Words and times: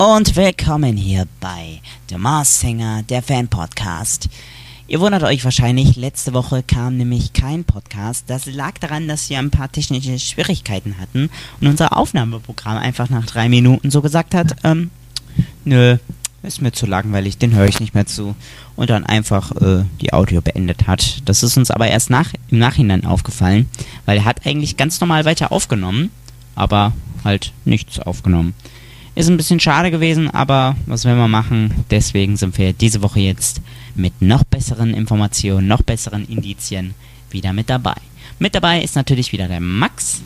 Und 0.00 0.36
willkommen 0.36 0.96
hier 0.96 1.26
bei 1.40 1.80
The 2.08 2.18
Mars 2.18 2.60
Singer, 2.60 3.02
der 3.02 3.20
Fan-Podcast. 3.20 4.28
Ihr 4.86 5.00
wundert 5.00 5.24
euch 5.24 5.42
wahrscheinlich, 5.42 5.96
letzte 5.96 6.34
Woche 6.34 6.62
kam 6.62 6.96
nämlich 6.96 7.32
kein 7.32 7.64
Podcast. 7.64 8.22
Das 8.28 8.46
lag 8.46 8.74
daran, 8.78 9.08
dass 9.08 9.28
wir 9.28 9.40
ein 9.40 9.50
paar 9.50 9.72
technische 9.72 10.16
Schwierigkeiten 10.20 10.98
hatten 11.00 11.30
und 11.60 11.66
unser 11.66 11.96
Aufnahmeprogramm 11.96 12.78
einfach 12.78 13.10
nach 13.10 13.26
drei 13.26 13.48
Minuten 13.48 13.90
so 13.90 14.00
gesagt 14.00 14.36
hat, 14.36 14.54
ähm, 14.62 14.92
nö, 15.64 15.96
ist 16.44 16.62
mir 16.62 16.70
zu 16.70 16.86
langweilig, 16.86 17.38
den 17.38 17.56
höre 17.56 17.66
ich 17.66 17.80
nicht 17.80 17.94
mehr 17.94 18.06
zu. 18.06 18.36
Und 18.76 18.90
dann 18.90 19.04
einfach 19.04 19.50
äh, 19.60 19.84
die 20.00 20.12
Audio 20.12 20.40
beendet 20.40 20.86
hat. 20.86 21.28
Das 21.28 21.42
ist 21.42 21.56
uns 21.56 21.72
aber 21.72 21.88
erst 21.88 22.08
nach, 22.08 22.32
im 22.52 22.58
Nachhinein 22.58 23.04
aufgefallen, 23.04 23.68
weil 24.06 24.18
er 24.18 24.24
hat 24.26 24.46
eigentlich 24.46 24.76
ganz 24.76 25.00
normal 25.00 25.24
weiter 25.24 25.50
aufgenommen, 25.50 26.10
aber 26.54 26.92
halt 27.24 27.52
nichts 27.64 27.98
aufgenommen. 27.98 28.54
Ist 29.18 29.28
ein 29.28 29.36
bisschen 29.36 29.58
schade 29.58 29.90
gewesen, 29.90 30.30
aber 30.30 30.76
was 30.86 31.04
will 31.04 31.16
man 31.16 31.28
machen? 31.28 31.84
Deswegen 31.90 32.36
sind 32.36 32.56
wir 32.56 32.72
diese 32.72 33.02
Woche 33.02 33.18
jetzt 33.18 33.60
mit 33.96 34.22
noch 34.22 34.44
besseren 34.44 34.94
Informationen, 34.94 35.66
noch 35.66 35.82
besseren 35.82 36.24
Indizien 36.28 36.94
wieder 37.28 37.52
mit 37.52 37.68
dabei. 37.68 37.96
Mit 38.38 38.54
dabei 38.54 38.80
ist 38.80 38.94
natürlich 38.94 39.32
wieder 39.32 39.48
der 39.48 39.58
Max. 39.58 40.22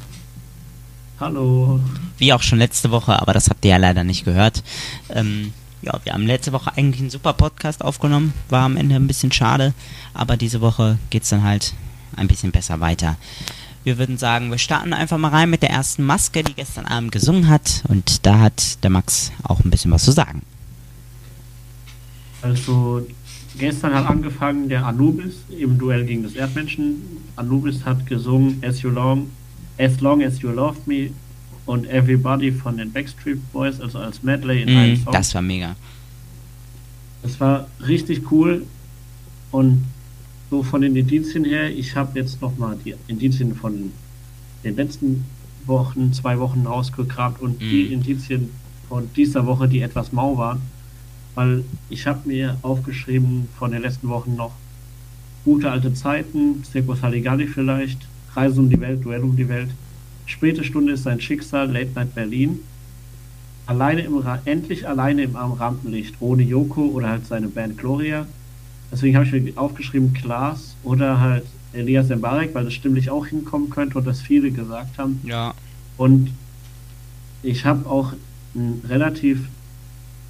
Hallo. 1.19 1.81
Wie 2.19 2.35
auch 2.35 2.43
schon 2.43 2.59
letzte 2.59 2.91
Woche, 2.91 3.19
aber 3.19 3.33
das 3.33 3.49
habt 3.49 3.65
ihr 3.65 3.71
ja 3.71 3.77
leider 3.79 4.05
nicht 4.05 4.27
gehört. 4.27 4.63
Ähm, 5.09 5.55
ja, 5.81 5.99
wir 6.05 6.13
haben 6.13 6.27
letzte 6.27 6.53
Woche 6.53 6.77
eigentlich 6.77 7.01
einen 7.01 7.09
super 7.09 7.33
Podcast 7.33 7.83
aufgenommen. 7.83 8.35
War 8.51 8.67
am 8.67 8.77
Ende 8.77 8.97
ein 8.97 9.07
bisschen 9.07 9.33
schade, 9.33 9.73
aber 10.13 10.37
diese 10.37 10.61
Woche 10.61 10.99
geht 11.09 11.23
es 11.23 11.31
dann 11.31 11.45
halt 11.45 11.73
ein 12.15 12.29
bisschen 12.29 12.53
besser 12.53 12.81
weiter. 12.81 13.17
Wir 13.85 13.99
würden 13.99 14.17
sagen, 14.17 14.51
wir 14.51 14.59
starten 14.59 14.93
einfach 14.93 15.19
mal 15.19 15.29
rein 15.31 15.51
mit 15.51 15.63
der 15.63 15.71
ersten 15.71 16.05
Maske, 16.05 16.45
die 16.45 16.55
gestern 16.55 16.87
Abend 16.87 17.11
gesungen 17.13 17.49
hat. 17.49 17.83
Und 17.89 18.25
da 18.27 18.39
hat 18.39 18.83
der 18.85 18.91
Max 18.91 19.33
auch 19.43 19.61
ein 19.65 19.71
bisschen 19.71 19.91
was 19.91 20.05
zu 20.05 20.13
sagen. 20.13 20.43
Also, 22.43 23.07
gestern 23.59 23.95
hat 23.95 24.07
angefangen 24.09 24.69
der 24.69 24.85
Anubis 24.87 25.35
im 25.57 25.79
Duell 25.79 26.05
gegen 26.05 26.23
das 26.23 26.35
Erdmenschen. 26.35 27.03
Anubis 27.37 27.85
hat 27.85 28.07
gesungen 28.07 28.63
As 28.65 28.83
You 28.83 28.91
Long, 28.91 29.31
As 29.79 30.01
Long 30.01 30.23
As 30.23 30.41
You 30.41 30.51
Loved 30.51 30.87
Me 30.87 31.11
und 31.67 31.87
Everybody 31.89 32.51
von 32.51 32.77
den 32.77 32.93
Backstreet 32.93 33.39
Boys, 33.53 33.81
also 33.81 33.99
als 33.99 34.23
Medley 34.23 34.63
in 34.63 34.73
Mm, 34.75 34.79
einem 34.79 34.97
Song. 34.97 35.13
das 35.13 35.35
war 35.35 35.43
mega. 35.43 35.77
Das 37.23 37.39
war 37.39 37.69
richtig 37.87 38.31
cool 38.33 38.67
und 39.53 39.85
so 40.53 40.63
von 40.63 40.83
den 40.83 40.95
Indizien 40.95 41.47
her, 41.47 41.71
ich 41.71 41.97
habe 41.97 42.19
jetzt 42.19 42.43
nochmal 42.43 42.77
die 42.85 42.95
Indizien 43.07 43.55
von 43.55 43.91
den 44.63 44.77
letzten 44.77 45.25
Wochen, 45.65 46.13
zwei 46.13 46.39
Wochen 46.39 46.67
rausgekramt 46.67 47.41
und 47.41 47.59
die 47.63 47.85
Mhm. 47.87 47.93
Indizien 47.93 48.51
von 48.87 49.09
dieser 49.17 49.47
Woche, 49.47 49.67
die 49.67 49.81
etwas 49.81 50.13
mau 50.13 50.37
waren, 50.37 50.61
weil 51.35 51.65
ich 51.89 52.07
habe 52.07 52.29
mir 52.29 52.59
aufgeschrieben 52.61 53.49
von 53.59 53.71
den 53.71 53.81
letzten 53.81 54.11
Wochen 54.11 54.37
noch 54.37 54.53
gute 55.47 55.71
alte 55.71 55.95
Zeiten, 55.95 56.63
Circus 56.71 57.03
Halligalli 57.03 57.47
vielleicht, 57.47 58.07
Reise 58.35 58.61
um 58.61 58.69
die 58.69 58.79
Welt, 58.79 59.03
Duell 59.07 59.23
um 59.23 59.35
die 59.35 59.49
Welt, 59.49 59.71
späte 60.27 60.65
Stunde 60.65 60.93
ist 60.93 61.05
sein 61.05 61.19
Schicksal, 61.19 61.73
Late 61.73 61.93
Night 61.95 62.15
Berlin, 62.15 62.59
alleine 63.65 64.03
im 64.03 64.23
endlich 64.45 64.87
alleine 64.87 65.23
im 65.23 65.35
am 65.35 65.53
Rampenlicht, 65.53 66.17
ohne 66.21 66.43
Yoko 66.43 66.83
oder 66.89 67.09
halt 67.09 67.25
seine 67.25 67.49
Band 67.49 67.79
Gloria. 67.79 68.27
Deswegen 68.93 69.17
habe 69.17 69.27
ich 69.27 69.33
mir 69.33 69.53
aufgeschrieben 69.57 70.13
Klaas 70.13 70.77
oder 70.85 71.19
halt 71.19 71.45
Elias 71.73 72.09
Mbarek, 72.11 72.55
weil 72.55 72.65
das 72.65 72.75
stimmlich 72.75 73.09
auch 73.11 73.27
hinkommen 73.27 73.71
könnte 73.71 73.97
und 73.99 74.07
das 74.07 74.21
viele 74.21 74.51
gesagt 74.51 74.99
haben. 74.99 75.21
Ja. 75.25 75.55
Und 75.97 76.31
ich 77.43 77.65
habe 77.65 77.89
auch 77.89 78.13
einen 78.55 78.83
relativ 78.89 79.49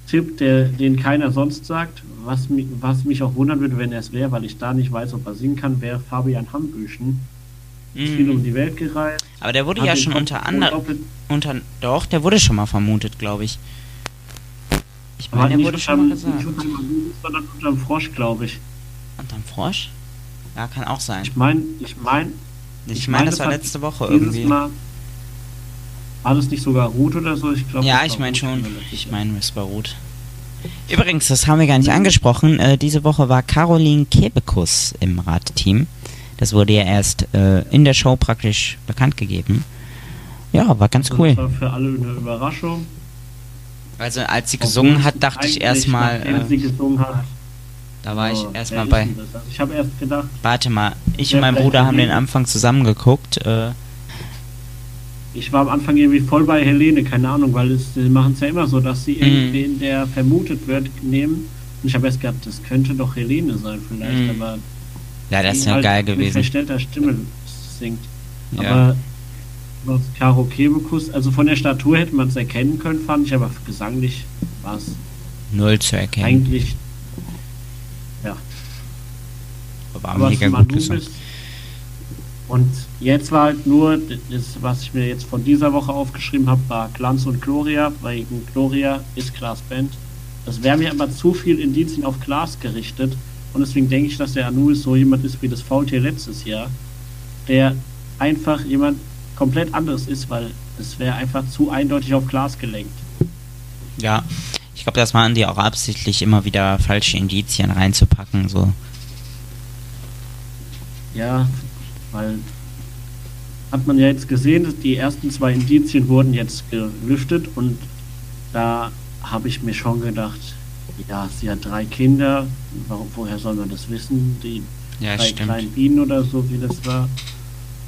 Tipp, 0.07 0.37
der, 0.37 0.65
den 0.65 0.97
keiner 0.97 1.31
sonst 1.31 1.65
sagt, 1.65 2.03
was, 2.23 2.49
mi- 2.49 2.67
was 2.79 3.03
mich 3.03 3.21
auch 3.23 3.35
wundern 3.35 3.59
würde, 3.59 3.77
wenn 3.77 3.91
er 3.91 3.99
es 3.99 4.11
wäre, 4.13 4.31
weil 4.31 4.45
ich 4.45 4.57
da 4.57 4.73
nicht 4.73 4.91
weiß, 4.91 5.13
ob 5.13 5.25
er 5.27 5.33
singen 5.35 5.55
kann, 5.55 5.81
wäre 5.81 5.99
Fabian 5.99 6.51
Hambüchen. 6.53 7.19
Ist 7.95 8.13
viel 8.15 8.29
um 8.31 8.43
die 8.43 8.53
Welt 8.55 8.75
gereist. 8.77 9.23
Aber 9.39 9.53
der 9.53 9.65
wurde 9.67 9.85
ja 9.85 9.95
schon 9.95 10.13
unter 10.13 10.45
anderem. 10.47 10.81
Unter, 11.29 11.55
doch, 11.79 12.05
der 12.07 12.23
wurde 12.23 12.39
schon 12.39 12.55
mal 12.55 12.65
vermutet, 12.65 13.19
glaube 13.19 13.43
ich. 13.43 13.59
Ich 15.23 15.29
Aber 15.31 15.43
meine, 15.43 15.49
der 15.49 15.57
nicht 15.57 15.65
wurde 15.67 15.79
schon 15.79 16.07
mal 16.07 16.15
gesagt. 16.15 16.35
nicht 16.35 16.45
unterm 16.47 16.75
Anubis, 16.75 17.13
sondern 17.21 17.43
unterm 17.55 17.77
Frosch, 17.77 18.11
glaube 18.13 18.45
ich. 18.45 18.59
Unterm 19.17 19.43
Frosch? 19.43 19.89
Ja, 20.55 20.67
kann 20.67 20.83
auch 20.83 20.99
sein. 20.99 21.23
Ich 21.23 21.35
meine, 21.35 21.61
ich 21.79 21.95
meine, 21.97 22.31
Ich, 22.87 22.93
ich 22.93 23.07
meine, 23.07 23.23
mein, 23.23 23.25
das 23.27 23.37
das 23.37 23.45
war 23.45 23.51
letzte 23.53 23.81
Woche 23.81 24.05
irgendwie. 24.07 24.45
Mal 24.45 24.69
war 26.23 26.35
das 26.35 26.49
nicht 26.49 26.63
sogar 26.63 26.87
Ruth 26.89 27.15
oder 27.15 27.35
so? 27.35 27.51
Ich 27.51 27.67
glaube. 27.69 27.85
Ja, 27.85 28.03
das 28.03 28.13
ich 28.13 28.19
meine 28.19 28.35
schon. 28.35 28.61
nicht 28.61 28.93
Ich 28.93 29.11
meine, 29.11 29.37
es 29.37 29.55
war 29.55 29.63
Ruth. 29.65 29.95
Übrigens, 30.89 31.27
das 31.27 31.47
haben 31.47 31.59
wir 31.59 31.67
gar 31.67 31.77
nicht 31.77 31.91
angesprochen. 31.91 32.59
Äh, 32.59 32.77
diese 32.77 33.03
Woche 33.03 33.27
war 33.27 33.43
Caroline 33.43 34.05
Kebekus 34.05 34.93
im 35.01 35.19
Radteam. 35.19 35.87
Das 36.37 36.53
wurde 36.53 36.73
ja 36.73 36.83
erst 36.83 37.27
äh, 37.33 37.61
in 37.69 37.83
der 37.83 37.93
Show 37.93 38.15
praktisch 38.15 38.77
bekannt 38.87 39.17
gegeben. 39.17 39.65
Ja, 40.53 40.79
war 40.79 40.87
ganz 40.87 41.09
Das 41.09 41.19
cool. 41.19 41.35
war 41.35 41.49
für 41.49 41.69
alle 41.69 41.89
eine 41.89 42.11
Überraschung. 42.13 42.85
Also 44.03 44.21
als 44.21 44.51
sie 44.51 44.57
gesungen 44.57 45.03
hat, 45.03 45.15
dachte 45.21 45.47
ich 45.47 45.61
erstmal, 45.61 46.19
nachdem 46.19 46.47
sie 46.47 46.55
äh, 46.55 46.57
gesungen 46.69 46.99
hat. 46.99 47.23
da 48.03 48.15
war 48.15 48.31
ich 48.31 48.39
oh, 48.39 48.49
erstmal 48.53 48.85
bei. 48.85 49.07
ich 49.49 49.59
habe 49.59 49.73
erst 49.75 49.97
gedacht, 49.99 50.27
Warte 50.41 50.69
mal, 50.69 50.93
ich 51.15 51.33
und 51.33 51.39
mein 51.41 51.55
Bruder 51.55 51.85
haben 51.85 51.95
den? 51.97 52.11
Anfang 52.11 52.45
zusammengeguckt. 52.45 53.37
Äh, 53.45 53.69
ich 55.33 55.51
war 55.51 55.61
am 55.61 55.69
Anfang 55.69 55.95
irgendwie 55.97 56.19
voll 56.19 56.43
bei 56.43 56.63
Helene, 56.63 57.03
keine 57.03 57.29
Ahnung, 57.29 57.53
weil 57.53 57.71
es, 57.71 57.93
sie 57.93 58.01
machen 58.09 58.33
es 58.33 58.41
ja 58.41 58.47
immer 58.47 58.67
so, 58.67 58.79
dass 58.79 59.05
sie 59.05 59.13
Mhm. 59.15 59.21
irgendwen, 59.21 59.79
der 59.79 60.05
vermutet 60.07 60.67
wird, 60.67 60.87
nehmen. 61.03 61.47
Und 61.81 61.89
ich 61.89 61.95
habe 61.95 62.05
erst 62.07 62.21
gedacht, 62.21 62.37
das 62.45 62.61
könnte 62.61 62.93
doch 62.93 63.15
Helene 63.15 63.57
sein 63.57 63.79
vielleicht, 63.87 64.21
Mhm. 64.35 64.41
aber 64.41 64.57
ja, 65.31 65.41
das 65.41 65.57
ist 65.59 65.65
ja 65.65 65.73
halt 65.75 65.83
geil 65.83 66.03
mit 66.03 66.15
gewesen. 66.17 66.33
verstellter 66.33 66.77
Stimme 66.79 67.15
singt. 67.79 67.99
Ja. 68.51 68.69
Aber 68.69 68.95
was 69.85 70.01
Caro 70.17 70.43
Kebekus, 70.45 71.09
also 71.09 71.31
von 71.31 71.45
der 71.45 71.55
Statur 71.55 71.97
hätte 71.97 72.15
man 72.15 72.27
es 72.27 72.35
erkennen 72.35 72.79
können, 72.79 73.01
fand 73.05 73.27
ich, 73.27 73.33
aber 73.33 73.49
gesanglich 73.65 74.25
war 74.61 74.77
es 74.77 74.91
Null 75.51 75.79
zu 75.79 75.97
erkennen. 75.97 76.25
eigentlich, 76.25 76.75
ja, 78.23 78.35
War 80.01 80.15
aber 80.15 80.29
mega 80.29 80.47
gut 80.47 80.69
gesungen. 80.69 81.01
Und 82.47 82.69
jetzt 82.99 83.31
war 83.31 83.45
halt 83.45 83.65
nur, 83.65 83.97
das, 84.29 84.57
was 84.61 84.83
ich 84.83 84.93
mir 84.93 85.07
jetzt 85.07 85.25
von 85.25 85.43
dieser 85.43 85.73
Woche 85.73 85.91
aufgeschrieben 85.91 86.49
habe, 86.49 86.61
war 86.67 86.89
Glanz 86.93 87.25
und 87.25 87.41
Gloria, 87.41 87.91
weil 88.01 88.25
Gloria 88.51 89.03
ist 89.15 89.33
Klaas 89.33 89.61
Band. 89.61 89.93
Das 90.45 90.61
wäre 90.61 90.77
mir 90.77 90.91
aber 90.91 91.09
zu 91.09 91.33
viel 91.33 91.59
Indizien 91.59 92.03
auf 92.05 92.19
Klaas 92.19 92.59
gerichtet. 92.59 93.15
Und 93.53 93.61
deswegen 93.61 93.89
denke 93.89 94.07
ich, 94.07 94.17
dass 94.17 94.33
der 94.33 94.47
Anubis 94.47 94.83
so 94.83 94.95
jemand 94.95 95.23
ist 95.23 95.41
wie 95.41 95.47
das 95.47 95.61
Faultier 95.61 96.01
letztes 96.01 96.43
Jahr, 96.43 96.69
der 97.47 97.75
einfach 98.19 98.63
jemand 98.65 98.97
komplett 99.35 99.73
anderes 99.73 100.07
ist, 100.07 100.29
weil 100.29 100.51
es 100.79 100.99
wäre 100.99 101.15
einfach 101.15 101.43
zu 101.49 101.69
eindeutig 101.69 102.13
auf 102.13 102.27
Klaas 102.27 102.57
gelenkt. 102.57 102.93
Ja, 103.97 104.23
ich 104.75 104.83
glaube, 104.83 104.99
das 104.99 105.13
machen 105.13 105.35
die 105.35 105.45
auch 105.45 105.57
absichtlich, 105.57 106.21
immer 106.21 106.45
wieder 106.45 106.79
falsche 106.79 107.17
Indizien 107.17 107.71
reinzupacken. 107.71 108.49
So. 108.49 108.71
Ja, 111.13 111.47
weil 112.11 112.39
hat 113.71 113.87
man 113.87 113.97
ja 113.97 114.07
jetzt 114.07 114.27
gesehen, 114.27 114.65
dass 114.65 114.77
die 114.77 114.95
ersten 114.97 115.31
zwei 115.31 115.53
Indizien 115.53 116.07
wurden 116.07 116.33
jetzt 116.33 116.63
gelüftet 116.69 117.49
und 117.55 117.77
da 118.51 118.91
habe 119.23 119.47
ich 119.47 119.63
mir 119.63 119.73
schon 119.73 120.01
gedacht, 120.01 120.39
ja, 121.07 121.27
sie 121.39 121.49
hat 121.49 121.65
drei 121.65 121.85
Kinder, 121.85 122.45
warum, 122.87 123.07
woher 123.15 123.39
soll 123.39 123.55
man 123.55 123.69
das 123.69 123.89
wissen? 123.89 124.37
Die 124.43 124.61
Ja, 124.99 125.15
drei 125.15 125.25
stimmt. 125.25 125.41
kleinen 125.49 125.71
Bienen 125.71 125.99
oder 125.99 126.23
so, 126.23 126.47
wie 126.51 126.59
das 126.59 126.85
war. 126.85 127.09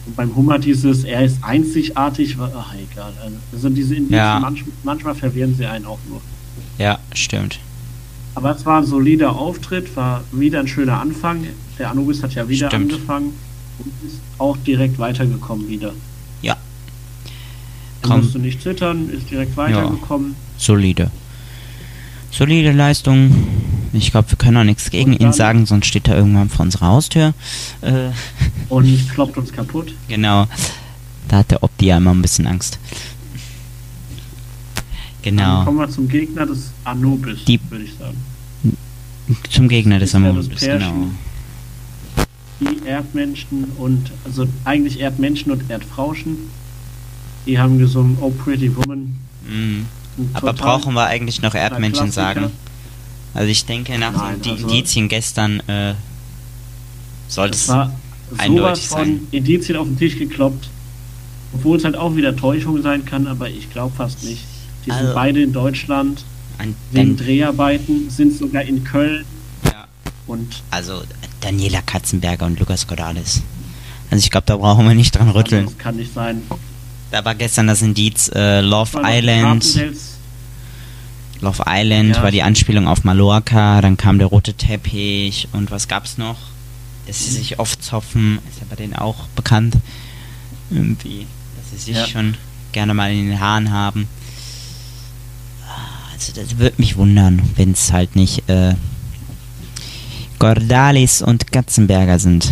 Und 0.05 0.15
beim 0.15 0.35
Hummer 0.35 0.59
dieses, 0.59 1.03
er 1.03 1.25
ist 1.25 1.39
einzigartig, 1.43 2.37
ach 2.39 2.73
egal. 2.75 3.11
Also 3.51 3.69
diese 3.69 3.95
Indizien, 3.95 4.17
Ja. 4.19 4.39
manch, 4.39 4.63
manchmal 4.83 5.15
verwirren 5.15 5.55
sie 5.55 5.65
einen 5.65 5.85
auch 5.85 5.97
nur. 6.07 6.21
Ja, 6.77 6.99
stimmt. 7.13 7.59
Aber 8.35 8.55
es 8.55 8.65
war 8.65 8.79
ein 8.81 8.85
solider 8.85 9.35
Auftritt, 9.35 9.95
war 9.95 10.23
wieder 10.31 10.59
ein 10.59 10.67
schöner 10.67 10.99
Anfang. 10.99 11.47
Der 11.79 11.89
Anubis 11.89 12.21
hat 12.21 12.33
ja 12.35 12.47
wieder 12.47 12.67
Stimmt. 12.67 12.91
angefangen 12.93 13.33
und 13.79 13.87
ist 14.07 14.19
auch 14.37 14.57
direkt 14.57 14.99
weitergekommen 14.99 15.67
wieder. 15.69 15.93
Ja. 16.41 16.55
Er 18.03 18.17
musste 18.17 18.37
nicht 18.39 18.61
zittern, 18.61 19.09
ist 19.09 19.31
direkt 19.31 19.57
weitergekommen. 19.57 20.35
Solide. 20.57 21.09
Solide 22.37 22.71
Leistung. 22.71 23.47
Ich 23.93 24.11
glaube, 24.11 24.29
wir 24.29 24.37
können 24.37 24.57
auch 24.57 24.63
nichts 24.63 24.89
gegen 24.89 25.13
ihn 25.13 25.19
dann- 25.19 25.33
sagen, 25.33 25.65
sonst 25.65 25.85
steht 25.87 26.07
er 26.09 26.17
irgendwann 26.17 26.49
vor 26.49 26.65
unserer 26.65 26.87
Haustür. 26.87 27.33
Äh, 27.81 28.09
Und 28.69 29.09
kloppt 29.13 29.37
uns 29.37 29.53
kaputt. 29.53 29.93
genau. 30.09 30.47
Da 31.27 31.37
hat 31.37 31.51
der 31.51 31.63
Opti 31.63 31.85
ja 31.87 31.97
immer 31.97 32.11
ein 32.13 32.21
bisschen 32.21 32.45
Angst. 32.45 32.77
Dann 35.23 35.37
Genau. 35.37 35.63
kommen 35.63 35.77
wir 35.79 35.89
zum 35.89 36.07
Gegner 36.07 36.45
des 36.45 36.71
Anubis, 36.83 37.45
Die- 37.45 37.59
würde 37.69 37.85
ich 37.85 37.93
sagen. 37.95 38.17
Zum 39.49 39.67
Gegner 39.69 39.97
des 39.97 40.13
Amonus, 40.13 40.49
genau. 40.59 41.07
Die 42.59 42.85
Erdmenschen 42.87 43.63
und, 43.79 44.11
also 44.23 44.45
eigentlich 44.65 44.99
Erdmenschen 44.99 45.51
und 45.51 45.67
Erdfrauschen, 45.69 46.37
die 47.47 47.57
haben 47.57 47.79
gesungen 47.79 48.17
Oh 48.21 48.29
Pretty 48.29 48.75
Woman. 48.75 49.15
Mhm. 49.49 49.87
Aber 50.33 50.51
total 50.51 50.79
brauchen 50.79 50.93
wir 50.93 51.05
eigentlich 51.05 51.41
noch 51.41 51.55
Erdmännchen 51.55 52.11
sagen? 52.11 52.51
Also 53.33 53.49
ich 53.49 53.65
denke, 53.65 53.97
nach 53.97 54.13
Nein, 54.13 54.41
den 54.41 54.51
also- 54.53 54.67
Indizien 54.67 55.09
gestern 55.09 55.59
äh, 55.67 55.93
sollte 57.27 57.55
es... 57.55 57.69
eindeutig 58.37 58.87
sowas 58.87 59.05
von 59.07 59.27
Indizien 59.31 59.77
auf 59.77 59.87
den 59.87 59.97
Tisch 59.97 60.17
gekloppt. 60.17 60.69
Obwohl 61.53 61.77
es 61.77 61.83
halt 61.83 61.95
auch 61.95 62.15
wieder 62.15 62.35
Täuschung 62.35 62.81
sein 62.81 63.05
kann, 63.05 63.27
aber 63.27 63.49
ich 63.49 63.71
glaube 63.71 63.93
fast 63.95 64.23
nicht. 64.23 64.43
Die 64.85 64.91
sind 64.91 64.99
Also- 64.99 65.13
beide 65.13 65.41
in 65.41 65.51
Deutschland, 65.53 66.23
An, 66.57 66.75
sind 66.93 67.19
Dan, 67.19 67.25
Dreharbeiten, 67.25 68.09
sind 68.09 68.37
sogar 68.37 68.63
in 68.63 68.83
Köln 68.83 69.25
ja, 69.65 69.85
und 70.27 70.63
also 70.71 71.03
Daniela 71.41 71.81
Katzenberger 71.81 72.45
und 72.45 72.59
Lukas 72.59 72.87
Cordalis. 72.87 73.41
Also 74.09 74.23
ich 74.23 74.31
glaube, 74.31 74.45
da 74.47 74.55
brauchen 74.55 74.85
wir 74.87 74.95
nicht 74.95 75.15
dran 75.15 75.29
rütteln. 75.29 75.65
das 75.65 75.77
kann 75.77 75.95
nicht 75.97 76.13
sein. 76.13 76.41
Da 77.11 77.23
war 77.23 77.35
gestern 77.35 77.67
das 77.67 77.81
Indiz 77.81 78.29
äh, 78.33 78.61
Love 78.61 79.01
Island. 79.03 79.65
Love 81.41 81.63
Island 81.67 82.15
Ja. 82.15 82.23
war 82.23 82.31
die 82.31 82.43
Anspielung 82.43 82.87
auf 82.87 83.03
Mallorca, 83.03 83.81
dann 83.81 83.97
kam 83.97 84.17
der 84.17 84.27
rote 84.27 84.53
Teppich 84.53 85.47
und 85.53 85.69
was 85.71 85.87
gab's 85.87 86.17
noch? 86.17 86.37
Dass 87.07 87.23
sie 87.23 87.31
sich 87.31 87.59
oft 87.59 87.83
zopfen, 87.83 88.39
ist 88.49 88.59
ja 88.59 88.65
bei 88.69 88.75
denen 88.75 88.95
auch 88.95 89.27
bekannt. 89.35 89.75
Irgendwie, 90.71 91.27
dass 91.57 91.71
sie 91.71 91.85
sich 91.91 91.95
Ja. 91.95 92.07
schon 92.07 92.35
gerne 92.71 92.93
mal 92.93 93.11
in 93.11 93.27
den 93.29 93.39
Haaren 93.39 93.71
haben. 93.71 94.07
Ah, 95.67 96.11
Also 96.13 96.33
das 96.33 96.57
würde 96.57 96.75
mich 96.79 96.97
wundern, 96.97 97.41
wenn 97.57 97.71
es 97.73 97.91
halt 97.93 98.15
nicht 98.15 98.49
äh, 98.49 98.73
Gordalis 100.39 101.21
und 101.21 101.51
Katzenberger 101.51 102.17
sind. 102.17 102.51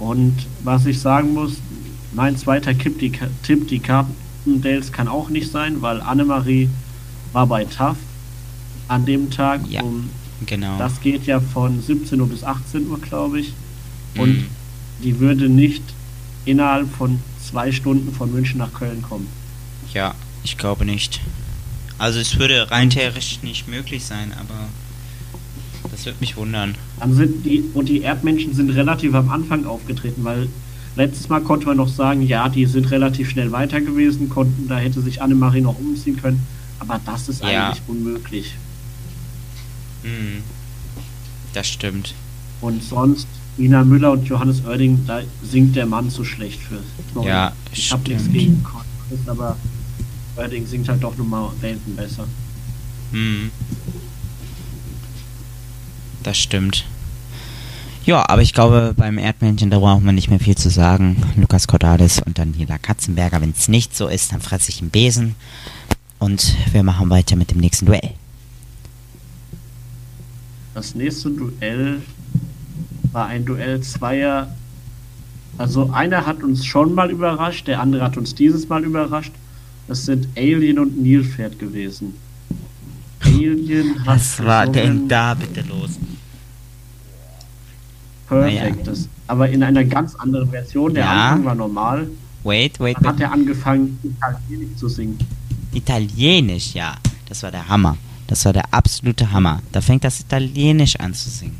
Und 0.00 0.34
was 0.64 0.84
ich 0.86 1.00
sagen 1.00 1.32
muss, 1.34 1.52
mein 2.14 2.36
zweiter 2.36 2.76
Tipp, 2.76 2.98
die, 2.98 3.12
Tipp, 3.42 3.68
die 3.68 3.78
Carpendales 3.80 4.92
kann 4.92 5.08
auch 5.08 5.28
nicht 5.28 5.50
sein, 5.50 5.82
weil 5.82 6.00
Annemarie 6.00 6.68
war 7.32 7.46
bei 7.46 7.64
TAF 7.64 7.96
an 8.88 9.04
dem 9.06 9.30
Tag. 9.30 9.60
Ja. 9.68 9.82
Um, 9.82 10.08
Genau. 10.46 10.76
das 10.78 11.00
geht 11.00 11.26
ja 11.26 11.40
von 11.40 11.80
17 11.80 12.20
Uhr 12.20 12.26
bis 12.28 12.44
18 12.44 12.88
Uhr, 12.88 13.00
glaube 13.00 13.40
ich. 13.40 13.54
Und 14.18 14.40
Mm, 14.40 14.46
die 15.02 15.18
würde 15.20 15.48
nicht 15.48 15.82
innerhalb 16.44 16.90
von 16.92 17.18
zwei 17.42 17.72
Stunden 17.72 18.12
von 18.12 18.30
München 18.32 18.58
nach 18.58 18.72
Köln 18.74 19.00
kommen. 19.02 19.26
ja, 19.94 20.14
ich 20.42 20.58
glaube 20.58 20.84
nicht. 20.84 21.20
Also 21.98 22.18
es 22.18 22.38
würde 22.38 22.70
rein 22.70 22.90
theoretisch 22.90 23.38
nicht 23.42 23.68
möglich 23.68 24.04
sein, 24.04 24.32
aber 24.38 24.68
das 25.90 26.04
würde 26.04 26.18
mich 26.20 26.36
wundern. 26.36 26.74
Dann 27.00 27.14
sind 27.14 27.46
die, 27.46 27.64
und 27.72 27.88
die 27.88 28.02
Erdmännchen 28.02 28.52
sind 28.54 28.70
relativ 28.70 29.14
am 29.14 29.30
Anfang 29.30 29.64
aufgetreten, 29.64 30.24
weil 30.24 30.48
letztes 30.96 31.28
Mal 31.28 31.40
konnte 31.40 31.66
man 31.66 31.76
noch 31.76 31.88
sagen, 31.88 32.22
ja, 32.22 32.48
die 32.48 32.66
sind 32.66 32.90
relativ 32.90 33.30
schnell 33.30 33.50
weiter 33.52 33.80
gewesen, 33.80 34.28
konnten, 34.28 34.68
da 34.68 34.76
hätte 34.78 35.00
sich 35.00 35.20
Annemarie 35.22 35.60
noch 35.60 35.78
umziehen 35.78 36.16
können. 36.20 36.46
Aber 36.78 37.00
das 37.04 37.28
ist 37.28 37.42
Ja. 37.42 37.68
eigentlich 37.68 37.82
unmöglich. 37.86 38.54
Mm, 40.02 40.42
Das 41.52 41.68
stimmt. 41.68 42.14
Und 42.60 42.82
sonst, 42.82 43.26
Ina 43.58 43.84
Müller 43.84 44.12
und 44.12 44.26
Johannes 44.26 44.64
Oerding, 44.64 45.04
da 45.06 45.20
singt 45.42 45.76
der 45.76 45.86
Mann 45.86 46.10
zu 46.10 46.24
schlecht 46.24 46.60
für. 46.60 46.80
Sorry. 47.14 47.28
Ja, 47.28 47.52
ich 47.72 47.92
habe 47.92 48.08
nichts 48.08 48.30
gegen 48.30 48.64
Chris, 49.08 49.20
aber 49.28 49.56
Oerding 50.36 50.66
singt 50.66 50.88
halt 50.88 51.02
doch 51.02 51.16
nochmal 51.16 51.50
Welten 51.60 51.94
besser. 51.94 52.26
Hm. 53.12 53.50
Das 56.24 56.38
stimmt. 56.38 56.84
Ja, 58.06 58.28
aber 58.28 58.42
ich 58.42 58.52
glaube, 58.52 58.92
beim 58.94 59.16
Erdmännchen, 59.16 59.70
da 59.70 59.78
brauchen 59.78 60.04
wir 60.04 60.12
nicht 60.12 60.28
mehr 60.28 60.38
viel 60.38 60.56
zu 60.56 60.68
sagen. 60.68 61.22
Lukas 61.36 61.66
Cordalis 61.66 62.20
und 62.20 62.38
Daniela 62.38 62.76
Katzenberger. 62.76 63.40
Wenn 63.40 63.54
es 63.56 63.68
nicht 63.68 63.96
so 63.96 64.08
ist, 64.08 64.32
dann 64.32 64.42
fresse 64.42 64.68
ich 64.68 64.82
einen 64.82 64.90
Besen. 64.90 65.36
Und 66.18 66.54
wir 66.72 66.82
machen 66.82 67.08
weiter 67.08 67.34
mit 67.36 67.50
dem 67.50 67.58
nächsten 67.58 67.86
Duell. 67.86 68.10
Das 70.74 70.94
nächste 70.94 71.30
Duell 71.30 72.02
war 73.12 73.26
ein 73.26 73.46
Duell 73.46 73.80
zweier. 73.80 74.54
Also 75.56 75.90
einer 75.90 76.26
hat 76.26 76.42
uns 76.42 76.66
schon 76.66 76.94
mal 76.94 77.10
überrascht, 77.10 77.68
der 77.68 77.80
andere 77.80 78.04
hat 78.04 78.18
uns 78.18 78.34
dieses 78.34 78.68
Mal 78.68 78.84
überrascht. 78.84 79.32
Das 79.88 80.04
sind 80.04 80.28
Alien 80.36 80.78
und 80.78 81.00
Nilpferd 81.00 81.58
gewesen. 81.58 82.14
Alien 83.20 84.04
hat 84.04 84.18
gesungen 84.18 85.08
da 85.08 85.32
bitte 85.32 85.62
los? 85.62 85.98
Perfektes. 88.42 89.08
Aber 89.26 89.48
in 89.48 89.62
einer 89.62 89.84
ganz 89.84 90.14
anderen 90.14 90.50
Version. 90.50 90.94
Der 90.94 91.04
Ja. 91.04 91.28
Anfang 91.30 91.44
war 91.44 91.54
normal. 91.54 92.08
Wait, 92.42 92.78
wait, 92.80 92.96
Dann 92.98 93.06
hat 93.06 93.14
wait. 93.14 93.22
er 93.22 93.32
angefangen, 93.32 93.98
Italienisch 94.02 94.76
zu 94.76 94.88
singen. 94.88 95.18
Italienisch, 95.72 96.74
ja. 96.74 96.94
Das 97.28 97.42
war 97.42 97.50
der 97.50 97.66
Hammer. 97.68 97.96
Das 98.26 98.44
war 98.44 98.52
der 98.52 98.64
absolute 98.72 99.30
Hammer. 99.32 99.60
Da 99.72 99.80
fängt 99.80 100.04
das 100.04 100.20
Italienisch 100.20 100.96
an 100.96 101.14
zu 101.14 101.30
singen. 101.30 101.58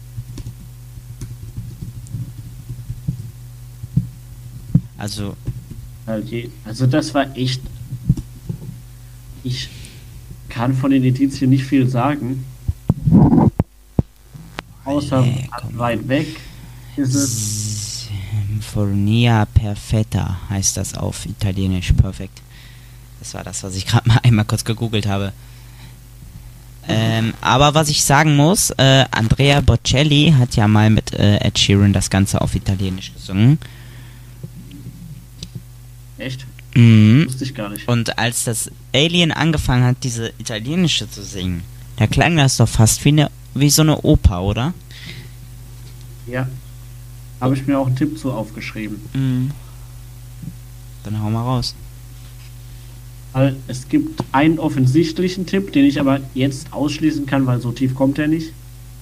Also, 4.99 5.37
Italien- 6.07 6.53
Also 6.65 6.87
das 6.87 7.13
war 7.15 7.37
echt. 7.37 7.61
Ich 9.43 9.69
kann 10.49 10.75
von 10.75 10.91
den 10.91 11.03
Indizien 11.05 11.51
nicht 11.51 11.65
viel 11.65 11.89
sagen. 11.89 12.45
Außer 14.85 15.25
komm. 15.61 15.79
weit 15.79 16.09
weg 16.09 16.27
Symphonia 18.57 19.47
Perfetta 19.47 20.39
heißt 20.49 20.77
das 20.77 20.95
auf 20.95 21.27
Italienisch. 21.27 21.93
Perfekt. 21.93 22.41
Das 23.21 23.35
war 23.35 23.43
das, 23.45 23.63
was 23.63 23.75
ich 23.75 23.87
gerade 23.87 24.09
mal 24.09 24.21
einmal 24.23 24.45
kurz 24.45 24.65
gegoogelt 24.65 25.07
habe. 25.07 25.33
Ähm, 26.87 27.33
aber 27.41 27.73
was 27.75 27.89
ich 27.89 28.05
sagen 28.05 28.37
muss, 28.37 28.71
äh, 28.77 29.07
Andrea 29.11 29.63
Bocelli 29.63 30.35
hat 30.39 30.55
ja 30.55 30.69
mal 30.69 30.91
mit 30.91 31.15
äh, 31.15 31.39
Ed 31.39 31.59
Sheeran 31.59 31.95
das 31.95 32.11
Ganze 32.11 32.43
auf 32.43 32.55
Italienisch 32.55 33.15
gesungen. 33.15 33.59
Echt? 36.19 36.47
Mhm. 36.75 37.25
Wusste 37.27 37.45
ich 37.45 37.55
gar 37.55 37.71
nicht. 37.71 37.89
Und 37.89 38.19
als 38.19 38.45
das 38.45 38.71
Alien 38.95 39.33
angefangen 39.33 39.85
hat, 39.85 39.97
diese 40.03 40.33
italienische 40.39 41.11
zu 41.11 41.23
singen, 41.23 41.63
da 41.97 42.07
klang 42.07 42.37
das 42.37 42.59
doch 42.59 42.69
fast 42.69 43.03
wie, 43.05 43.11
eine, 43.11 43.31
wie 43.55 43.71
so 43.71 43.83
eine 43.83 44.03
Oper, 44.03 44.43
oder? 44.43 44.75
Ja. 46.27 46.49
Habe 47.45 47.55
ich 47.57 47.67
mir 47.67 47.79
auch 47.79 47.87
einen 47.87 47.97
Tipp 47.97 48.19
zu 48.19 48.33
aufgeschrieben. 48.33 48.97
Mhm. 49.13 49.51
Dann 51.05 51.23
hau 51.23 51.29
mal 51.29 51.43
raus. 51.43 51.75
Es 53.69 53.87
gibt 53.91 54.25
einen 54.33 54.59
offensichtlichen 54.59 55.45
Tipp, 55.45 55.71
den 55.75 55.85
ich 55.85 56.01
aber 56.01 56.21
jetzt 56.33 56.73
ausschließen 56.73 57.27
kann, 57.27 57.45
weil 57.47 57.61
so 57.61 57.71
tief 57.71 57.95
kommt 57.95 58.19
er 58.19 58.29
nicht. 58.29 58.55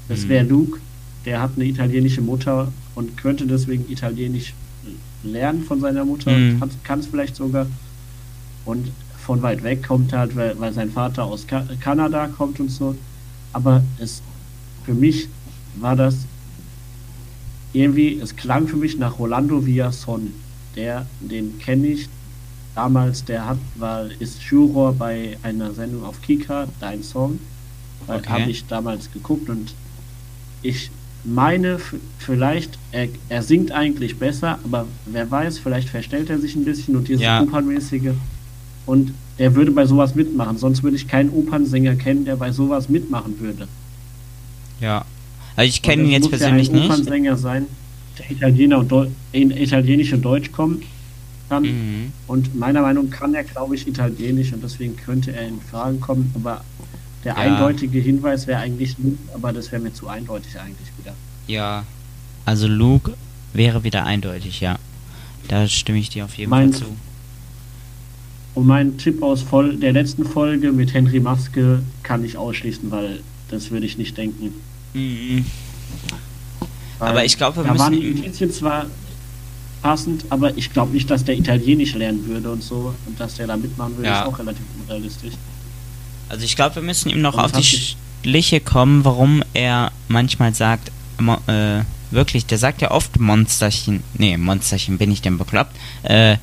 Das 0.08 0.24
Mhm. 0.24 0.28
wäre 0.28 0.44
Luke. 0.46 0.80
Der 1.24 1.40
hat 1.40 1.52
eine 1.54 1.66
italienische 1.66 2.20
Mutter 2.20 2.72
und 2.96 3.16
könnte 3.16 3.46
deswegen 3.46 3.88
Italienisch 3.88 4.54
lernen 5.22 5.62
von 5.62 5.80
seiner 5.80 6.04
Mutter. 6.04 6.32
Mhm. 6.32 6.60
Kann 6.82 6.98
es 6.98 7.06
vielleicht 7.06 7.36
sogar. 7.36 7.66
Und 8.64 8.90
von 9.24 9.40
weit 9.42 9.62
weg 9.62 9.86
kommt 9.86 10.12
er 10.12 10.18
halt, 10.18 10.34
weil, 10.34 10.58
weil 10.58 10.72
sein 10.72 10.90
Vater 10.90 11.22
aus 11.26 11.46
Ka 11.46 11.64
Kanada 11.78 12.26
kommt 12.26 12.58
und 12.58 12.72
so. 12.72 12.96
Aber 13.52 13.84
es 14.00 14.20
für 14.84 14.94
mich 14.94 15.28
war 15.76 15.94
das 15.94 16.16
irgendwie, 17.72 18.18
es 18.20 18.36
klang 18.36 18.68
für 18.68 18.76
mich 18.76 18.98
nach 18.98 19.18
Rolando 19.18 19.64
Villason. 19.64 20.32
Der, 20.76 21.06
den 21.20 21.58
kenne 21.58 21.88
ich 21.88 22.08
damals, 22.74 23.24
der 23.24 23.46
hat, 23.46 23.58
war, 23.76 24.06
ist 24.18 24.42
Juror 24.42 24.94
bei 24.94 25.36
einer 25.42 25.72
Sendung 25.72 26.04
auf 26.04 26.20
Kika, 26.22 26.66
Dein 26.80 27.02
Song. 27.02 27.38
Okay. 28.08 28.28
habe 28.28 28.50
ich 28.50 28.66
damals 28.66 29.12
geguckt 29.12 29.48
und 29.48 29.74
ich 30.62 30.90
meine, 31.24 31.78
vielleicht, 32.18 32.78
er, 32.90 33.08
er 33.28 33.42
singt 33.42 33.70
eigentlich 33.70 34.18
besser, 34.18 34.58
aber 34.64 34.86
wer 35.06 35.30
weiß, 35.30 35.58
vielleicht 35.58 35.88
verstellt 35.88 36.30
er 36.30 36.38
sich 36.38 36.56
ein 36.56 36.64
bisschen 36.64 36.96
und 36.96 37.06
dieses 37.06 37.22
Ja. 37.22 37.40
Opernmäßige. 37.42 38.14
Und 38.86 39.12
er 39.38 39.54
würde 39.54 39.70
bei 39.70 39.86
sowas 39.86 40.16
mitmachen. 40.16 40.58
Sonst 40.58 40.82
würde 40.82 40.96
ich 40.96 41.06
keinen 41.06 41.30
Opernsänger 41.30 41.94
kennen, 41.94 42.24
der 42.24 42.36
bei 42.36 42.50
sowas 42.50 42.88
mitmachen 42.88 43.38
würde. 43.38 43.68
Ja. 44.80 45.04
Also 45.56 45.68
ich 45.68 45.82
kenne 45.82 46.04
ihn 46.04 46.10
jetzt 46.10 46.22
muss 46.22 46.30
persönlich 46.38 46.68
ja 46.68 46.72
ein 46.74 46.78
nicht. 46.80 46.90
Opernsänger 46.90 47.36
sein, 47.36 47.66
der 48.18 48.30
Italiener 48.30 48.78
und 48.78 48.90
Deu 48.90 49.06
in 49.32 49.50
Italienisch 49.50 50.12
und 50.12 50.22
Deutsch 50.22 50.50
kommt 50.52 50.84
kann. 51.48 51.64
Mhm. 51.64 52.12
Und 52.26 52.54
meiner 52.58 52.80
Meinung 52.82 53.10
nach 53.10 53.18
kann 53.18 53.34
er, 53.34 53.44
glaube 53.44 53.74
ich, 53.74 53.86
Italienisch 53.86 54.52
und 54.52 54.62
deswegen 54.62 54.96
könnte 54.96 55.32
er 55.32 55.46
in 55.48 55.60
Fragen 55.60 56.00
kommen. 56.00 56.32
Aber 56.34 56.64
der 57.24 57.32
Ja. 57.34 57.38
eindeutige 57.38 57.98
Hinweis 57.98 58.46
wäre 58.46 58.60
eigentlich 58.60 58.98
nicht, 58.98 59.18
aber 59.34 59.52
das 59.52 59.70
wäre 59.70 59.82
mir 59.82 59.92
zu 59.92 60.08
eindeutig 60.08 60.58
eigentlich 60.58 60.88
wieder. 60.98 61.14
Ja. 61.46 61.84
Also 62.46 62.66
Luke 62.66 63.12
wäre 63.52 63.84
wieder 63.84 64.04
eindeutig, 64.04 64.60
ja. 64.60 64.78
Da 65.48 65.68
stimme 65.68 65.98
ich 65.98 66.08
dir 66.08 66.24
auf 66.24 66.34
jeden 66.38 66.50
Mein- 66.50 66.72
Fall 66.72 66.80
zu. 66.82 66.86
Und 68.54 68.66
mein 68.66 68.98
Tipp 68.98 69.22
aus 69.22 69.42
voll 69.42 69.76
der 69.76 69.92
letzten 69.92 70.24
Folge 70.24 70.72
mit 70.72 70.92
Henry 70.92 71.20
Maske 71.20 71.82
kann 72.02 72.24
ich 72.24 72.36
ausschließen, 72.36 72.90
weil 72.90 73.20
das 73.48 73.70
würde 73.70 73.86
ich 73.86 73.96
nicht 73.98 74.16
denken. 74.16 74.52
Mhm. 74.94 75.44
Aber 76.98 77.24
ich 77.24 77.36
glaube, 77.36 77.64
wir 77.64 77.72
da 77.72 77.78
waren 77.78 77.92
die 77.92 78.08
Indizien 78.10 78.52
zwar, 78.52 78.86
passend, 79.82 80.24
aber 80.30 80.56
ich 80.56 80.72
glaube 80.72 80.92
nicht, 80.92 81.10
dass 81.10 81.24
der 81.24 81.36
Italienisch 81.36 81.94
lernen 81.94 82.24
würde 82.26 82.50
und 82.50 82.62
so 82.62 82.94
und 83.06 83.18
dass 83.18 83.34
der 83.34 83.48
da 83.48 83.56
mitmachen 83.56 83.96
würde, 83.96 84.08
Ja. 84.08 84.22
ist 84.22 84.28
auch 84.28 84.38
relativ 84.38 84.62
unrealistisch. 84.80 85.34
Also 86.28 86.44
ich 86.44 86.56
glaube, 86.56 86.76
wir 86.76 86.82
müssen 86.82 87.10
ihm 87.10 87.20
noch 87.20 87.34
Und 87.34 87.40
auf 87.40 87.52
die 87.52 87.64
Schliche 88.22 88.60
kommen, 88.60 89.04
warum 89.04 89.42
er 89.52 89.90
manchmal 90.08 90.54
sagt, 90.54 90.90
äh, 91.46 91.80
wirklich, 92.10 92.46
der 92.46 92.58
sagt 92.58 92.80
ja 92.80 92.90
oft 92.90 93.18
Monsterchen, 93.18 94.02
nee, 94.14 94.36
Monsterchen, 94.36 94.98
bin 94.98 95.10
ich 95.10 95.20
denn 95.20 95.36
bekloppt, 95.36 95.76
äh, 96.04 96.36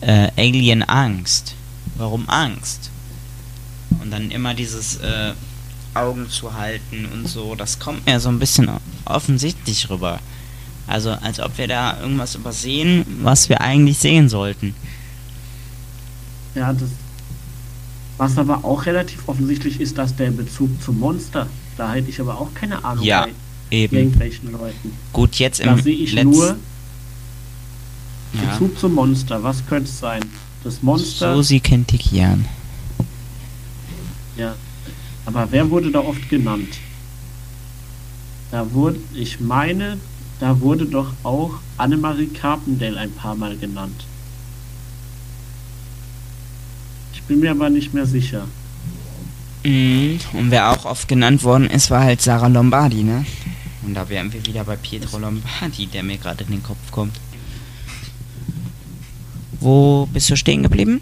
äh, 0.00 0.30
Alien 0.36 0.82
Angst. 0.82 1.54
Warum 1.96 2.28
Angst? 2.28 2.90
Und 4.02 4.10
dann 4.10 4.30
immer 4.30 4.54
dieses, 4.54 4.96
äh, 4.96 5.32
Augen 5.94 6.28
zu 6.28 6.54
halten 6.54 7.06
und 7.12 7.28
so, 7.28 7.54
das 7.54 7.78
kommt 7.78 8.04
mir 8.06 8.18
so 8.20 8.28
ein 8.28 8.38
bisschen 8.38 8.68
offensichtlich 9.04 9.88
rüber. 9.90 10.18
Also, 10.86 11.10
als 11.10 11.40
ob 11.40 11.56
wir 11.56 11.66
da 11.68 11.98
irgendwas 12.00 12.34
übersehen, 12.34 13.06
was 13.22 13.48
wir 13.48 13.60
eigentlich 13.60 13.98
sehen 13.98 14.28
sollten. 14.28 14.74
Ja, 16.54 16.72
das. 16.72 16.88
Was 18.16 18.38
aber 18.38 18.64
auch 18.64 18.86
relativ 18.86 19.26
offensichtlich 19.28 19.80
ist, 19.80 19.98
dass 19.98 20.14
der 20.14 20.30
Bezug 20.30 20.70
zum 20.82 21.00
Monster, 21.00 21.48
da 21.76 21.92
hätte 21.94 22.10
ich 22.10 22.20
aber 22.20 22.38
auch 22.40 22.52
keine 22.54 22.84
Ahnung 22.84 23.02
Ja, 23.04 23.22
bei 23.26 23.76
Eben. 23.76 23.96
irgendwelchen 23.96 24.52
Leuten. 24.52 24.92
Gut, 25.12 25.34
jetzt 25.36 25.58
im 25.58 25.66
Da 25.76 25.82
sehe 25.82 25.96
ich 25.96 26.12
Letz- 26.12 26.22
nur 26.24 26.56
ja. 28.34 28.50
Bezug 28.52 28.78
zum 28.78 28.94
Monster. 28.94 29.42
Was 29.42 29.66
könnte 29.66 29.88
es 29.90 29.98
sein? 29.98 30.22
Das 30.62 30.80
Monster. 30.82 31.34
Susi 31.34 31.58
Kentikian. 31.58 32.44
Ja. 34.36 34.54
Aber 35.26 35.48
wer 35.50 35.70
wurde 35.70 35.90
da 35.90 36.00
oft 36.00 36.28
genannt? 36.28 36.78
Da 38.50 38.72
wurde, 38.72 38.98
ich 39.14 39.40
meine, 39.40 39.98
da 40.40 40.60
wurde 40.60 40.86
doch 40.86 41.12
auch 41.22 41.54
Annemarie 41.76 42.26
Carpendale 42.26 42.98
ein 42.98 43.12
paar 43.12 43.34
Mal 43.34 43.56
genannt. 43.56 44.06
Ich 47.12 47.22
bin 47.22 47.40
mir 47.40 47.52
aber 47.52 47.70
nicht 47.70 47.94
mehr 47.94 48.06
sicher. 48.06 48.46
Mhm. 49.64 50.20
Und 50.34 50.50
wer 50.50 50.70
auch 50.70 50.84
oft 50.84 51.08
genannt 51.08 51.42
worden 51.42 51.70
ist, 51.70 51.90
war 51.90 52.02
halt 52.02 52.20
Sarah 52.20 52.48
Lombardi, 52.48 53.02
ne? 53.02 53.24
Und 53.82 53.94
da 53.94 54.08
wären 54.08 54.32
wir 54.32 54.44
wieder 54.46 54.64
bei 54.64 54.76
Pietro 54.76 55.18
Lombardi, 55.18 55.86
der 55.86 56.02
mir 56.02 56.18
gerade 56.18 56.44
in 56.44 56.50
den 56.50 56.62
Kopf 56.62 56.90
kommt. 56.90 57.18
Wo 59.60 60.06
bist 60.12 60.28
du 60.28 60.36
stehen 60.36 60.62
geblieben? 60.62 61.00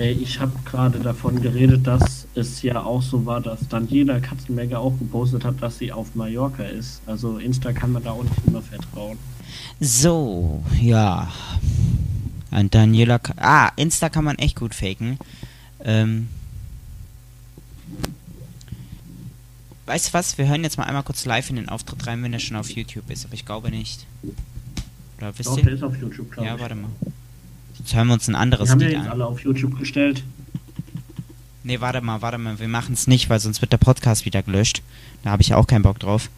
Äh, 0.00 0.12
ich 0.12 0.40
habe 0.40 0.52
gerade 0.64 0.98
davon 0.98 1.40
geredet, 1.42 1.86
dass 1.86 2.26
es 2.34 2.62
ja 2.62 2.82
auch 2.82 3.02
so 3.02 3.26
war, 3.26 3.40
dass 3.40 3.68
Daniela 3.68 4.18
Katzenberger 4.18 4.80
auch 4.80 4.98
gepostet 4.98 5.44
hat, 5.44 5.60
dass 5.62 5.78
sie 5.78 5.92
auf 5.92 6.14
Mallorca 6.14 6.64
ist. 6.64 7.02
Also 7.06 7.36
Insta 7.38 7.72
kann 7.72 7.92
man 7.92 8.02
da 8.02 8.12
auch 8.12 8.22
nicht 8.22 8.34
immer 8.46 8.62
vertrauen. 8.62 9.18
So, 9.78 10.62
ja. 10.80 11.30
An 12.50 12.70
Daniela. 12.70 13.20
Ah, 13.36 13.70
Insta 13.76 14.08
kann 14.08 14.24
man 14.24 14.38
echt 14.38 14.56
gut 14.56 14.74
faken. 14.74 15.18
Ähm. 15.84 16.28
Weißt 19.86 20.08
du 20.08 20.12
was? 20.14 20.38
Wir 20.38 20.48
hören 20.48 20.62
jetzt 20.62 20.78
mal 20.78 20.84
einmal 20.84 21.02
kurz 21.02 21.24
live 21.24 21.50
in 21.50 21.56
den 21.56 21.68
Auftritt 21.68 22.06
rein, 22.06 22.22
wenn 22.22 22.32
er 22.32 22.38
schon 22.38 22.56
auf 22.56 22.70
YouTube 22.70 23.10
ist. 23.10 23.24
Aber 23.24 23.34
ich 23.34 23.44
glaube 23.44 23.70
nicht. 23.70 24.06
Oder 25.18 25.36
wisst 25.36 25.48
Doch, 25.48 25.58
ihr? 25.58 25.64
der 25.64 25.72
ist 25.74 25.82
auf 25.82 25.96
YouTube, 26.00 26.30
glaube 26.30 26.48
Ja, 26.48 26.54
ich. 26.54 26.60
warte 26.60 26.74
mal. 26.76 26.90
Jetzt 27.80 27.94
hören 27.94 28.08
wir 28.08 28.14
uns 28.14 28.28
ein 28.28 28.32
Die 28.32 28.38
anderes 28.38 28.70
haben 28.70 28.80
ja 28.80 28.86
Lied 28.88 28.96
jetzt 28.98 29.06
an. 29.06 29.12
alle 29.12 29.26
auf 29.26 29.40
YouTube 29.42 29.78
gestellt. 29.78 30.22
Nee, 31.64 31.80
warte 31.80 32.00
mal, 32.00 32.22
warte 32.22 32.38
mal. 32.38 32.58
Wir 32.58 32.68
machen 32.68 32.92
es 32.94 33.06
nicht, 33.06 33.28
weil 33.30 33.40
sonst 33.40 33.60
wird 33.60 33.72
der 33.72 33.78
Podcast 33.78 34.24
wieder 34.24 34.42
gelöscht. 34.42 34.82
Da 35.22 35.30
habe 35.30 35.42
ich 35.42 35.54
auch 35.54 35.66
keinen 35.66 35.82
Bock 35.82 35.98
drauf. 35.98 36.30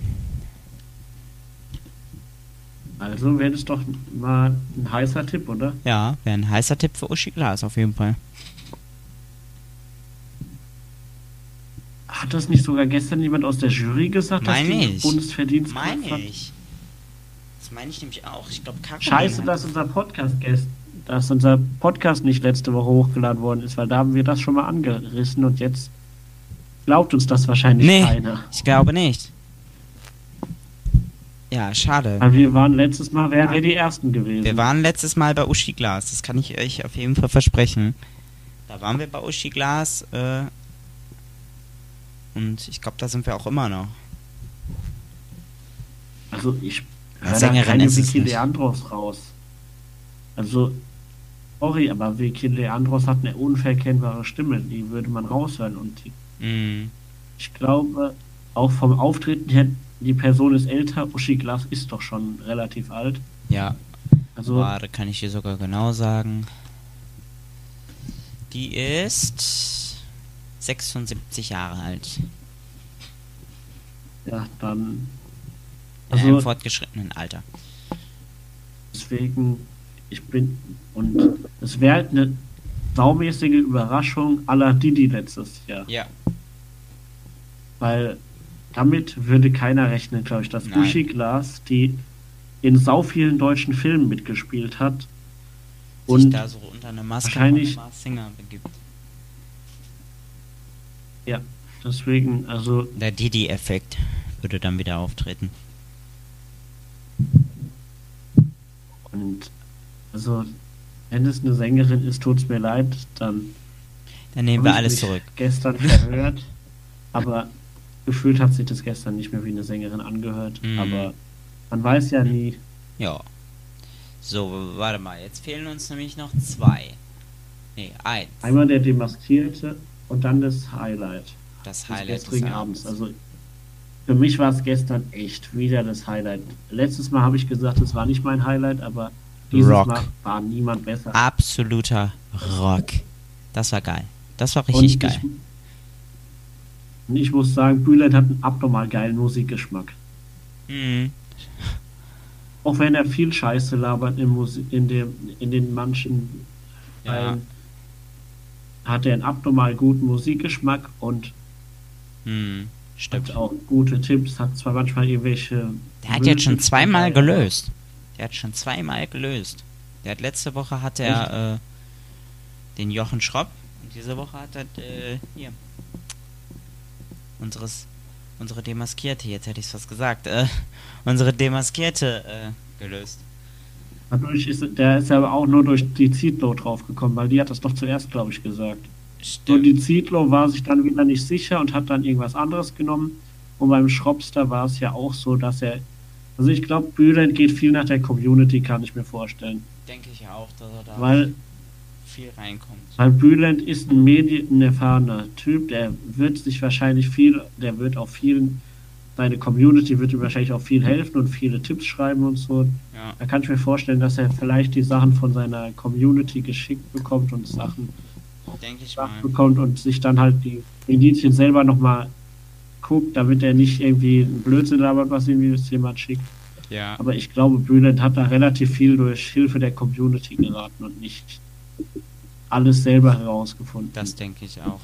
Also 2.97 3.37
wäre 3.37 3.51
das 3.51 3.65
doch 3.65 3.81
mal 4.17 4.55
ein 4.77 4.91
heißer 4.91 5.25
Tipp, 5.25 5.47
oder? 5.47 5.73
Ja, 5.83 6.17
wäre 6.23 6.37
ein 6.37 6.49
heißer 6.49 6.77
Tipp 6.77 6.97
für 6.97 7.11
Uschi 7.11 7.31
Glas 7.31 7.63
auf 7.63 7.77
jeden 7.77 7.93
Fall. 7.93 8.15
Hat 12.07 12.33
das 12.33 12.47
nicht 12.49 12.63
sogar 12.63 12.85
gestern 12.85 13.21
jemand 13.21 13.43
aus 13.43 13.57
der 13.57 13.69
Jury 13.69 14.09
gesagt, 14.09 14.45
Meine 14.45 14.69
dass 14.69 14.77
die 14.77 14.85
ich. 14.95 15.03
Bundesverdienstkreuz 15.03 15.85
hat? 15.85 16.09
Meine 16.09 16.23
ich. 16.23 16.53
Das 17.59 17.71
meine 17.71 17.89
ich 17.89 18.01
nämlich 18.01 18.25
auch. 18.25 18.49
Ich 18.49 18.63
glaube, 18.63 18.79
Scheiße, 18.99 19.43
dass 19.43 19.65
unser 19.65 19.85
Podcast 19.85 20.39
gest 20.39 20.67
dass 21.05 21.29
unser 21.29 21.59
Podcast 21.79 22.23
nicht 22.23 22.43
letzte 22.43 22.73
Woche 22.73 22.87
hochgeladen 22.89 23.41
worden 23.41 23.61
ist, 23.61 23.77
weil 23.77 23.87
da 23.87 23.97
haben 23.97 24.15
wir 24.15 24.23
das 24.23 24.41
schon 24.41 24.55
mal 24.55 24.65
angerissen 24.67 25.45
und 25.45 25.59
jetzt 25.59 25.91
glaubt 26.85 27.13
uns 27.13 27.25
das 27.27 27.47
wahrscheinlich 27.47 27.87
Nee, 27.87 28.03
keiner. 28.03 28.43
ich 28.51 28.63
glaube 28.63 28.93
nicht. 28.93 29.31
Ja, 31.51 31.73
schade. 31.73 32.17
Weil 32.19 32.33
wir 32.33 32.53
waren 32.53 32.73
letztes 32.73 33.11
Mal, 33.11 33.31
wären 33.31 33.51
wir 33.53 33.61
die 33.61 33.75
Ersten 33.75 34.11
gewesen. 34.11 34.43
Wir 34.43 34.57
waren 34.57 34.81
letztes 34.81 35.15
Mal 35.15 35.33
bei 35.33 35.45
Uschi 35.45 35.73
Glas, 35.73 36.09
das 36.11 36.21
kann 36.23 36.37
ich 36.37 36.57
euch 36.59 36.83
auf 36.83 36.95
jeden 36.95 37.15
Fall 37.15 37.29
versprechen. 37.29 37.95
Da 38.67 38.81
waren 38.81 38.99
wir 38.99 39.07
bei 39.07 39.19
Uschi 39.21 39.49
Glas 39.49 40.05
äh, 40.11 40.41
und 42.33 42.67
ich 42.67 42.81
glaube, 42.81 42.97
da 42.97 43.07
sind 43.07 43.25
wir 43.25 43.35
auch 43.35 43.47
immer 43.47 43.69
noch. 43.69 43.87
also 46.31 46.57
ich 46.61 46.83
höre 47.21 47.39
da 47.39 47.63
keine 47.63 47.95
Vicky. 47.95 48.19
Leandros 48.19 48.91
raus. 48.91 49.21
Also, 50.35 50.71
sorry, 51.61 51.89
aber 51.89 52.17
Vicky 52.17 52.47
Leandros 52.47 53.07
hat 53.07 53.19
eine 53.23 53.35
unverkennbare 53.37 54.25
Stimme, 54.25 54.59
die 54.59 54.89
würde 54.89 55.09
man 55.09 55.25
raushören 55.25 55.77
und 55.77 56.03
die, 56.03 56.11
Mm, 56.39 56.85
ich 57.37 57.53
glaube, 57.53 58.15
auch 58.53 58.71
vom 58.71 58.99
Auftreten 58.99 59.49
her, 59.49 59.67
die 59.99 60.13
Person 60.13 60.53
ist 60.55 60.67
älter, 60.67 61.07
Uschi 61.13 61.35
Glas 61.35 61.65
ist 61.69 61.91
doch 61.91 62.01
schon 62.01 62.39
relativ 62.45 62.91
alt. 62.91 63.19
ja, 63.49 63.75
Also, 64.35 64.57
warte, 64.57 64.89
kann 64.89 65.07
ich 65.07 65.19
dir 65.19 65.29
sogar 65.29 65.57
genau 65.57 65.91
sagen. 65.93 66.45
Die 68.53 68.75
ist 68.75 69.97
76 70.59 71.49
Jahre 71.49 71.81
alt. 71.81 72.19
ja, 74.25 74.45
dann 74.59 75.07
Also- 76.09 76.27
einem 76.27 76.41
fortgeschrittenen 76.41 77.11
Alter. 77.11 77.43
Deswegen, 78.93 79.65
ich 80.09 80.23
bin, 80.23 80.57
und 80.93 81.17
es 81.61 81.79
wäre 81.79 81.95
halt 81.95 82.11
eine 82.11 82.33
saumäßige 82.95 83.51
Überraschung 83.51 84.39
aller 84.47 84.73
Didi 84.73 85.07
letztes 85.07 85.61
Jahr. 85.67 85.87
Ja. 85.89 86.05
Weil 87.79 88.17
damit 88.73 89.27
würde 89.27 89.51
keiner 89.51 89.89
rechnen, 89.91 90.23
glaube 90.23 90.43
ich, 90.43 90.49
dass 90.49 90.65
Nein. 90.65 90.79
Uschi 90.79 91.03
Glas, 91.03 91.61
die 91.63 91.97
in 92.61 92.77
sau 92.77 93.03
vielen 93.03 93.37
deutschen 93.37 93.73
Filmen 93.73 94.07
mitgespielt 94.09 94.79
hat, 94.79 95.01
sich 95.01 95.07
und 96.07 96.31
da 96.31 96.47
so 96.47 96.59
unter 96.71 96.89
eine 96.89 97.03
Maske 97.03 97.35
wahrscheinlich- 97.35 97.75
Mars 97.75 98.01
Singer 98.01 98.31
begibt. 98.37 98.67
ja, 101.25 101.41
deswegen, 101.83 102.45
also 102.47 102.83
Der 102.83 103.11
Didi-Effekt 103.11 103.97
würde 104.41 104.59
dann 104.59 104.77
wieder 104.79 104.97
auftreten. 104.99 105.49
Und 109.11 109.49
also 110.13 110.45
wenn 111.15 111.25
es 111.27 111.39
eine 111.39 111.53
Sängerin 111.53 112.05
ist, 112.05 112.21
tut's 112.21 112.49
mir 112.49 112.57
leid, 112.57 112.87
dann 113.19 113.41
Dann 114.33 114.43
nehmen 114.43 114.65
wir 114.65 114.75
alles 114.75 114.99
zurück. 114.99 115.21
Gestern 115.37 115.77
verhört, 115.79 116.43
aber 117.13 117.47
gefühlt 118.05 118.41
hat 118.41 118.53
sich 118.53 118.65
das 118.65 118.83
gestern 118.83 119.15
nicht 119.15 119.31
mehr 119.31 119.45
wie 119.45 119.51
eine 119.51 119.63
Sängerin 119.63 120.01
angehört. 120.01 120.61
Mhm. 120.61 120.77
Aber 120.77 121.13
man 121.69 121.83
weiß 121.83 122.11
ja 122.11 122.25
nie. 122.25 122.57
Ja. 122.97 123.21
So, 124.19 124.73
warte 124.75 124.99
mal, 124.99 125.21
jetzt 125.21 125.45
fehlen 125.45 125.67
uns 125.67 125.89
nämlich 125.89 126.17
noch 126.17 126.31
zwei. 126.37 126.91
Nee, 127.77 127.91
eins. 128.03 128.27
Einmal 128.41 128.67
der 128.67 128.79
Demaskierte 128.79 129.77
und 130.09 130.25
dann 130.25 130.41
das 130.41 130.73
Highlight 130.73 131.33
Das 131.63 131.81
des 131.81 131.89
Highlight 131.89 132.09
des 132.09 132.23
gestrigen 132.23 132.51
Abends. 132.51 132.85
Abends. 132.85 133.01
Also 133.01 133.13
für 134.05 134.15
mich 134.15 134.37
war 134.37 134.49
es 134.49 134.63
gestern 134.63 135.05
echt 135.13 135.55
wieder 135.55 135.81
das 135.81 136.07
Highlight. 136.07 136.41
Letztes 136.71 137.09
Mal 137.11 137.21
habe 137.21 137.37
ich 137.37 137.47
gesagt, 137.47 137.79
es 137.79 137.95
war 137.95 138.05
nicht 138.05 138.25
mein 138.25 138.45
Highlight, 138.45 138.81
aber 138.81 139.11
dieses 139.51 139.69
Rock. 139.71 139.87
Mal 139.87 140.03
war 140.23 140.41
niemand 140.41 140.85
besser. 140.85 141.13
Absoluter 141.15 142.13
Rock. 142.59 142.85
Das 143.53 143.71
war 143.71 143.81
geil. 143.81 144.03
Das 144.37 144.55
war 144.55 144.67
richtig 144.67 144.93
und 144.95 144.99
geil. 144.99 145.19
Ich, 145.23 145.29
und 147.07 147.15
ich 147.17 147.31
muss 147.31 147.53
sagen, 147.53 147.83
Bülent 147.83 148.13
hat 148.13 148.25
einen 148.25 148.39
abnormal 148.41 148.87
geilen 148.87 149.15
Musikgeschmack. 149.17 149.93
Mhm. 150.67 151.11
Auch 152.63 152.79
wenn 152.79 152.95
er 152.95 153.05
viel 153.05 153.31
Scheiße 153.31 153.75
labert 153.75 154.17
in, 154.17 154.27
Musik, 154.29 154.65
in, 154.71 154.87
dem, 154.87 155.13
in 155.39 155.51
den 155.51 155.73
manchen 155.73 156.45
Ja. 157.03 157.11
Teilen, 157.13 157.41
hat 158.85 159.05
er 159.05 159.13
einen 159.13 159.21
abnormal 159.23 159.75
guten 159.75 160.05
Musikgeschmack 160.05 160.89
und 160.99 161.31
Mhm. 162.25 162.67
Stimmt. 162.97 163.29
hat 163.29 163.35
auch 163.35 163.53
gute 163.67 164.01
Tipps, 164.01 164.39
hat 164.39 164.57
zwar 164.57 164.73
manchmal 164.73 165.07
irgendwelche. 165.07 165.69
Der 166.03 166.09
hat 166.11 166.25
jetzt 166.25 166.43
schon 166.43 166.59
zweimal 166.59 167.11
gelöst. 167.11 167.69
Der 168.17 168.25
hat 168.25 168.35
schon 168.35 168.53
zweimal 168.53 169.07
gelöst. 169.07 169.63
Der 170.03 170.11
hat 170.11 170.21
letzte 170.21 170.55
Woche 170.55 170.81
hat 170.81 170.99
er 170.99 171.53
äh, 171.53 171.57
den 172.77 172.91
Jochen 172.91 173.21
Schropp 173.21 173.49
und 173.83 173.93
diese 173.95 174.15
Woche 174.17 174.39
hat 174.39 174.55
er 174.55 174.61
äh, 174.61 175.19
hier 175.35 175.51
unseres 177.39 177.87
unsere 178.39 178.61
Demaskierte, 178.61 179.27
jetzt 179.27 179.47
hätte 179.47 179.59
ich 179.59 179.65
es 179.65 179.71
fast 179.71 179.89
gesagt, 179.89 180.27
äh, 180.27 180.45
unsere 181.05 181.33
Demaskierte 181.33 182.23
äh, 182.25 182.83
gelöst. 182.83 183.19
Dadurch 184.09 184.47
ist, 184.47 184.63
der 184.77 184.97
ist 184.99 185.11
aber 185.11 185.31
auch 185.31 185.47
nur 185.47 185.63
durch 185.63 185.93
die 185.93 186.11
Zietlow 186.11 186.53
draufgekommen, 186.53 187.15
weil 187.15 187.27
die 187.27 187.41
hat 187.41 187.49
das 187.49 187.59
doch 187.59 187.73
zuerst, 187.73 188.11
glaube 188.11 188.31
ich, 188.31 188.43
gesagt. 188.43 188.85
Und 189.17 189.25
Stimmt. 189.25 189.65
die 189.65 189.79
Zietlow 189.79 190.29
war 190.29 190.47
sich 190.49 190.63
dann 190.63 190.83
wieder 190.83 191.03
nicht 191.03 191.25
sicher 191.25 191.59
und 191.59 191.73
hat 191.73 191.89
dann 191.89 192.03
irgendwas 192.03 192.35
anderes 192.35 192.75
genommen. 192.75 193.11
Und 193.57 193.69
beim 193.69 193.89
Schropster 193.89 194.49
war 194.49 194.65
es 194.65 194.79
ja 194.79 194.91
auch 194.91 195.13
so, 195.13 195.35
dass 195.35 195.61
er. 195.61 195.79
Also 196.37 196.51
ich 196.51 196.61
glaube, 196.61 196.89
Bülent 196.95 197.35
geht 197.35 197.51
viel 197.51 197.71
nach 197.71 197.85
der 197.85 198.01
Community, 198.01 198.61
kann 198.61 198.83
ich 198.83 198.95
mir 198.95 199.03
vorstellen. 199.03 199.63
Denke 199.87 200.09
ich 200.13 200.27
auch, 200.27 200.49
dass 200.59 200.67
er 200.69 200.83
da 200.85 200.99
Weil, 200.99 201.33
viel 202.05 202.29
reinkommt. 202.37 202.79
weil 202.97 203.11
Bülent 203.11 203.61
ist 203.61 203.89
ein 203.89 204.03
medienerfahrener 204.03 205.25
Typ, 205.35 205.69
der 205.69 205.93
wird 206.15 206.37
sich 206.37 206.61
wahrscheinlich 206.61 207.09
viel, 207.09 207.41
der 207.57 207.77
wird 207.77 207.95
auch 207.97 208.09
vielen, 208.09 208.61
seine 209.15 209.37
Community 209.37 209.97
wird 209.97 210.11
ihm 210.11 210.19
wahrscheinlich 210.19 210.51
auch 210.51 210.61
viel 210.61 210.83
helfen 210.83 211.21
und 211.21 211.27
viele 211.29 211.61
Tipps 211.61 211.85
schreiben 211.85 212.23
und 212.23 212.35
so. 212.37 212.63
Ja. 212.93 213.13
Da 213.17 213.25
kann 213.25 213.43
ich 213.43 213.49
mir 213.49 213.57
vorstellen, 213.57 214.01
dass 214.01 214.17
er 214.17 214.29
vielleicht 214.29 214.75
die 214.75 214.83
Sachen 214.83 215.13
von 215.13 215.33
seiner 215.33 215.71
Community 215.71 216.41
geschickt 216.41 216.91
bekommt 216.91 217.31
und 217.31 217.47
Sachen 217.47 217.89
Denke 218.61 218.83
ich 218.83 218.89
gesagt 218.89 219.21
bekommt 219.21 219.57
und 219.57 219.79
sich 219.79 219.99
dann 220.01 220.19
halt 220.19 220.35
die 220.43 220.63
Indizien 220.87 221.31
selber 221.31 221.63
nochmal 221.63 222.07
guckt, 222.87 223.17
damit 223.17 223.41
er 223.43 223.53
nicht 223.53 223.81
irgendwie 223.81 224.23
einen 224.23 224.41
Blödsinn 224.41 224.79
labert, 224.79 225.09
was 225.09 225.27
ihm 225.27 225.51
jetzt 225.51 225.69
jemand 225.71 225.99
schickt. 225.99 226.21
Ja. 226.69 226.95
Aber 226.99 227.15
ich 227.15 227.31
glaube, 227.33 227.57
Bülent 227.59 228.01
hat 228.01 228.17
da 228.17 228.25
relativ 228.25 228.71
viel 228.71 228.97
durch 228.97 229.29
Hilfe 229.29 229.59
der 229.59 229.71
Community 229.71 230.35
geraten 230.35 230.83
und 230.83 230.99
nicht 230.99 231.39
alles 232.49 232.83
selber 232.83 233.17
herausgefunden. 233.17 233.91
Das 233.93 234.15
denke 234.15 234.45
ich 234.45 234.61
auch. 234.61 234.79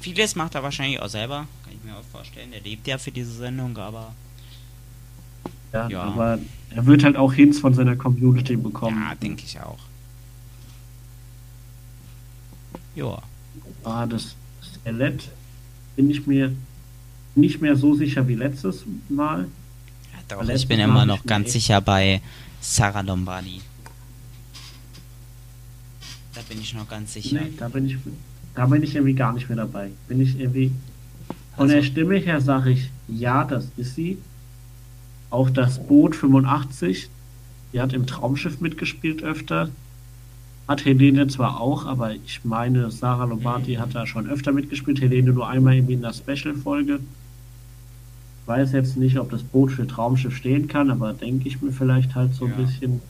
Vieles 0.00 0.34
macht 0.34 0.54
er 0.54 0.62
wahrscheinlich 0.62 1.00
auch 1.00 1.08
selber, 1.08 1.46
kann 1.64 1.72
ich 1.72 1.84
mir 1.84 1.96
auch 1.96 2.04
vorstellen. 2.10 2.50
Der 2.52 2.60
lebt 2.60 2.86
ja 2.86 2.98
für 2.98 3.10
diese 3.10 3.32
Sendung, 3.32 3.76
aber 3.76 4.14
ja, 5.72 5.88
ja. 5.88 6.02
Aber 6.02 6.38
er 6.70 6.86
wird 6.86 7.04
halt 7.04 7.16
auch 7.16 7.32
Hints 7.32 7.60
von 7.60 7.74
seiner 7.74 7.96
Community 7.96 8.56
bekommen. 8.56 9.00
ja, 9.08 9.14
denke 9.14 9.44
ich 9.44 9.60
auch. 9.60 9.78
Ja. 12.96 13.22
Ah, 13.84 14.06
das 14.06 14.34
Skelett 14.62 15.30
bin 15.96 16.10
ich 16.10 16.26
mir 16.26 16.52
nicht 17.40 17.60
mehr 17.60 17.76
so 17.76 17.94
sicher 17.94 18.26
wie 18.28 18.34
letztes 18.34 18.84
Mal. 19.08 19.46
Ja, 20.12 20.18
doch, 20.28 20.42
Letztes 20.42 20.62
ich 20.62 20.68
bin 20.68 20.78
Mal 20.78 20.84
immer 20.84 21.06
noch 21.06 21.24
ganz 21.24 21.52
sicher 21.52 21.80
bei 21.80 22.20
Sarah 22.60 23.00
Lombardi. 23.00 23.60
Da 26.34 26.40
bin 26.48 26.60
ich 26.60 26.74
noch 26.74 26.88
ganz 26.88 27.12
sicher. 27.14 27.40
Nee, 27.40 27.52
da 27.56 27.68
bin 27.68 27.86
ich 27.86 27.96
da 28.54 28.66
bin 28.66 28.82
ich 28.82 28.94
irgendwie 28.94 29.14
gar 29.14 29.32
nicht 29.32 29.48
mehr 29.48 29.56
dabei. 29.56 29.90
Bin 30.08 30.20
ich 30.20 30.38
irgendwie 30.38 30.72
von 31.56 31.68
der 31.68 31.78
Also- 31.78 31.88
Stimme 31.90 32.16
her 32.16 32.40
sage 32.40 32.70
ich, 32.70 32.90
ja, 33.08 33.44
das 33.44 33.66
ist 33.76 33.94
sie. 33.94 34.18
Auch 35.30 35.50
das 35.50 35.84
Boot 35.86 36.16
85, 36.16 37.08
die 37.72 37.80
hat 37.80 37.92
im 37.92 38.06
Traumschiff 38.06 38.60
mitgespielt 38.60 39.22
öfter. 39.22 39.70
Hat 40.66 40.84
Helene 40.84 41.26
zwar 41.28 41.60
auch, 41.60 41.84
aber 41.86 42.14
ich 42.14 42.40
meine, 42.44 42.90
Sarah 42.90 43.24
Lombardi 43.24 43.74
hat 43.74 43.94
da 43.94 44.06
schon 44.06 44.28
öfter 44.28 44.52
mitgespielt. 44.52 45.00
Helene 45.00 45.32
nur 45.32 45.48
einmal 45.48 45.74
irgendwie 45.74 45.94
in 45.94 46.02
der 46.02 46.12
Special-Folge. 46.12 47.00
Weiß 48.50 48.72
jetzt 48.72 48.96
nicht, 48.96 49.16
ob 49.16 49.30
das 49.30 49.44
Boot 49.44 49.70
für 49.70 49.86
Traumschiff 49.86 50.34
stehen 50.36 50.66
kann, 50.66 50.90
aber 50.90 51.12
denke 51.12 51.46
ich 51.46 51.62
mir 51.62 51.70
vielleicht 51.70 52.16
halt 52.16 52.34
so 52.34 52.46
ein 52.46 52.50
Ja. 52.50 52.56
bisschen. 52.56 53.00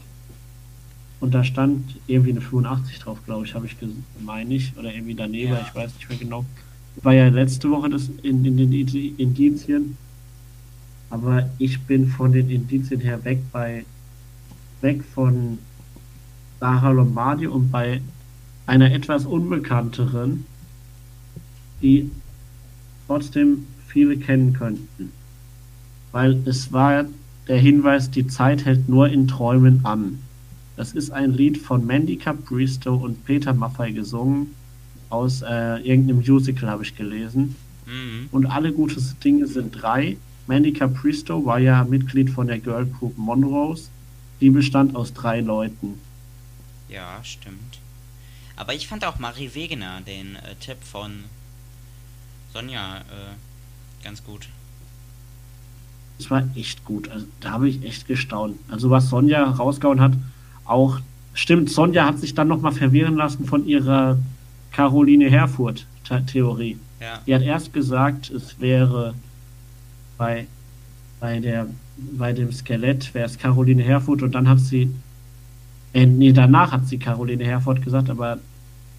Und 1.18 1.33
da 1.33 1.44
stand 1.44 1.96
irgendwie 2.07 2.33
eine 2.33 2.42
85 2.42 2.98
drauf, 2.98 3.24
glaube 3.24 3.46
ich, 3.46 3.55
habe 3.55 3.64
ich 3.64 3.74
meine 4.22 4.53
ich. 4.53 4.76
Oder 4.76 4.92
irgendwie 4.92 5.14
daneben, 5.14 5.55
Ja. 5.55 5.64
ich 5.66 5.74
weiß 5.74 5.94
nicht 5.94 6.11
mehr 6.11 6.18
genau. 6.18 6.44
War 7.03 7.14
ja 7.14 7.29
letzte 7.29 7.70
Woche 7.70 7.88
das 7.88 8.11
in, 8.22 8.44
in 8.44 8.59
den 8.59 8.70
Indi- 8.70 9.14
Indizien. 9.16 9.96
Aber 11.09 11.48
ich 11.59 11.81
bin 11.87 12.09
von 12.09 12.33
den 12.33 12.50
Indizien 12.50 13.00
her 13.00 13.24
weg 13.24 13.38
bei 13.50 13.87
weg 14.83 15.03
von 15.14 15.57
Sarah 16.61 16.90
Lombardi 16.90 17.46
und 17.46 17.70
bei 17.70 18.03
einer 18.66 18.92
etwas 18.92 19.24
unbekannteren, 19.24 20.44
die 21.81 22.11
trotzdem 23.07 23.64
viele 23.88 24.18
kennen 24.18 24.53
könnten. 24.53 25.12
Weil 26.12 26.40
es 26.46 26.73
war 26.73 27.07
der 27.49 27.59
Hinweis, 27.59 28.11
die 28.11 28.27
Zeit 28.27 28.64
hält 28.64 28.88
nur 28.88 29.09
in 29.09 29.27
Träumen 29.27 29.85
an. 29.85 30.18
Das 30.77 30.92
ist 30.92 31.11
ein 31.11 31.33
Lied 31.33 31.59
von 31.59 31.87
Mandy 31.87 32.16
Capristo 32.16 32.94
und 32.94 33.25
Peter 33.25 33.53
Maffay 33.53 33.92
gesungen. 33.92 34.55
Aus 35.09 35.42
äh, 35.42 35.77
irgendeinem 35.83 36.18
Musical 36.18 36.70
habe 36.70 36.85
ich 36.85 36.96
gelesen. 36.96 37.57
Mhm. 37.87 38.29
Und 38.31 38.46
alle 38.46 38.73
gute 38.73 39.01
Dinge 39.23 39.46
sind 39.46 39.73
drei. 39.73 40.16
Mandy 40.46 40.73
Capristo 40.73 41.44
war 41.44 41.59
ja 41.59 41.85
Mitglied 41.85 42.31
von 42.31 42.46
der 42.46 42.61
Girl 42.61 42.87
Group 42.87 43.18
Monrose. 43.18 43.88
Die 44.40 44.51
bestand 44.51 44.96
aus 44.96 45.12
drei 45.12 45.40
Leuten. 45.40 46.01
Ja, 46.88 47.20
stimmt. 47.23 47.81
Aber 48.57 48.75
ich 48.75 48.88
fand 48.88 49.05
auch 49.05 49.18
Marie 49.18 49.51
Wegener, 49.55 50.01
den 50.03 50.37
äh, 50.37 50.55
Tipp 50.61 50.79
von 50.83 51.25
Sonja, 52.53 52.99
äh, 52.99 54.05
ganz 54.05 54.25
gut. 54.25 54.49
Das 56.20 56.30
war 56.30 56.44
echt 56.54 56.85
gut. 56.85 57.09
Also, 57.09 57.24
da 57.40 57.52
habe 57.52 57.66
ich 57.66 57.83
echt 57.83 58.06
gestaunt. 58.06 58.59
Also 58.68 58.90
was 58.90 59.09
Sonja 59.09 59.42
rausgehauen 59.42 60.02
hat, 60.02 60.12
auch 60.66 61.00
stimmt, 61.33 61.70
Sonja 61.70 62.04
hat 62.04 62.18
sich 62.18 62.35
dann 62.35 62.46
nochmal 62.46 62.72
verwirren 62.72 63.16
lassen 63.16 63.46
von 63.46 63.66
ihrer 63.66 64.18
Caroline 64.70 65.30
Herfurth-Theorie. 65.30 66.76
Ja. 67.00 67.20
Die 67.26 67.35
hat 67.35 67.40
erst 67.40 67.72
gesagt, 67.72 68.28
es 68.28 68.61
wäre 68.61 69.14
bei, 70.18 70.46
bei, 71.20 71.40
der, 71.40 71.68
bei 71.96 72.35
dem 72.35 72.52
Skelett 72.52 73.14
wäre 73.14 73.24
es 73.24 73.38
Caroline 73.38 73.83
Herfurth 73.83 74.22
und 74.22 74.35
dann 74.35 74.46
hat 74.46 74.61
sie, 74.61 74.94
äh, 75.94 76.04
nee, 76.04 76.35
danach 76.35 76.72
hat 76.72 76.87
sie 76.87 76.98
Caroline 76.98 77.44
Herfurth 77.44 77.80
gesagt, 77.80 78.11
aber 78.11 78.38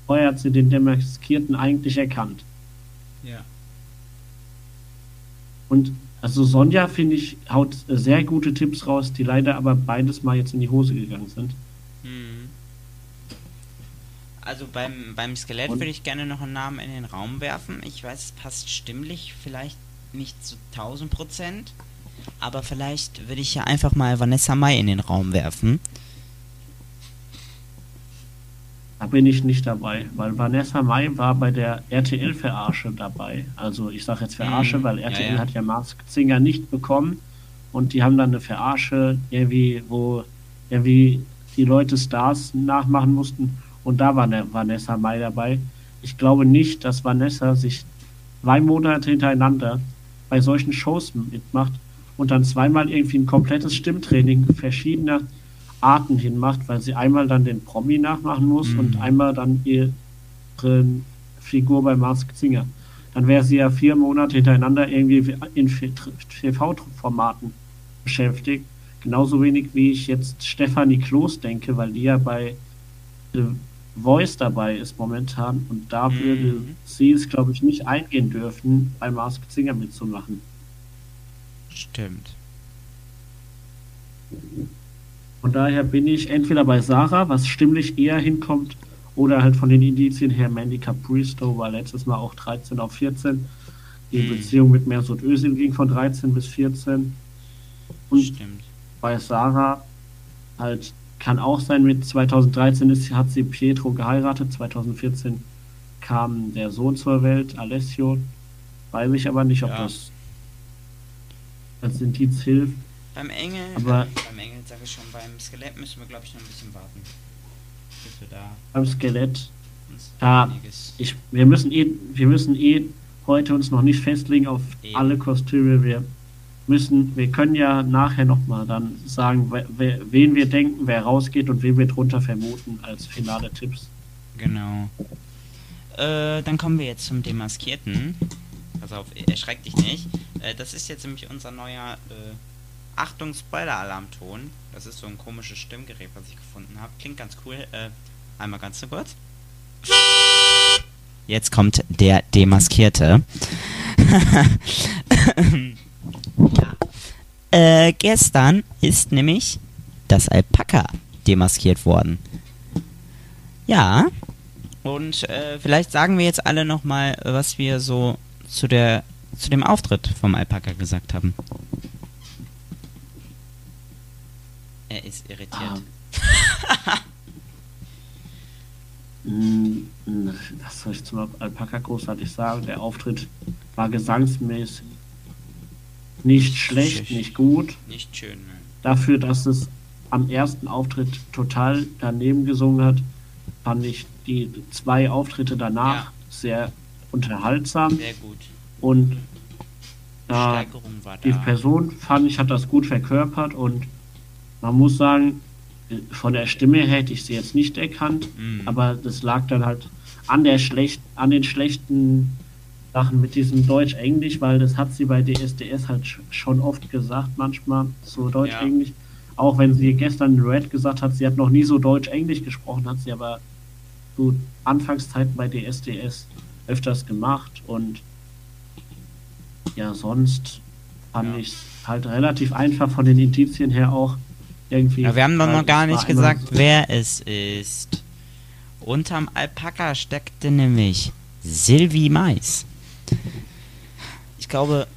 vorher 0.08 0.30
hat 0.30 0.40
sie 0.40 0.50
den 0.50 0.72
Demaskierten 0.72 1.54
eigentlich 1.54 2.00
erkannt. 2.00 2.44
Ja. 3.24 3.42
Und 5.70 5.92
also 6.22 6.44
Sonja, 6.44 6.88
finde 6.88 7.16
ich, 7.16 7.38
haut 7.50 7.76
sehr 7.88 8.24
gute 8.24 8.54
Tipps 8.54 8.86
raus, 8.86 9.12
die 9.12 9.24
leider 9.24 9.56
aber 9.56 9.76
beides 9.76 10.22
mal 10.22 10.38
jetzt 10.38 10.54
in 10.54 10.60
die 10.60 10.70
Hose 10.70 10.94
gegangen 10.94 11.30
sind. 11.30 11.52
Mhm. 12.04 12.50
Also 14.42 14.68
beim, 14.72 15.14
beim 15.16 15.36
Skelett 15.36 15.70
würde 15.70 15.86
ich 15.86 16.04
gerne 16.04 16.26
noch 16.26 16.42
einen 16.42 16.54
Namen 16.54 16.80
in 16.80 16.92
den 16.92 17.06
Raum 17.06 17.42
werfen. 17.42 17.82
Ich 17.86 18.04
weiß, 18.04 18.26
es 18.26 18.32
passt 18.32 18.70
stimmlich 18.70 19.34
vielleicht 19.42 19.78
nicht 20.14 20.46
zu 20.46 20.56
1000 20.74 21.12
Prozent, 21.12 21.74
aber 22.40 22.64
vielleicht 22.64 23.28
würde 23.28 23.42
ich 23.42 23.56
ja 23.56 23.64
einfach 23.64 23.96
mal 23.96 24.20
Vanessa 24.20 24.56
Mai 24.56 24.78
in 24.78 24.88
den 24.88 25.00
Raum 25.00 25.34
werfen. 25.34 25.80
Da 29.02 29.08
bin 29.08 29.26
ich 29.26 29.44
nicht 29.44 29.66
dabei, 29.66 30.06
weil 30.16 30.38
Vanessa 30.38 30.84
Mai 30.84 31.10
war 31.16 31.34
bei 31.34 31.50
der 31.50 31.82
RTL-Verarsche 31.90 32.92
dabei. 32.96 33.46
Also 33.56 33.90
ich 33.90 34.06
sage 34.06 34.22
jetzt 34.22 34.36
Verarsche, 34.36 34.78
Mhm, 34.78 34.84
weil 34.84 35.00
ja, 35.00 35.08
RTL 35.08 35.34
ja. 35.34 35.40
hat 35.40 35.50
ja 35.56 35.64
Masked 35.64 36.08
Singer 36.08 36.40
nicht 36.40 36.70
bekommen 36.70 37.18
und 37.72 37.94
die 37.94 38.04
haben 38.04 38.16
dann 38.16 38.30
eine 38.30 38.40
Verarsche 38.40 39.18
irgendwie, 39.32 39.82
wo 39.90 40.24
irgendwie 40.70 41.24
die 41.58 41.66
Leute 41.66 41.98
Stars 41.98 42.54
nachmachen 42.54 43.16
mussten. 43.16 43.58
Und 43.84 44.00
da 44.00 44.16
war 44.16 44.28
ne, 44.28 44.46
Vanessa 44.52 44.96
Mai 44.98 45.18
dabei. 45.18 45.58
Ich 46.04 46.20
glaube 46.20 46.46
nicht, 46.46 46.86
dass 46.86 47.04
Vanessa 47.04 47.56
sich 47.56 47.84
zwei 48.44 48.62
Monate 48.62 49.10
hintereinander 49.10 49.80
bei 50.30 50.42
solchen 50.42 50.74
Shows 50.74 51.14
mitmacht 51.16 51.74
und 52.18 52.30
dann 52.30 52.44
zweimal 52.44 52.88
irgendwie 52.88 53.18
ein 53.18 53.26
komplettes 53.26 53.74
Stimmtraining 53.74 54.46
verschiedener 54.54 55.22
Arten 55.82 56.18
hinmacht, 56.18 56.62
weil 56.68 56.80
sie 56.80 56.94
einmal 56.94 57.28
dann 57.28 57.44
den 57.44 57.64
Promi 57.64 57.98
nachmachen 57.98 58.46
muss 58.46 58.70
mhm. 58.70 58.80
und 58.80 59.02
einmal 59.02 59.34
dann 59.34 59.62
ihre 59.66 60.86
Figur 61.40 61.84
bei 61.84 61.96
Masked 61.96 62.38
Singer. 62.38 62.66
Dann 63.14 63.28
wäre 63.28 63.44
sie 63.44 63.58
ja 63.58 63.70
vier 63.70 63.96
Monate 63.96 64.36
hintereinander 64.36 64.88
irgendwie 64.88 65.36
in 65.54 65.68
TV-Formaten 65.68 67.54
beschäftigt. 68.04 68.66
Genauso 69.02 69.42
wenig 69.42 69.70
wie 69.74 69.92
ich 69.92 70.08
jetzt 70.08 70.46
Stefanie 70.46 71.00
Kloß 71.00 71.40
denke, 71.40 71.76
weil 71.76 71.92
die 71.92 72.04
ja 72.04 72.18
bei 72.18 72.56
The 73.34 73.46
Voice 73.96 74.38
dabei 74.38 74.78
ist 74.78 74.98
momentan 74.98 75.66
und 75.70 75.92
da 75.92 76.10
mhm. 76.10 76.20
würde 76.20 76.54
sie 76.86 77.12
es, 77.12 77.28
glaube 77.28 77.52
ich, 77.52 77.62
nicht 77.62 77.88
eingehen 77.88 78.30
dürfen, 78.30 78.96
bei 79.00 79.12
Masked 79.12 79.52
Singer 79.52 79.74
mitzumachen. 79.74 80.42
Stimmt. 81.70 82.36
Von 85.42 85.52
daher 85.52 85.84
bin 85.84 86.08
ich 86.08 86.30
entweder 86.30 86.64
bei 86.64 86.82
Sarah, 86.82 87.28
was 87.28 87.48
stimmlich 87.48 87.98
eher 87.98 88.20
hinkommt, 88.20 88.78
oder 89.16 89.44
halt 89.44 89.56
von 89.56 89.70
den 89.70 89.82
Indizien 89.82 90.32
her 90.32 90.50
Mandy 90.50 90.78
Capristo 90.78 91.58
war 91.58 91.70
letztes 91.70 92.06
Mal 92.06 92.16
auch 92.16 92.34
13 92.36 92.80
auf 92.80 92.94
14. 92.94 93.46
Die 94.12 94.22
hm. 94.22 94.30
Beziehung 94.30 94.72
mit 94.72 94.88
Mersut 94.88 95.22
Özil 95.22 95.56
ging 95.56 95.74
von 95.74 95.88
13 95.88 96.34
bis 96.34 96.48
14. 96.48 97.14
Und 98.10 98.22
Stimmt. 98.22 98.62
bei 99.02 99.18
Sarah 99.18 99.84
halt 100.58 100.94
kann 101.20 101.40
auch 101.40 101.60
sein, 101.60 101.84
mit 101.84 102.04
2013 102.04 102.90
ist, 102.90 103.12
hat 103.12 103.30
sie 103.30 103.44
Pietro 103.44 103.92
geheiratet, 103.92 104.52
2014 104.54 105.44
kam 106.02 106.54
der 106.56 106.72
Sohn 106.72 106.96
zur 106.96 107.22
Welt, 107.22 107.60
Alessio. 107.60 108.18
Weiß 108.92 109.12
ich 109.14 109.28
aber 109.28 109.44
nicht, 109.44 109.64
ob 109.64 109.70
ja. 109.70 109.84
das 109.84 110.12
als 111.82 112.02
Indiz 112.02 112.42
hilft. 112.42 112.74
Beim 113.14 113.30
Engel, 113.30 113.66
aber 113.76 114.08
beim 114.30 114.40
Engel 114.40 114.62
sage 114.66 114.82
ich 114.84 114.92
schon, 114.92 115.04
beim 115.12 115.40
Skelett 115.40 115.78
müssen 115.78 116.00
wir 116.00 116.08
glaube 116.08 116.26
ich 116.26 116.34
noch 116.34 116.42
ein 116.42 116.48
bisschen 116.48 116.74
warten. 116.74 117.02
Bis 118.04 118.22
wir 118.22 118.28
da 118.30 118.52
beim 118.74 118.86
Skelett. 118.86 119.50
Ja, 120.22 120.52
ich, 120.98 121.16
wir 121.32 121.46
müssen 121.46 121.72
eh, 121.72 121.88
wir 122.14 122.28
müssen 122.28 122.56
eh 122.56 122.86
heute 123.28 123.54
uns 123.54 123.72
noch 123.72 123.82
nicht 123.82 124.00
festlegen 124.00 124.48
auf 124.48 124.62
Eben. 124.84 124.96
alle 124.96 125.18
Kostüme. 125.18 125.84
Wir 125.84 126.04
müssen, 126.68 127.16
wir 127.16 127.30
können 127.30 127.56
ja 127.56 127.84
nachher 127.84 128.26
nochmal 128.26 128.66
dann 128.66 128.98
sagen, 129.06 129.52
wer, 129.78 130.00
wen 130.12 130.36
wir 130.36 130.46
denken, 130.46 130.88
wer 130.88 131.04
rausgeht 131.04 131.50
und 131.50 131.62
wen 131.62 131.78
wir 131.78 131.88
drunter 131.88 132.22
vermuten 132.22 132.80
als 132.82 133.06
finale 133.06 133.52
Tipps. 133.52 133.88
Genau. 134.38 134.90
Äh, 135.98 136.42
dann 136.44 136.58
kommen 136.58 136.80
wir 136.80 136.86
jetzt 136.86 137.06
zum 137.06 137.22
Demaskierten. 137.22 138.16
Pass 138.80 138.94
auf, 138.94 139.08
erschreck 139.28 139.62
dich 139.64 139.76
nicht. 139.76 140.08
Äh, 140.42 140.56
das 140.56 140.74
ist 140.74 140.88
jetzt 140.88 141.04
nämlich 141.04 141.30
unser 141.30 141.52
neuer 141.52 141.98
äh, 142.10 142.14
Achtung, 142.96 143.34
Spoiler-Alarmton. 143.34 144.52
Das 144.74 144.86
ist 144.86 145.00
so 145.00 145.08
ein 145.08 145.18
komisches 145.18 145.58
Stimmgerät, 145.58 146.10
was 146.14 146.24
ich 146.30 146.36
gefunden 146.36 146.78
habe. 146.80 146.92
Klingt 147.00 147.18
ganz 147.18 147.38
cool. 147.46 147.56
Äh, 147.72 147.90
einmal 148.38 148.60
ganz 148.60 148.86
kurz. 148.90 149.16
Jetzt 151.28 151.52
kommt 151.52 151.84
der 151.90 152.24
Demaskierte. 152.34 153.22
ja. 156.38 156.76
Äh, 157.52 157.94
gestern 157.94 158.64
ist 158.82 159.12
nämlich 159.12 159.60
das 160.08 160.30
Alpaka 160.30 160.86
demaskiert 161.28 161.86
worden. 161.86 162.20
Ja. 163.68 164.08
Und 164.84 165.30
äh, 165.30 165.60
vielleicht 165.60 165.92
sagen 165.92 166.18
wir 166.18 166.26
jetzt 166.26 166.46
alle 166.46 166.66
nochmal, 166.66 167.16
was 167.24 167.58
wir 167.58 167.80
so 167.80 168.18
zu 168.48 168.68
der 168.68 169.04
zu 169.38 169.50
dem 169.50 169.64
Auftritt 169.64 170.10
vom 170.20 170.36
Alpaka 170.36 170.74
gesagt 170.74 171.14
haben. 171.14 171.34
Er 174.92 175.06
ist 175.06 175.30
irritiert. 175.30 175.82
Ah. 176.86 176.98
Was 179.24 180.82
soll 180.82 180.92
ich 180.92 181.04
zum 181.06 181.30
Alpaka 181.40 181.78
großartig 181.78 182.30
sagen? 182.30 182.66
Der 182.66 182.82
Auftritt 182.82 183.28
war 183.76 183.88
gesangsmäßig 183.88 184.84
nicht 186.24 186.58
schlecht, 186.58 187.10
nicht 187.10 187.34
gut. 187.34 187.74
Nicht 187.88 188.16
schön. 188.16 188.32
Ne? 188.32 188.54
Dafür, 188.82 189.18
dass 189.18 189.46
es 189.46 189.70
am 190.10 190.30
ersten 190.30 190.68
Auftritt 190.68 191.20
total 191.32 191.88
daneben 192.00 192.46
gesungen 192.46 192.84
hat, 192.84 192.98
fand 193.64 193.86
ich 193.86 194.06
die 194.28 194.52
zwei 194.72 195.10
Auftritte 195.10 195.56
danach 195.56 196.06
ja. 196.06 196.12
sehr 196.30 196.72
unterhaltsam. 197.14 197.96
Sehr 197.96 198.14
gut. 198.16 198.38
Und 198.82 199.18
äh, 200.28 200.66
die 201.24 201.32
Person 201.32 201.92
fand 201.92 202.28
ich 202.28 202.40
hat 202.40 202.50
das 202.50 202.68
gut 202.68 202.88
verkörpert 202.88 203.54
und 203.54 203.86
man 204.62 204.76
muss 204.76 204.98
sagen, 204.98 205.42
von 206.12 206.34
der 206.34 206.46
Stimme 206.46 206.78
her 206.78 206.88
hätte 206.88 207.14
ich 207.14 207.26
sie 207.26 207.34
jetzt 207.34 207.56
nicht 207.56 207.78
erkannt, 207.78 208.28
mhm. 208.38 208.62
aber 208.66 208.96
das 208.96 209.24
lag 209.24 209.48
dann 209.48 209.66
halt 209.66 209.90
an 210.28 210.44
der 210.44 210.58
schlecht, 210.58 211.02
an 211.16 211.32
den 211.32 211.44
schlechten 211.44 212.38
Sachen 212.94 213.22
mit 213.22 213.36
diesem 213.36 213.66
Deutsch-Englisch, 213.66 214.42
weil 214.42 214.60
das 214.60 214.78
hat 214.78 214.94
sie 214.94 215.06
bei 215.06 215.22
DSDS 215.22 215.88
halt 215.88 216.04
schon 216.30 216.60
oft 216.60 216.90
gesagt, 216.90 217.30
manchmal 217.38 217.88
so 218.04 218.30
Deutsch-Englisch. 218.30 218.90
Ja. 218.90 218.96
Auch 219.38 219.58
wenn 219.58 219.74
sie 219.74 219.94
gestern 219.94 220.38
in 220.38 220.42
Red 220.42 220.70
gesagt 220.70 221.02
hat, 221.02 221.16
sie 221.16 221.26
hat 221.26 221.38
noch 221.38 221.50
nie 221.50 221.64
so 221.64 221.78
Deutsch-Englisch 221.78 222.44
gesprochen, 222.44 222.88
hat 222.88 223.00
sie 223.00 223.12
aber 223.12 223.40
so 224.18 224.34
Anfangszeiten 224.66 225.36
bei 225.36 225.48
DSDS 225.48 226.28
öfters 226.68 227.06
gemacht 227.06 227.62
und 227.66 228.02
ja, 229.76 229.94
sonst 229.94 230.60
fand 231.14 231.34
ja. 231.34 231.40
ich 231.40 231.56
halt 231.86 232.06
relativ 232.06 232.54
einfach 232.54 232.90
von 232.90 233.06
den 233.06 233.18
Indizien 233.18 233.72
her 233.72 233.92
auch 233.92 234.18
irgendwie. 234.72 235.02
Ja, 235.02 235.16
wir 235.16 235.24
haben 235.24 235.38
doch 235.38 235.48
noch 235.48 235.66
gar 235.66 235.86
nicht 235.86 236.08
gesagt, 236.08 236.50
wer 236.52 236.90
es 236.90 237.22
ist. 237.22 238.04
Unterm 238.80 239.30
Alpaka 239.34 239.94
steckte 239.94 240.50
nämlich 240.50 241.12
Sylvie 241.44 242.10
Mais. 242.10 242.66
Ich 244.40 244.48
glaube, 244.50 244.88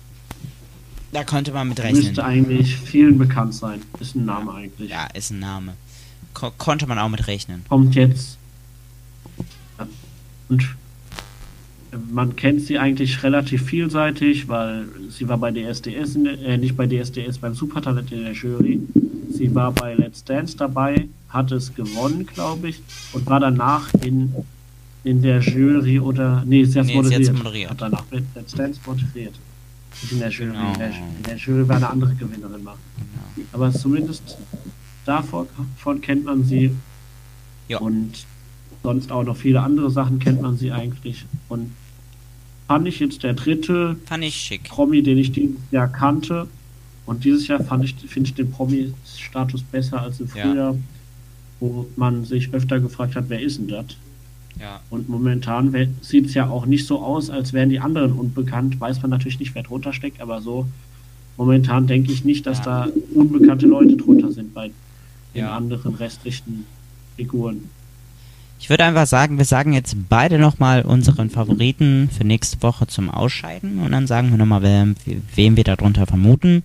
da 1.13 1.23
konnte 1.23 1.53
man 1.53 1.69
mit 1.69 1.81
rechnen. 1.81 2.03
Müsste 2.03 2.25
eigentlich 2.25 2.77
vielen 2.77 3.19
bekannt 3.19 3.55
sein. 3.55 3.83
Ist 4.01 4.17
ein 4.17 4.25
Name 4.25 4.53
eigentlich. 4.53 4.91
Ja, 4.91 5.07
ist 5.15 5.31
ein 5.31 5.39
Name. 5.41 5.75
Ko 6.33 6.51
konnte 6.57 6.87
man 6.87 6.99
auch 6.99 7.09
mit 7.09 7.27
rechnen. 7.27 7.65
Kommt 7.69 7.95
jetzt. 7.95 8.39
Und 10.49 10.77
man 12.11 12.37
kennt 12.37 12.63
sie 12.63 12.79
eigentlich 12.79 13.23
relativ 13.23 13.65
vielseitig, 13.65 14.49
weil 14.49 14.87
sie 15.09 15.29
war 15.29 15.39
bei 15.39 15.53
DSDS, 15.53 16.17
äh, 16.17 16.59
nicht 16.59 16.77
bei 16.77 16.87
DSDS, 16.87 17.39
beim 17.39 17.55
Supertalent 17.55 18.11
in 18.13 18.25
der 18.25 18.33
Jury. 18.33 18.81
Sie 19.35 19.53
war 19.55 19.73
bei 19.73 19.95
Let's 19.95 20.23
Dance 20.23 20.57
dabei, 20.57 21.09
hat 21.29 21.51
es 21.51 21.75
gewonnen, 21.75 22.25
glaube 22.27 22.69
ich, 22.69 22.81
und 23.13 23.27
war 23.27 23.41
danach 23.41 23.93
in, 23.95 24.33
in 25.03 25.23
der 25.23 25.41
Jury 25.41 25.99
oder, 25.99 26.45
nee, 26.47 26.65
sie 26.65 26.79
hat 26.79 26.87
nee, 26.87 26.95
moderiert. 26.95 27.25
Sie 27.25 27.33
moderiert. 27.33 27.71
Hat 27.71 27.81
danach 27.81 28.05
Let's 28.11 28.53
Dance 28.53 28.81
moderiert. 28.87 29.35
Nicht 30.03 30.13
in 30.13 30.19
der 30.21 30.31
Jury. 30.31 30.53
Genau. 30.53 30.73
In, 30.73 30.79
der, 30.79 30.89
in, 30.89 31.23
der, 31.27 31.37
Jury 31.37 31.69
war 31.69 31.77
eine 31.77 31.91
andere 31.91 32.15
Gewinnerin 32.15 32.63
machen. 32.63 32.79
Genau. 32.97 33.49
Aber 33.53 33.73
zumindest 33.73 34.39
davon 35.05 35.49
kennt 36.01 36.25
man 36.25 36.45
sie. 36.45 36.71
Ja. 37.69 37.79
Und 37.79 38.27
sonst 38.83 39.11
auch 39.11 39.25
noch 39.25 39.37
viele 39.37 39.63
andere 39.63 39.91
Sachen 39.91 40.21
kennt 40.21 40.43
man 40.43 40.57
sie 40.57 40.71
eigentlich. 40.71 41.25
Und 41.49 41.73
fand 42.69 42.87
ich 42.87 43.01
jetzt 43.01 43.23
der 43.25 43.35
dritte. 43.35 43.97
Promi, 44.69 45.03
den 45.03 45.19
ich 45.19 45.33
dieses 45.33 45.57
Jahr 45.73 45.89
kannte. 45.89 46.47
Und 47.07 47.25
dieses 47.25 47.49
Jahr 47.49 47.63
fand 47.63 47.85
ich, 47.85 47.95
finde 47.95 48.29
ich 48.29 48.35
den 48.35 48.51
Promi-Status 48.51 49.63
besser 49.63 50.01
als 50.01 50.21
im 50.21 50.29
Frühjahr, 50.29 50.73
ja. 50.73 50.79
wo 51.61 51.87
man 51.97 52.25
sich 52.25 52.53
öfter 52.53 52.81
gefragt 52.81 53.15
hat, 53.17 53.25
wer 53.29 53.41
ist 53.41 53.59
denn 53.59 53.69
das? 53.69 53.87
Ja. 54.59 54.81
Und 54.91 55.09
momentan 55.09 55.75
sieht 56.01 56.27
es 56.27 56.35
ja 56.35 56.49
auch 56.49 56.67
nicht 56.67 56.87
so 56.87 57.01
aus, 57.01 57.29
als 57.29 57.53
wären 57.53 57.69
die 57.69 57.81
anderen 57.81 58.13
unbekannt. 58.13 58.81
Weiß 58.81 59.03
man 59.03 59.11
natürlich 59.11 59.41
nicht, 59.41 59.55
wer 59.55 59.65
drunter 59.65 59.93
steckt, 59.93 60.21
aber 60.21 60.41
so 60.41 60.67
momentan 61.37 61.87
denke 61.87 62.13
ich 62.13 62.25
nicht, 62.25 62.47
dass 62.47 62.59
ja. 62.59 62.87
da 62.87 62.89
unbekannte 63.15 63.67
Leute 63.67 63.97
drunter 63.97 64.33
sind 64.33 64.55
bei 64.55 64.71
den 65.35 65.45
anderen 65.45 65.97
restlichen 65.97 66.65
Figuren. 67.17 67.69
Ich 68.61 68.71
würde 68.71 68.85
einfach 68.85 69.07
sagen, 69.07 69.37
wir 69.37 69.45
sagen 69.45 69.73
jetzt 69.73 69.97
beide 70.09 70.39
nochmal 70.39 70.83
unseren 70.83 71.29
Favoriten 71.29 72.09
für 72.09 72.25
nächste 72.25 72.63
Woche 72.63 72.87
zum 72.87 73.11
Ausscheiden 73.11 73.81
und 73.81 73.93
dann 73.93 74.07
sagen 74.07 74.31
wir 74.31 74.39
nochmal, 74.39 74.63
wem, 74.63 74.95
wem 75.35 75.57
wir 75.57 75.65
darunter 75.65 76.07
vermuten. 76.07 76.63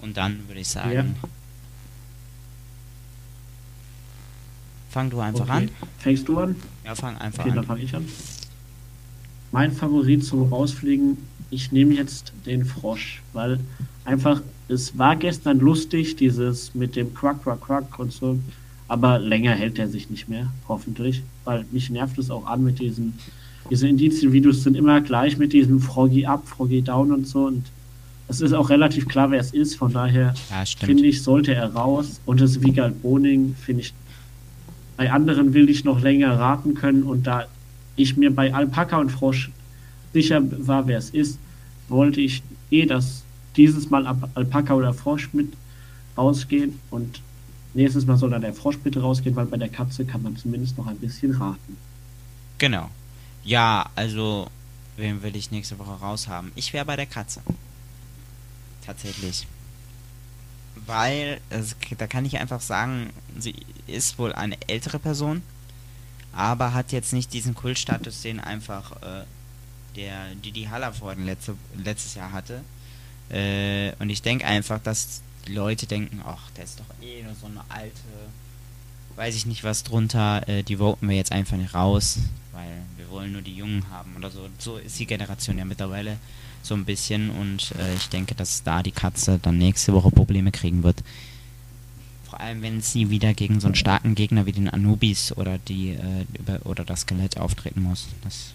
Und 0.00 0.16
dann 0.16 0.48
würde 0.48 0.60
ich 0.60 0.68
sagen, 0.68 0.92
ja. 0.92 1.04
fang 4.90 5.10
du 5.10 5.20
einfach 5.20 5.44
okay. 5.44 5.52
an. 5.52 5.70
Fängst 5.98 6.28
du 6.28 6.38
an? 6.38 6.56
Ja, 6.84 6.94
fang 6.94 7.16
einfach 7.18 7.40
okay, 7.44 7.50
an. 7.50 7.56
dann 7.56 7.64
fange 7.64 7.82
ich 7.82 7.94
an. 7.94 8.06
Mein 9.52 9.72
Favorit 9.72 10.24
zum 10.24 10.44
Rausfliegen, 10.52 11.18
ich 11.50 11.72
nehme 11.72 11.94
jetzt 11.94 12.32
den 12.46 12.64
Frosch, 12.64 13.22
weil 13.32 13.60
einfach, 14.04 14.42
es 14.68 14.96
war 14.96 15.16
gestern 15.16 15.58
lustig, 15.58 16.16
dieses 16.16 16.74
mit 16.74 16.96
dem 16.96 17.14
Quack, 17.14 17.42
Quack, 17.42 17.60
Quack 17.60 17.98
und 17.98 18.12
so, 18.12 18.38
Aber 18.90 19.20
länger 19.20 19.54
hält 19.54 19.78
er 19.78 19.88
sich 19.88 20.10
nicht 20.10 20.28
mehr, 20.28 20.52
hoffentlich. 20.66 21.22
Weil 21.44 21.64
mich 21.70 21.90
nervt 21.90 22.18
es 22.18 22.28
auch 22.28 22.46
an 22.46 22.64
mit 22.64 22.80
diesen, 22.80 23.16
diese 23.70 23.86
Indizienvideos 23.86 24.64
sind 24.64 24.76
immer 24.76 25.00
gleich 25.00 25.38
mit 25.38 25.52
diesem 25.52 25.80
Froggy 25.80 26.26
up, 26.26 26.48
Froggy 26.48 26.82
down 26.82 27.12
und 27.12 27.26
so. 27.26 27.46
Und 27.46 27.64
es 28.30 28.40
ist 28.40 28.52
auch 28.52 28.70
relativ 28.70 29.08
klar, 29.08 29.30
wer 29.30 29.40
es 29.40 29.50
ist. 29.52 29.74
Von 29.76 29.92
daher 29.92 30.34
Ja, 30.50 30.64
finde 30.64 31.04
ich, 31.06 31.22
sollte 31.22 31.54
er 31.54 31.72
raus. 31.74 32.20
Und 32.26 32.40
das 32.40 32.62
Wiegald 32.62 33.02
Boning 33.02 33.54
finde 33.60 33.82
ich, 33.82 33.92
bei 34.96 35.10
anderen 35.10 35.52
will 35.52 35.68
ich 35.68 35.84
noch 35.84 36.00
länger 36.00 36.38
raten 36.38 36.74
können. 36.74 37.02
Und 37.02 37.26
da 37.26 37.46
ich 37.96 38.16
mir 38.16 38.34
bei 38.34 38.54
Alpaka 38.54 38.98
und 38.98 39.10
Frosch 39.10 39.50
sicher 40.12 40.40
war, 40.66 40.86
wer 40.86 40.98
es 40.98 41.10
ist, 41.10 41.38
wollte 41.88 42.20
ich 42.20 42.42
eh, 42.70 42.86
dass 42.86 43.24
dieses 43.56 43.90
Mal 43.90 44.06
Al- 44.06 44.28
Alpaka 44.34 44.74
oder 44.74 44.94
Frosch 44.94 45.30
mit 45.32 45.52
rausgehen 46.16 46.78
und 46.90 47.20
nächstes 47.74 48.06
Mal 48.06 48.16
soll 48.16 48.30
dann 48.30 48.42
der 48.42 48.52
Frosch 48.54 48.78
bitte 48.78 49.00
rausgehen, 49.00 49.34
weil 49.36 49.46
bei 49.46 49.56
der 49.56 49.68
Katze 49.68 50.04
kann 50.04 50.22
man 50.22 50.36
zumindest 50.36 50.78
noch 50.78 50.86
ein 50.86 50.96
bisschen 50.98 51.32
raten. 51.32 51.76
Genau. 52.58 52.90
Ja, 53.44 53.86
also, 53.96 54.46
wen 54.96 55.22
will 55.22 55.34
ich 55.34 55.50
nächste 55.50 55.78
Woche 55.78 55.92
raushaben? 56.00 56.52
Ich 56.54 56.72
wäre 56.72 56.84
bei 56.84 56.96
der 56.96 57.06
Katze. 57.06 57.40
Tatsächlich. 58.90 59.46
Weil, 60.84 61.40
es, 61.50 61.76
da 61.96 62.08
kann 62.08 62.24
ich 62.24 62.38
einfach 62.38 62.60
sagen, 62.60 63.10
sie 63.38 63.54
ist 63.86 64.18
wohl 64.18 64.32
eine 64.32 64.56
ältere 64.66 64.98
Person, 64.98 65.42
aber 66.32 66.74
hat 66.74 66.90
jetzt 66.90 67.12
nicht 67.12 67.32
diesen 67.32 67.54
Kultstatus, 67.54 68.22
den 68.22 68.40
einfach 68.40 69.00
äh, 69.02 69.24
der 69.94 70.34
Didi 70.34 70.64
Hallervorden 70.64 71.24
letzte, 71.24 71.54
letztes 71.76 72.16
Jahr 72.16 72.32
hatte. 72.32 72.64
Äh, 73.30 73.92
und 74.00 74.10
ich 74.10 74.22
denke 74.22 74.44
einfach, 74.44 74.80
dass 74.80 75.22
die 75.46 75.52
Leute 75.52 75.86
denken, 75.86 76.20
ach, 76.26 76.50
der 76.56 76.64
ist 76.64 76.80
doch 76.80 77.00
eh 77.00 77.22
nur 77.22 77.36
so 77.40 77.46
eine 77.46 77.62
alte, 77.68 77.94
weiß 79.14 79.36
ich 79.36 79.46
nicht 79.46 79.62
was 79.62 79.84
drunter, 79.84 80.48
äh, 80.48 80.64
die 80.64 80.78
voten 80.78 81.08
wir 81.08 81.14
jetzt 81.14 81.30
einfach 81.30 81.56
nicht 81.56 81.74
raus, 81.74 82.18
weil 82.50 82.82
wir 82.96 83.08
wollen 83.08 83.30
nur 83.30 83.42
die 83.42 83.54
Jungen 83.54 83.88
haben 83.88 84.16
oder 84.16 84.32
so. 84.32 84.48
So 84.58 84.78
ist 84.78 84.98
die 84.98 85.06
Generation 85.06 85.58
ja 85.58 85.64
mittlerweile 85.64 86.18
so 86.62 86.74
ein 86.74 86.84
bisschen 86.84 87.30
und 87.30 87.72
äh, 87.78 87.94
ich 87.94 88.08
denke, 88.08 88.34
dass 88.34 88.62
da 88.62 88.82
die 88.82 88.92
Katze 88.92 89.38
dann 89.40 89.58
nächste 89.58 89.92
Woche 89.92 90.10
Probleme 90.10 90.52
kriegen 90.52 90.82
wird. 90.82 91.02
Vor 92.28 92.40
allem, 92.40 92.62
wenn 92.62 92.80
sie 92.80 93.10
wieder 93.10 93.34
gegen 93.34 93.60
so 93.60 93.66
einen 93.66 93.74
starken 93.74 94.14
Gegner 94.14 94.46
wie 94.46 94.52
den 94.52 94.68
Anubis 94.68 95.36
oder 95.36 95.58
die 95.58 95.90
äh, 95.90 96.24
über, 96.38 96.60
oder 96.64 96.84
das 96.84 97.00
Skelett 97.00 97.38
auftreten 97.38 97.82
muss. 97.82 98.08
Das 98.22 98.54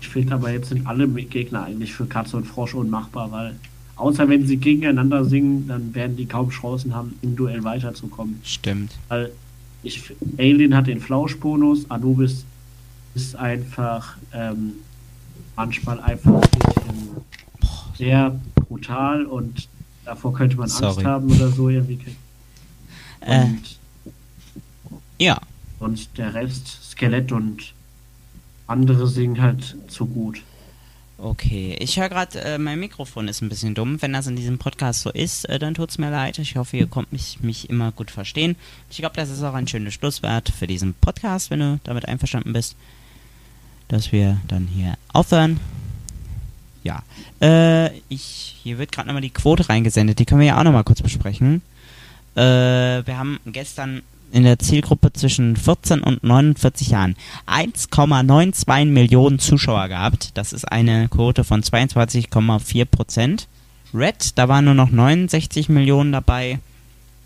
Ich 0.00 0.08
finde 0.08 0.34
aber 0.34 0.50
jetzt 0.50 0.70
sind 0.70 0.86
alle 0.86 1.06
Gegner 1.08 1.64
eigentlich 1.64 1.92
für 1.92 2.06
Katze 2.06 2.36
und 2.36 2.44
Frosch 2.44 2.74
unmachbar, 2.74 3.30
weil 3.30 3.56
außer 3.96 4.28
wenn 4.28 4.46
sie 4.46 4.56
gegeneinander 4.56 5.24
singen, 5.24 5.68
dann 5.68 5.94
werden 5.94 6.16
die 6.16 6.26
kaum 6.26 6.50
Chancen 6.50 6.94
haben, 6.94 7.14
im 7.22 7.36
Duell 7.36 7.62
weiterzukommen. 7.62 8.40
stimmt. 8.42 8.92
Weil 9.08 9.30
ich, 9.82 10.12
Alien 10.38 10.74
hat 10.74 10.86
den 10.88 11.00
Flauschbonus, 11.00 11.90
Anubis 11.90 12.44
ist 13.14 13.36
einfach 13.36 14.16
ähm, 14.32 14.72
manchmal 15.56 16.00
einfach 16.00 16.34
ein 16.34 16.40
bisschen 16.40 17.16
sehr 17.96 18.40
brutal 18.54 19.26
und 19.26 19.68
davor 20.04 20.32
könnte 20.32 20.56
man 20.56 20.68
Sorry. 20.68 20.86
Angst 20.94 21.04
haben 21.04 21.30
oder 21.32 21.48
so 21.48 21.68
irgendwie. 21.68 21.98
Äh, 23.20 23.42
Und, 23.44 23.78
ja, 25.18 25.38
und 25.78 26.16
der 26.18 26.34
Rest, 26.34 26.90
Skelett 26.90 27.32
und 27.32 27.74
andere 28.66 29.06
singen 29.06 29.40
halt 29.40 29.76
zu 29.88 30.06
gut. 30.06 30.42
Okay, 31.18 31.76
ich 31.78 32.00
höre 32.00 32.08
gerade, 32.08 32.40
äh, 32.40 32.56
mein 32.56 32.80
Mikrofon 32.80 33.28
ist 33.28 33.42
ein 33.42 33.50
bisschen 33.50 33.74
dumm. 33.74 34.00
Wenn 34.00 34.14
das 34.14 34.26
in 34.26 34.36
diesem 34.36 34.56
Podcast 34.56 35.02
so 35.02 35.10
ist, 35.10 35.44
äh, 35.50 35.58
dann 35.58 35.74
tut's 35.74 35.98
mir 35.98 36.10
leid. 36.10 36.38
Ich 36.38 36.56
hoffe, 36.56 36.78
ihr 36.78 36.86
könnt 36.86 37.12
mich, 37.12 37.40
mich 37.40 37.68
immer 37.68 37.92
gut 37.92 38.10
verstehen. 38.10 38.56
Ich 38.88 38.96
glaube, 38.98 39.16
das 39.16 39.28
ist 39.28 39.42
auch 39.42 39.52
ein 39.52 39.68
schönes 39.68 39.92
Schlusswort 39.92 40.48
für 40.48 40.66
diesen 40.66 40.94
Podcast, 40.94 41.50
wenn 41.50 41.60
du 41.60 41.80
damit 41.84 42.08
einverstanden 42.08 42.54
bist, 42.54 42.74
dass 43.90 44.12
wir 44.12 44.38
dann 44.48 44.66
hier 44.66 44.94
aufhören. 45.12 45.60
Ja, 46.82 47.02
äh, 47.42 47.90
ich, 48.08 48.56
hier 48.62 48.78
wird 48.78 48.92
gerade 48.92 49.08
nochmal 49.08 49.22
die 49.22 49.30
Quote 49.30 49.68
reingesendet. 49.68 50.18
Die 50.18 50.24
können 50.24 50.40
wir 50.40 50.48
ja 50.48 50.58
auch 50.58 50.64
nochmal 50.64 50.84
kurz 50.84 51.02
besprechen. 51.02 51.62
Äh, 52.34 52.40
wir 52.40 53.18
haben 53.18 53.38
gestern 53.46 54.02
in 54.32 54.44
der 54.44 54.58
Zielgruppe 54.58 55.12
zwischen 55.12 55.56
14 55.56 56.02
und 56.02 56.22
49 56.22 56.90
Jahren 56.90 57.16
1,92 57.46 58.86
Millionen 58.86 59.38
Zuschauer 59.38 59.88
gehabt. 59.88 60.30
Das 60.34 60.52
ist 60.52 60.70
eine 60.70 61.08
Quote 61.08 61.44
von 61.44 61.62
22,4 61.62 62.84
Prozent. 62.84 63.48
Red, 63.92 64.38
da 64.38 64.48
waren 64.48 64.66
nur 64.66 64.74
noch 64.74 64.90
69 64.90 65.68
Millionen 65.68 66.12
dabei, 66.12 66.60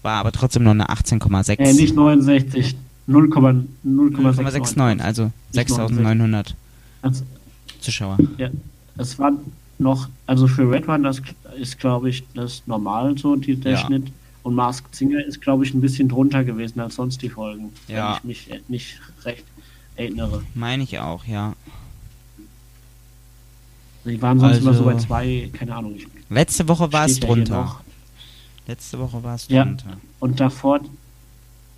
war 0.03 0.15
aber 0.15 0.33
trotzdem 0.33 0.63
nur 0.65 0.73
eine 0.73 0.89
18,6. 0.89 1.59
Äh, 1.59 1.73
nicht 1.75 1.95
69, 1.95 2.75
0,69. 3.09 3.67
0,69, 3.85 5.01
also 5.01 5.31
Nicht 5.53 5.69
6.900 5.69 6.55
Also, 7.03 7.25
Zuschauer. 7.81 8.19
ja, 8.39 8.49
es 8.97 9.19
war 9.19 9.33
noch, 9.79 10.09
also 10.27 10.47
für 10.47 10.71
Red 10.71 10.89
One, 10.89 11.03
das 11.03 11.21
ist, 11.61 11.79
glaube 11.79 12.09
ich, 12.11 12.25
das 12.35 12.63
normal 12.67 13.17
so, 13.19 13.37
die, 13.37 13.57
der 13.57 13.73
Ja. 13.73 13.79
Schnitt. 13.79 14.07
Und 14.43 14.55
Masked 14.55 14.95
Singer 14.95 15.25
ist, 15.25 15.41
glaube 15.41 15.65
ich, 15.65 15.73
ein 15.75 15.81
bisschen 15.81 16.09
drunter 16.09 16.45
gewesen 16.45 16.79
als 16.81 16.97
sonst 16.97 17.23
die 17.23 17.31
Folgen. 17.31 17.73
Ja. 17.89 18.19
Wenn 18.23 18.31
ich 18.31 18.47
mich 18.49 18.57
äh, 18.57 18.61
nicht 18.69 19.01
recht 19.25 19.45
erinnere. 19.97 20.43
Meine 20.55 20.83
ich 20.83 20.99
auch, 20.99 21.25
ja. 21.25 21.55
Die 24.05 24.21
waren 24.21 24.39
sonst 24.39 24.59
immer 24.59 24.75
so 24.75 24.85
bei 24.85 24.93
Also- 24.95 25.07
zwei, 25.07 25.51
keine 25.53 25.75
Ahnung. 25.75 25.95
Ich, 25.97 26.07
Letzte 26.29 26.69
Woche 26.69 26.93
war 26.93 27.07
es 27.07 27.19
ja 27.21 27.27
drunter. 27.27 27.81
Letzte 28.67 28.99
Woche 28.99 29.23
war 29.23 29.35
es 29.35 29.49
Ja. 29.49 29.65
drunter. 29.65 29.97
Und 30.21 30.41
davor, 30.41 30.81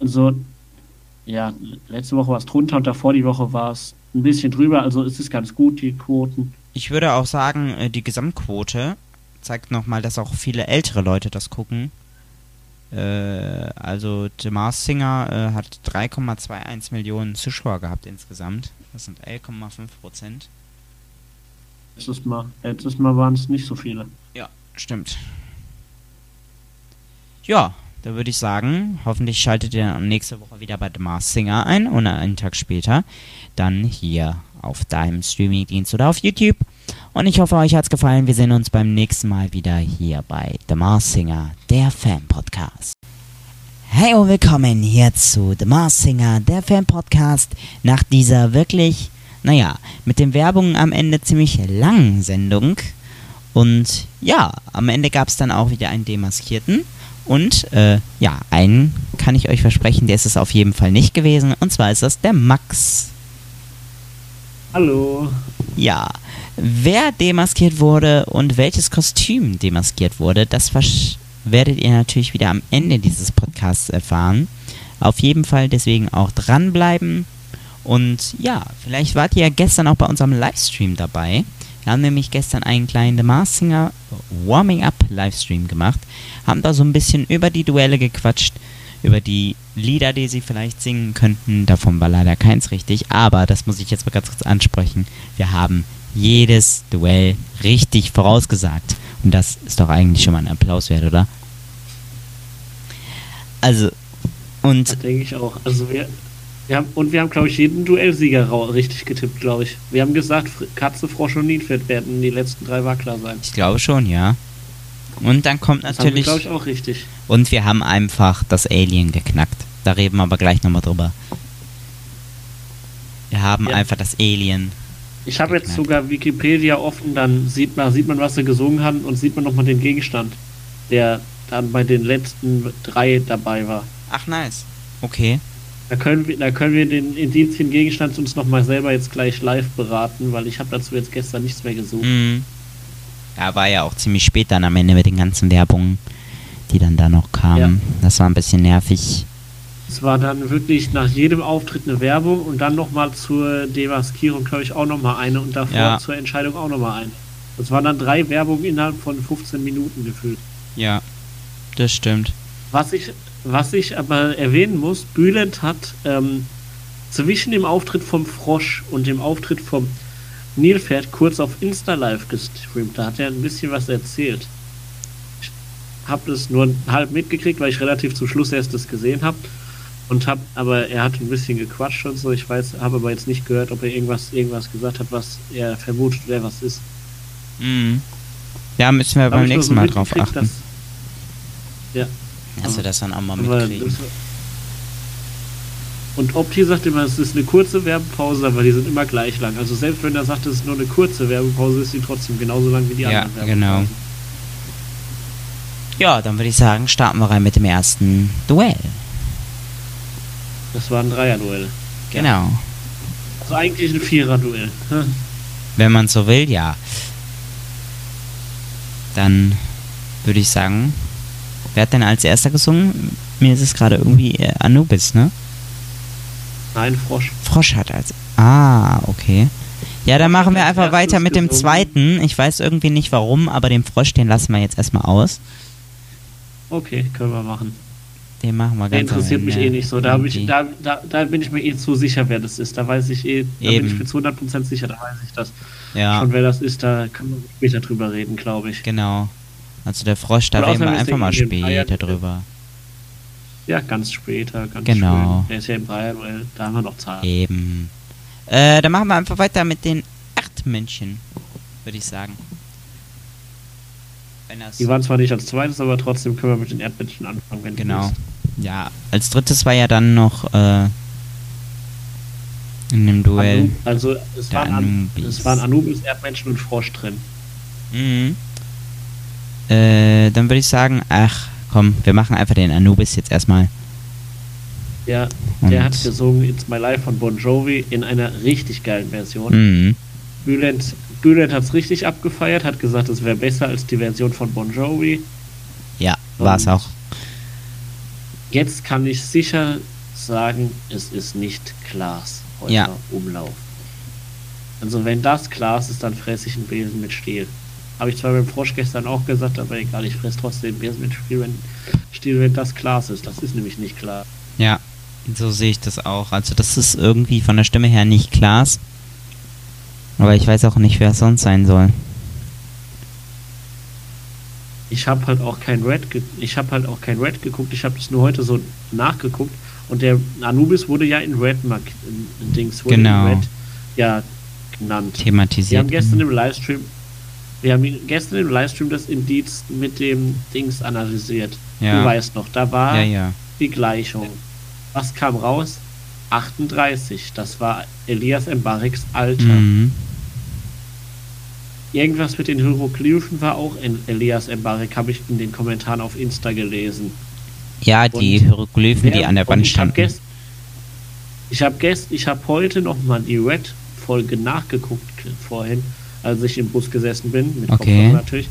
so, 0.00 0.32
ja, 1.26 1.52
letzte 1.88 2.16
Woche 2.16 2.28
war 2.28 2.38
es 2.38 2.46
drunter 2.46 2.76
und 2.76 2.86
davor 2.86 3.12
die 3.12 3.24
Woche 3.24 3.52
war 3.52 3.72
es 3.72 3.94
ein 4.14 4.22
bisschen 4.22 4.50
drüber. 4.52 4.82
Also 4.82 5.02
es 5.02 5.20
ist 5.20 5.30
ganz 5.30 5.54
gut, 5.54 5.82
die 5.82 5.92
Quoten. 5.92 6.54
Ich 6.72 6.90
würde 6.90 7.12
auch 7.12 7.26
sagen, 7.26 7.70
äh, 7.70 7.90
die 7.90 8.04
Gesamtquote 8.04 8.96
zeigt 9.42 9.70
nochmal, 9.70 10.02
dass 10.02 10.18
auch 10.18 10.34
viele 10.34 10.66
ältere 10.68 11.02
Leute 11.02 11.28
das 11.28 11.50
gucken. 11.50 11.90
Äh, 12.92 12.98
also 13.74 14.28
The 14.40 14.50
Mars 14.50 14.84
Singer 14.84 15.28
äh, 15.30 15.54
hat 15.54 15.80
3,21 15.84 16.94
Millionen 16.94 17.34
Zuschauer 17.34 17.80
gehabt 17.80 18.06
insgesamt. 18.06 18.70
Das 18.92 19.04
sind 19.04 19.20
11,5 19.26 19.88
Prozent. 20.00 20.48
Letztes 21.96 22.24
Mal, 22.24 22.46
letztes 22.62 22.98
Mal 22.98 23.16
waren 23.16 23.34
es 23.34 23.48
nicht 23.48 23.66
so 23.66 23.74
viele. 23.74 24.06
Ja, 24.34 24.48
stimmt. 24.74 25.18
Ja, 27.42 27.74
da 28.06 28.14
würde 28.14 28.30
ich 28.30 28.36
sagen, 28.36 29.00
hoffentlich 29.04 29.40
schaltet 29.40 29.74
ihr 29.74 29.98
nächste 29.98 30.40
Woche 30.40 30.60
wieder 30.60 30.78
bei 30.78 30.88
The 30.94 31.02
Mars 31.02 31.32
Singer 31.32 31.66
ein 31.66 31.88
und 31.88 32.06
einen 32.06 32.36
Tag 32.36 32.54
später 32.54 33.02
dann 33.56 33.82
hier 33.82 34.36
auf 34.62 34.84
deinem 34.84 35.24
Streamingdienst 35.24 35.92
oder 35.92 36.08
auf 36.08 36.18
YouTube. 36.18 36.56
Und 37.14 37.26
ich 37.26 37.40
hoffe, 37.40 37.56
euch 37.56 37.74
hat's 37.74 37.90
gefallen. 37.90 38.28
Wir 38.28 38.34
sehen 38.34 38.52
uns 38.52 38.70
beim 38.70 38.94
nächsten 38.94 39.26
Mal 39.26 39.52
wieder 39.52 39.78
hier 39.78 40.22
bei 40.28 40.54
The 40.68 40.76
Mars 40.76 41.14
Singer, 41.14 41.50
der 41.68 41.90
Fan-Podcast. 41.90 42.92
Hey 43.88 44.14
und 44.14 44.28
willkommen 44.28 44.84
hier 44.84 45.12
zu 45.12 45.56
The 45.58 45.64
Mars 45.64 46.00
Singer, 46.00 46.38
der 46.38 46.62
Fan-Podcast. 46.62 47.56
Nach 47.82 48.04
dieser 48.04 48.52
wirklich, 48.52 49.10
naja, 49.42 49.80
mit 50.04 50.20
den 50.20 50.32
Werbungen 50.32 50.76
am 50.76 50.92
Ende 50.92 51.20
ziemlich 51.22 51.58
langen 51.68 52.22
Sendung. 52.22 52.76
Und 53.52 54.06
ja, 54.20 54.52
am 54.72 54.88
Ende 54.90 55.10
gab 55.10 55.26
es 55.26 55.36
dann 55.36 55.50
auch 55.50 55.70
wieder 55.70 55.88
einen 55.88 56.04
Demaskierten. 56.04 56.84
Und 57.26 57.72
äh, 57.72 57.98
ja, 58.20 58.38
einen 58.50 58.94
kann 59.18 59.34
ich 59.34 59.48
euch 59.48 59.60
versprechen, 59.60 60.06
der 60.06 60.16
ist 60.16 60.26
es 60.26 60.36
auf 60.36 60.52
jeden 60.52 60.72
Fall 60.72 60.92
nicht 60.92 61.12
gewesen. 61.12 61.54
Und 61.60 61.72
zwar 61.72 61.90
ist 61.90 62.02
das 62.02 62.20
der 62.20 62.32
Max. 62.32 63.08
Hallo. 64.72 65.28
Ja, 65.76 66.08
wer 66.56 67.12
demaskiert 67.12 67.80
wurde 67.80 68.26
und 68.26 68.56
welches 68.56 68.90
Kostüm 68.90 69.58
demaskiert 69.58 70.20
wurde, 70.20 70.46
das 70.46 70.72
werdet 71.44 71.80
ihr 71.82 71.90
natürlich 71.90 72.34
wieder 72.34 72.50
am 72.50 72.62
Ende 72.70 72.98
dieses 72.98 73.32
Podcasts 73.32 73.90
erfahren. 73.90 74.48
Auf 75.00 75.20
jeden 75.20 75.44
Fall 75.44 75.68
deswegen 75.68 76.08
auch 76.10 76.30
dranbleiben. 76.30 77.26
Und 77.84 78.34
ja, 78.38 78.64
vielleicht 78.82 79.14
wart 79.14 79.36
ihr 79.36 79.42
ja 79.42 79.48
gestern 79.48 79.86
auch 79.86 79.96
bei 79.96 80.06
unserem 80.06 80.32
Livestream 80.32 80.96
dabei. 80.96 81.44
Wir 81.86 81.92
haben 81.92 82.00
nämlich 82.00 82.32
gestern 82.32 82.64
einen 82.64 82.88
kleinen 82.88 83.16
The 83.16 83.22
Mars 83.22 83.62
Warming 84.44 84.82
Up 84.82 84.96
Livestream 85.08 85.68
gemacht. 85.68 86.00
Haben 86.44 86.60
da 86.60 86.74
so 86.74 86.82
ein 86.82 86.92
bisschen 86.92 87.26
über 87.26 87.48
die 87.48 87.62
Duelle 87.62 87.96
gequatscht, 87.96 88.54
über 89.04 89.20
die 89.20 89.54
Lieder, 89.76 90.12
die 90.12 90.26
sie 90.26 90.40
vielleicht 90.40 90.82
singen 90.82 91.14
könnten. 91.14 91.64
Davon 91.64 92.00
war 92.00 92.08
leider 92.08 92.34
keins 92.34 92.72
richtig, 92.72 93.12
aber 93.12 93.46
das 93.46 93.68
muss 93.68 93.78
ich 93.78 93.88
jetzt 93.88 94.04
mal 94.04 94.10
ganz 94.10 94.26
kurz 94.26 94.42
ansprechen. 94.42 95.06
Wir 95.36 95.52
haben 95.52 95.84
jedes 96.12 96.82
Duell 96.90 97.36
richtig 97.62 98.10
vorausgesagt. 98.10 98.96
Und 99.22 99.32
das 99.32 99.56
ist 99.64 99.78
doch 99.78 99.88
eigentlich 99.88 100.24
schon 100.24 100.32
mal 100.32 100.40
ein 100.40 100.48
Applaus 100.48 100.90
wert, 100.90 101.04
oder? 101.04 101.28
Also, 103.60 103.90
und 104.62 105.04
denke 105.04 105.22
ich 105.22 105.36
auch. 105.36 105.60
Also 105.62 105.88
wir, 105.88 106.08
wir 106.68 106.76
haben, 106.76 106.86
und 106.94 107.12
wir 107.12 107.20
haben, 107.20 107.30
glaube 107.30 107.48
ich, 107.48 107.58
jeden 107.58 107.84
Duellsieger 107.84 108.50
richtig 108.74 109.04
getippt, 109.04 109.40
glaube 109.40 109.64
ich. 109.64 109.76
Wir 109.90 110.02
haben 110.02 110.14
gesagt, 110.14 110.50
Katze, 110.74 111.06
Frosch 111.08 111.36
und 111.36 111.46
Niedfeld 111.46 111.88
werden 111.88 112.20
die 112.22 112.30
letzten 112.30 112.66
drei 112.66 112.84
Wackler 112.84 113.18
sein. 113.18 113.36
ich 113.42 113.52
glaube 113.52 113.78
schon, 113.78 114.06
ja. 114.06 114.34
Und 115.20 115.46
dann 115.46 115.60
kommt 115.60 115.84
Das 115.84 115.98
natürlich. 115.98 116.24
glaube 116.24 116.40
ich, 116.40 116.48
auch 116.48 116.66
richtig. 116.66 117.06
Und 117.28 117.50
wir 117.50 117.64
haben 117.64 117.82
einfach 117.82 118.42
das 118.48 118.66
Alien 118.66 119.12
geknackt. 119.12 119.56
Da 119.84 119.92
reden 119.92 120.16
wir 120.16 120.24
aber 120.24 120.36
gleich 120.36 120.62
nochmal 120.62 120.82
drüber. 120.82 121.12
Wir 123.30 123.42
haben 123.42 123.68
Ja. 123.68 123.76
einfach 123.76 123.96
das 123.96 124.14
Alien. 124.20 124.72
Ich 125.24 125.40
habe 125.40 125.56
jetzt 125.56 125.74
sogar 125.74 126.08
Wikipedia 126.08 126.76
offen, 126.76 127.14
dann 127.14 127.48
sieht 127.48 127.76
man, 127.76 127.92
sieht 127.92 128.06
man, 128.06 128.18
was 128.18 128.34
sie 128.36 128.44
gesungen 128.44 128.82
haben 128.84 129.00
und 129.00 129.16
sieht 129.16 129.34
man 129.34 129.44
nochmal 129.44 129.64
den 129.64 129.80
Gegenstand, 129.80 130.32
der 130.90 131.20
dann 131.50 131.72
bei 131.72 131.82
den 131.82 132.04
letzten 132.04 132.72
drei 132.84 133.20
dabei 133.24 133.66
war. 133.66 133.84
Ach, 134.10 134.26
nice. 134.26 134.64
Okay. 135.02 135.40
Da 135.88 135.96
können 135.96 136.26
wir, 136.26 136.36
da 136.36 136.50
können 136.50 136.74
wir 136.74 136.86
den 136.86 137.16
Indizien-Gegenstand 137.16 138.18
uns 138.18 138.34
nochmal 138.34 138.64
selber 138.64 138.90
jetzt 138.92 139.12
gleich 139.12 139.40
live 139.40 139.68
beraten, 139.76 140.32
weil 140.32 140.46
ich 140.48 140.58
habe 140.58 140.68
dazu 140.70 140.96
jetzt 140.96 141.12
gestern 141.12 141.44
nichts 141.44 141.62
mehr 141.62 141.74
gesucht. 141.74 142.04
Mhm. 142.04 142.44
Ja, 143.36 143.54
war 143.54 143.68
ja 143.68 143.82
auch 143.82 143.94
ziemlich 143.94 144.24
spät 144.24 144.50
dann 144.50 144.64
am 144.64 144.74
Ende 144.76 144.94
mit 144.94 145.06
den 145.06 145.16
ganzen 145.16 145.50
Werbungen, 145.50 145.98
die 146.72 146.78
dann 146.78 146.96
da 146.96 147.08
noch 147.08 147.30
kamen. 147.30 147.80
Ja. 147.84 147.98
Das 148.02 148.18
war 148.18 148.28
ein 148.28 148.34
bisschen 148.34 148.62
nervig. 148.62 149.24
Es 149.88 150.02
war 150.02 150.18
dann 150.18 150.50
wirklich 150.50 150.92
nach 150.92 151.06
jedem 151.08 151.40
Auftritt 151.42 151.82
eine 151.86 152.00
Werbung 152.00 152.42
und 152.42 152.58
dann 152.58 152.74
nochmal 152.74 153.12
zur 153.12 153.68
Demaskierung, 153.68 154.42
glaube 154.42 154.64
ich, 154.64 154.72
auch 154.72 154.86
nochmal 154.86 155.16
eine 155.18 155.40
und 155.40 155.54
davor 155.54 155.76
Ja. 155.76 155.98
zur 155.98 156.16
Entscheidung 156.16 156.56
auch 156.56 156.68
nochmal 156.68 157.02
eine. 157.02 157.12
Das 157.56 157.70
waren 157.70 157.84
dann 157.84 157.98
drei 157.98 158.28
Werbungen 158.28 158.64
innerhalb 158.64 159.00
von 159.00 159.22
15 159.22 159.62
Minuten 159.62 160.04
gefühlt. 160.04 160.38
Ja, 160.74 161.00
das 161.76 161.92
stimmt. 161.92 162.32
Was 162.72 162.92
ich, 162.92 163.12
was 163.48 163.72
ich 163.72 163.96
aber 163.98 164.36
erwähnen 164.36 164.78
muss, 164.78 165.02
Bülent 165.04 165.62
hat 165.62 165.94
ähm, 166.04 166.46
zwischen 167.10 167.52
dem 167.52 167.64
Auftritt 167.64 168.02
vom 168.02 168.26
Frosch 168.26 168.82
und 168.90 169.06
dem 169.06 169.20
Auftritt 169.20 169.60
vom 169.60 169.86
Nilpferd 170.56 171.12
kurz 171.12 171.38
auf 171.40 171.50
Insta 171.60 171.94
Live 171.94 172.28
gestreamt. 172.28 172.96
Da 172.98 173.06
hat 173.06 173.18
er 173.18 173.28
ein 173.28 173.42
bisschen 173.42 173.70
was 173.70 173.88
erzählt. 173.88 174.46
Ich 175.42 175.50
habe 176.08 176.30
das 176.30 176.50
nur 176.50 176.74
halb 176.86 177.10
mitgekriegt, 177.10 177.60
weil 177.60 177.70
ich 177.70 177.80
relativ 177.80 178.14
zum 178.14 178.26
Schluss 178.28 178.52
erst 178.52 178.72
das 178.74 178.86
gesehen 178.88 179.22
habe. 179.22 179.36
Und 180.08 180.26
hab, 180.28 180.38
aber 180.54 180.88
er 180.88 181.02
hat 181.02 181.20
ein 181.20 181.28
bisschen 181.28 181.58
gequatscht 181.58 182.06
und 182.06 182.16
so. 182.16 182.30
Ich 182.30 182.48
weiß, 182.48 182.74
habe 182.80 182.96
aber 182.96 183.10
jetzt 183.10 183.26
nicht 183.26 183.44
gehört, 183.44 183.72
ob 183.72 183.82
er 183.82 183.88
irgendwas, 183.92 184.32
irgendwas 184.32 184.70
gesagt 184.70 185.00
hat, 185.00 185.08
was 185.10 185.38
er 185.52 185.76
vermutet, 185.76 186.20
wer 186.26 186.42
was 186.44 186.62
ist. 186.62 186.80
Mhm. 187.58 188.00
Ja, 188.78 188.92
müssen 188.92 189.20
wir 189.20 189.30
beim 189.30 189.46
nächsten 189.46 189.70
so 189.70 189.74
Mal 189.74 189.88
drauf 189.88 190.12
achten. 190.16 190.34
dass- 190.34 192.10
Also 192.62 192.82
das 192.82 192.98
dann 193.00 193.12
auch 193.12 193.20
mal 193.20 193.36
mitkriegen. 193.36 193.94
Und 196.16 196.34
Opti 196.34 196.64
sagt 196.64 196.86
immer, 196.86 197.02
es 197.02 197.18
ist 197.18 197.36
eine 197.36 197.44
kurze 197.44 197.84
Werbepause, 197.84 198.46
aber 198.46 198.62
die 198.62 198.72
sind 198.72 198.88
immer 198.88 199.04
gleich 199.04 199.38
lang. 199.38 199.56
Also 199.58 199.74
selbst 199.74 200.02
wenn 200.02 200.16
er 200.16 200.24
sagt, 200.24 200.46
es 200.46 200.56
ist 200.56 200.66
nur 200.66 200.74
eine 200.74 200.86
kurze 200.86 201.28
Werbepause, 201.28 201.82
ist 201.82 201.92
sie 201.92 202.00
trotzdem 202.00 202.38
genauso 202.38 202.70
lang 202.70 202.88
wie 202.88 202.94
die 202.94 203.02
Ja, 203.02 203.22
anderen 203.22 203.46
genau. 203.46 203.66
Werbepausen. 203.66 204.06
Ja, 205.98 206.22
dann 206.22 206.36
würde 206.38 206.48
ich 206.48 206.56
sagen, 206.56 206.88
starten 206.88 207.18
wir 207.18 207.30
rein 207.30 207.42
mit 207.42 207.56
dem 207.56 207.64
ersten 207.64 208.30
Duell. 208.48 208.76
Das 210.72 210.90
war 210.90 211.00
ein 211.00 211.10
Dreier-Duell. 211.10 211.68
Genau. 212.12 212.50
Also 213.40 213.54
eigentlich 213.54 213.94
ein 213.94 214.00
Vierer-Duell. 214.00 214.70
Hm. 214.90 215.14
Wenn 215.76 215.92
man 215.92 216.08
so 216.08 216.26
will, 216.26 216.50
ja. 216.50 216.76
Dann 219.14 219.56
würde 220.24 220.40
ich 220.40 220.50
sagen, 220.50 220.92
wer 221.76 221.82
hat 221.82 221.92
denn 221.92 222.02
als 222.02 222.24
erster 222.24 222.50
gesungen? 222.50 223.16
Mir 223.40 223.52
ist 223.52 223.60
es 223.60 223.74
gerade 223.74 223.96
irgendwie 223.96 224.34
äh, 224.34 224.52
Anubis, 224.58 225.14
ne? 225.14 225.30
Nein, 226.74 226.98
Frosch. 227.08 227.30
Frosch 227.42 227.74
hat 227.74 227.92
als. 227.92 228.12
Ah, 228.36 228.98
okay. 229.06 229.48
Ja, 230.04 230.18
dann 230.18 230.30
machen 230.30 230.54
wir 230.54 230.64
einfach 230.64 230.92
weiter 230.92 231.20
mit 231.20 231.34
dem 231.34 231.50
zweiten. 231.50 232.20
Ich 232.22 232.36
weiß 232.36 232.60
irgendwie 232.60 232.90
nicht 232.90 233.12
warum, 233.12 233.48
aber 233.48 233.68
den 233.68 233.82
Frosch, 233.82 234.12
den 234.14 234.28
lassen 234.28 234.52
wir 234.52 234.60
jetzt 234.60 234.78
erstmal 234.78 235.04
aus. 235.04 235.40
Okay, 236.70 237.06
können 237.12 237.32
wir 237.32 237.42
machen. 237.42 237.74
Den 238.42 238.56
machen 238.56 238.78
wir 238.78 238.88
Der 238.88 239.00
ganz 239.00 239.12
am 239.12 239.16
interessiert 239.18 239.42
mich 239.42 239.56
eh 239.56 239.70
nicht 239.70 239.88
so. 239.88 240.00
Da, 240.00 240.18
ich, 240.22 240.46
da, 240.46 240.66
da, 240.82 241.00
da 241.08 241.24
bin 241.24 241.40
ich 241.42 241.50
mir 241.50 241.62
eh 241.62 241.74
zu 241.76 241.94
sicher, 241.94 242.28
wer 242.28 242.38
das 242.38 242.58
ist. 242.58 242.76
Da 242.76 242.86
weiß 242.86 243.08
ich 243.10 243.24
eh, 243.26 243.46
da 243.60 243.70
Eben. 243.70 243.86
bin 243.86 243.94
ich 243.94 243.98
mir 244.00 244.04
zu 244.04 244.18
100% 244.18 244.62
sicher, 244.64 244.86
da 244.86 244.94
weiß 244.94 245.16
ich 245.24 245.32
das. 245.32 245.52
Ja, 245.94 246.20
Schon 246.20 246.32
wer 246.32 246.42
das 246.42 246.60
ist, 246.60 246.82
da 246.82 247.06
können 247.12 247.30
wir 247.30 247.42
später 247.56 247.80
drüber 247.80 248.12
reden, 248.12 248.36
glaube 248.36 248.70
ich. 248.70 248.82
genau. 248.82 249.28
Also 249.86 250.04
der 250.04 250.16
Frosch, 250.16 250.50
da 250.50 250.60
reden 250.60 250.80
wir 250.80 250.90
einfach 250.90 251.16
mal 251.16 251.32
später 251.32 251.96
drüber. 251.96 252.42
Ja, 253.66 253.80
ganz 253.80 254.12
später, 254.12 254.66
ganz 254.66 254.84
Genau. 254.84 255.40
schön. 255.40 255.48
Der 255.48 255.58
ist 255.58 255.66
ja 255.68 255.74
im 255.76 255.86
Dreier-Duell, 255.86 256.46
da 256.56 256.64
haben 256.66 256.74
wir 256.74 256.82
noch 256.82 256.96
Zeit. 256.98 257.24
Eben. 257.24 257.88
Äh, 258.46 258.82
dann 258.82 258.92
machen 258.92 259.08
wir 259.08 259.14
einfach 259.14 259.38
weiter 259.38 259.64
mit 259.64 259.84
den 259.84 260.02
Erdmännchen, 260.34 261.18
würde 261.84 261.98
ich 261.98 262.04
sagen. 262.04 262.34
Die 264.78 264.86
waren 264.86 265.02
zwar 265.02 265.16
nicht 265.18 265.32
als 265.32 265.46
zweites, 265.46 265.80
aber 265.80 265.98
trotzdem 265.98 266.36
können 266.36 266.52
wir 266.54 266.56
mit 266.58 266.70
den 266.70 266.80
Erdmännchen 266.80 267.26
anfangen, 267.26 267.64
wenn 267.64 267.76
genau. 267.76 268.12
Ja, 268.56 268.90
als 269.10 269.30
drittes 269.30 269.66
war 269.66 269.72
ja 269.72 269.88
dann 269.88 270.14
noch 270.14 270.52
äh, 270.54 270.84
in 272.92 273.06
dem 273.06 273.22
Duell. 273.24 273.58
Anu, 273.62 273.70
also 273.84 274.16
es 274.38 274.52
waren, 274.52 274.68
An, 274.68 274.84
Anubis. 274.84 275.24
es 275.26 275.44
waren 275.44 275.58
Anubis, 275.58 276.00
Erdmenschen 276.02 276.52
und 276.52 276.58
Frosch 276.58 276.92
drin. 276.92 277.18
Mhm. 277.92 278.36
Äh, 279.68 280.30
dann 280.30 280.44
würde 280.48 280.58
ich 280.58 280.66
sagen, 280.66 281.02
ach, 281.08 281.48
komm, 281.72 281.94
wir 282.04 282.12
machen 282.12 282.36
einfach 282.36 282.54
den 282.54 282.70
Anubis 282.70 283.16
jetzt 283.16 283.32
erstmal. 283.32 283.68
Ja, 285.06 285.28
Und- 285.60 285.70
der 285.70 285.84
hat 285.84 286.02
gesungen 286.02 286.44
It's 286.44 286.68
My 286.68 286.78
Life 286.78 287.02
von 287.02 287.18
Bon 287.18 287.36
Jovi 287.36 287.84
in 287.90 288.02
einer 288.04 288.30
richtig 288.42 288.82
geilen 288.82 289.10
Version. 289.10 289.52
Mhm. 289.88 289.96
Bülent, 290.44 290.94
Bülent 291.22 291.52
hat 291.52 291.64
es 291.64 291.74
richtig 291.74 292.06
abgefeiert, 292.06 292.64
hat 292.64 292.78
gesagt, 292.80 293.08
es 293.08 293.24
wäre 293.24 293.36
besser 293.36 293.66
als 293.68 293.86
die 293.86 293.96
Version 293.96 294.32
von 294.32 294.52
Bon 294.52 294.72
Jovi. 294.72 295.20
Ja, 295.98 296.16
war 296.38 296.56
es 296.56 296.68
auch. 296.68 296.84
Jetzt 298.50 298.84
kann 298.84 299.06
ich 299.06 299.22
sicher 299.22 299.78
sagen, 300.14 300.70
es 300.90 301.12
ist 301.12 301.34
nicht 301.34 301.74
Glas 301.90 302.42
heute 302.60 302.72
Ja. 302.72 302.88
Umlauf. 303.10 303.50
Also 304.80 305.04
wenn 305.04 305.22
das 305.22 305.50
Glas 305.50 305.90
ist, 305.90 306.02
dann 306.02 306.14
fresse 306.14 306.48
ich 306.48 306.54
einen 306.56 306.66
Besen 306.66 307.00
mit 307.00 307.12
Stiel. 307.12 307.46
Habe 307.98 308.10
ich 308.10 308.18
zwar 308.18 308.32
beim 308.32 308.46
Frosch 308.46 308.74
gestern 308.74 309.06
auch 309.06 309.24
gesagt, 309.24 309.58
aber 309.58 309.78
egal, 309.78 310.04
ich 310.04 310.16
fresse 310.16 310.38
trotzdem 310.40 310.74
Besen 310.78 311.00
mit 311.00 311.14
Stiel, 311.14 311.40
wenn, 311.40 311.54
Stiel, 312.12 312.40
wenn 312.40 312.52
das 312.52 312.74
Glas 312.74 313.08
ist. 313.10 313.26
Das 313.26 313.38
ist 313.38 313.54
nämlich 313.54 313.78
nicht 313.78 313.96
klar. 313.98 314.26
Ja, 314.58 314.80
so 315.34 315.50
sehe 315.50 315.70
ich 315.70 315.80
das 315.80 316.04
auch. 316.04 316.32
Also 316.32 316.54
das 316.54 316.76
ist 316.76 316.94
irgendwie 316.94 317.40
von 317.40 317.56
der 317.56 317.64
Stimme 317.64 317.88
her 317.88 318.04
nicht 318.04 318.30
Klaas. 318.32 318.78
Aber 320.18 320.34
ich 320.34 320.46
weiß 320.46 320.64
auch 320.66 320.76
nicht, 320.76 321.00
wer 321.00 321.10
es 321.10 321.18
sonst 321.18 321.42
sein 321.42 321.66
soll. 321.66 321.90
Ich 324.88 325.08
habe 325.08 325.26
halt 325.26 325.40
auch 325.40 325.58
kein 325.58 325.82
Red, 325.82 326.02
ich 326.38 326.56
habe 326.56 326.70
halt 326.70 326.86
auch 326.86 327.00
kein 327.00 327.18
Red 327.18 327.42
geguckt. 327.42 327.72
Ich 327.72 327.84
habe 327.84 327.98
es 327.98 328.10
nur 328.10 328.22
heute 328.22 328.42
so 328.44 328.60
nachgeguckt 328.92 329.52
und 329.88 330.00
der 330.00 330.18
Anubis 330.42 330.88
wurde 330.88 331.04
ja 331.04 331.18
in 331.18 331.34
Red 331.34 331.64
Mark 331.64 331.82
in, 332.08 332.26
in 332.46 332.52
Dings 332.52 332.84
wurde 332.84 332.96
Genau. 332.96 333.26
in 333.26 333.38
Red 333.38 333.48
ja 333.96 334.22
genannt. 334.78 335.18
Wir 335.18 335.24
Thematisiert. 335.24 335.80
haben 335.80 335.90
gestern 335.90 336.20
im 336.20 336.30
Livestream, 336.30 336.80
wir 337.66 337.72
haben 337.72 338.06
gestern 338.06 338.38
im 338.38 338.48
Livestream 338.48 338.88
das 338.90 339.06
Indiz 339.06 339.64
mit 339.68 339.98
dem 339.98 340.36
Dings 340.54 340.82
analysiert. 340.82 341.58
Ja. 341.80 341.98
Du 341.98 342.04
weißt 342.04 342.36
noch, 342.36 342.46
da 342.52 342.70
war 342.70 342.96
ja, 342.96 343.02
ja. 343.02 343.32
die 343.58 343.68
Gleichung. 343.68 344.28
Was 344.92 345.12
kam 345.12 345.34
raus? 345.34 345.78
38. 346.30 347.32
Das 347.34 347.58
war 347.58 347.82
Elias 348.06 348.46
Mbariks 348.46 349.04
Alter. 349.12 349.42
Mhm. 349.42 349.90
Irgendwas 351.92 352.38
mit 352.38 352.46
den 352.46 352.58
Hieroglyphen 352.58 353.40
war 353.40 353.56
auch 353.56 353.74
in 353.82 353.98
Elias 354.06 354.46
Mbarik, 354.48 354.96
habe 354.96 355.10
ich 355.10 355.22
in 355.28 355.38
den 355.38 355.50
Kommentaren 355.50 356.00
auf 356.00 356.18
Insta 356.18 356.52
gelesen. 356.52 357.10
Ja, 357.80 358.08
die 358.08 358.16
Und 358.38 358.44
Hieroglyphen, 358.46 359.10
die 359.10 359.18
Wer- 359.18 359.28
an 359.28 359.34
der 359.34 359.48
Wand 359.48 359.62
ich 359.62 359.70
hab 359.70 359.74
standen. 359.88 359.94
gest- 359.94 360.20
Ich 361.50 361.62
habe 361.62 361.76
gest, 361.78 362.08
ich 362.10 362.28
habe 362.28 362.40
heute 362.46 362.80
noch 362.80 363.02
mal 363.02 363.22
die 363.22 363.38
Red-Folge 363.38 364.36
nachgeguckt 364.36 365.02
vorhin, 365.48 365.82
als 366.26 366.42
ich 366.42 366.58
im 366.58 366.68
Bus 366.68 366.90
gesessen 366.90 367.30
bin, 367.30 367.60
mit 367.60 367.70
Okay. 367.70 367.76
Kopfhörer 367.76 368.12
natürlich. 368.12 368.48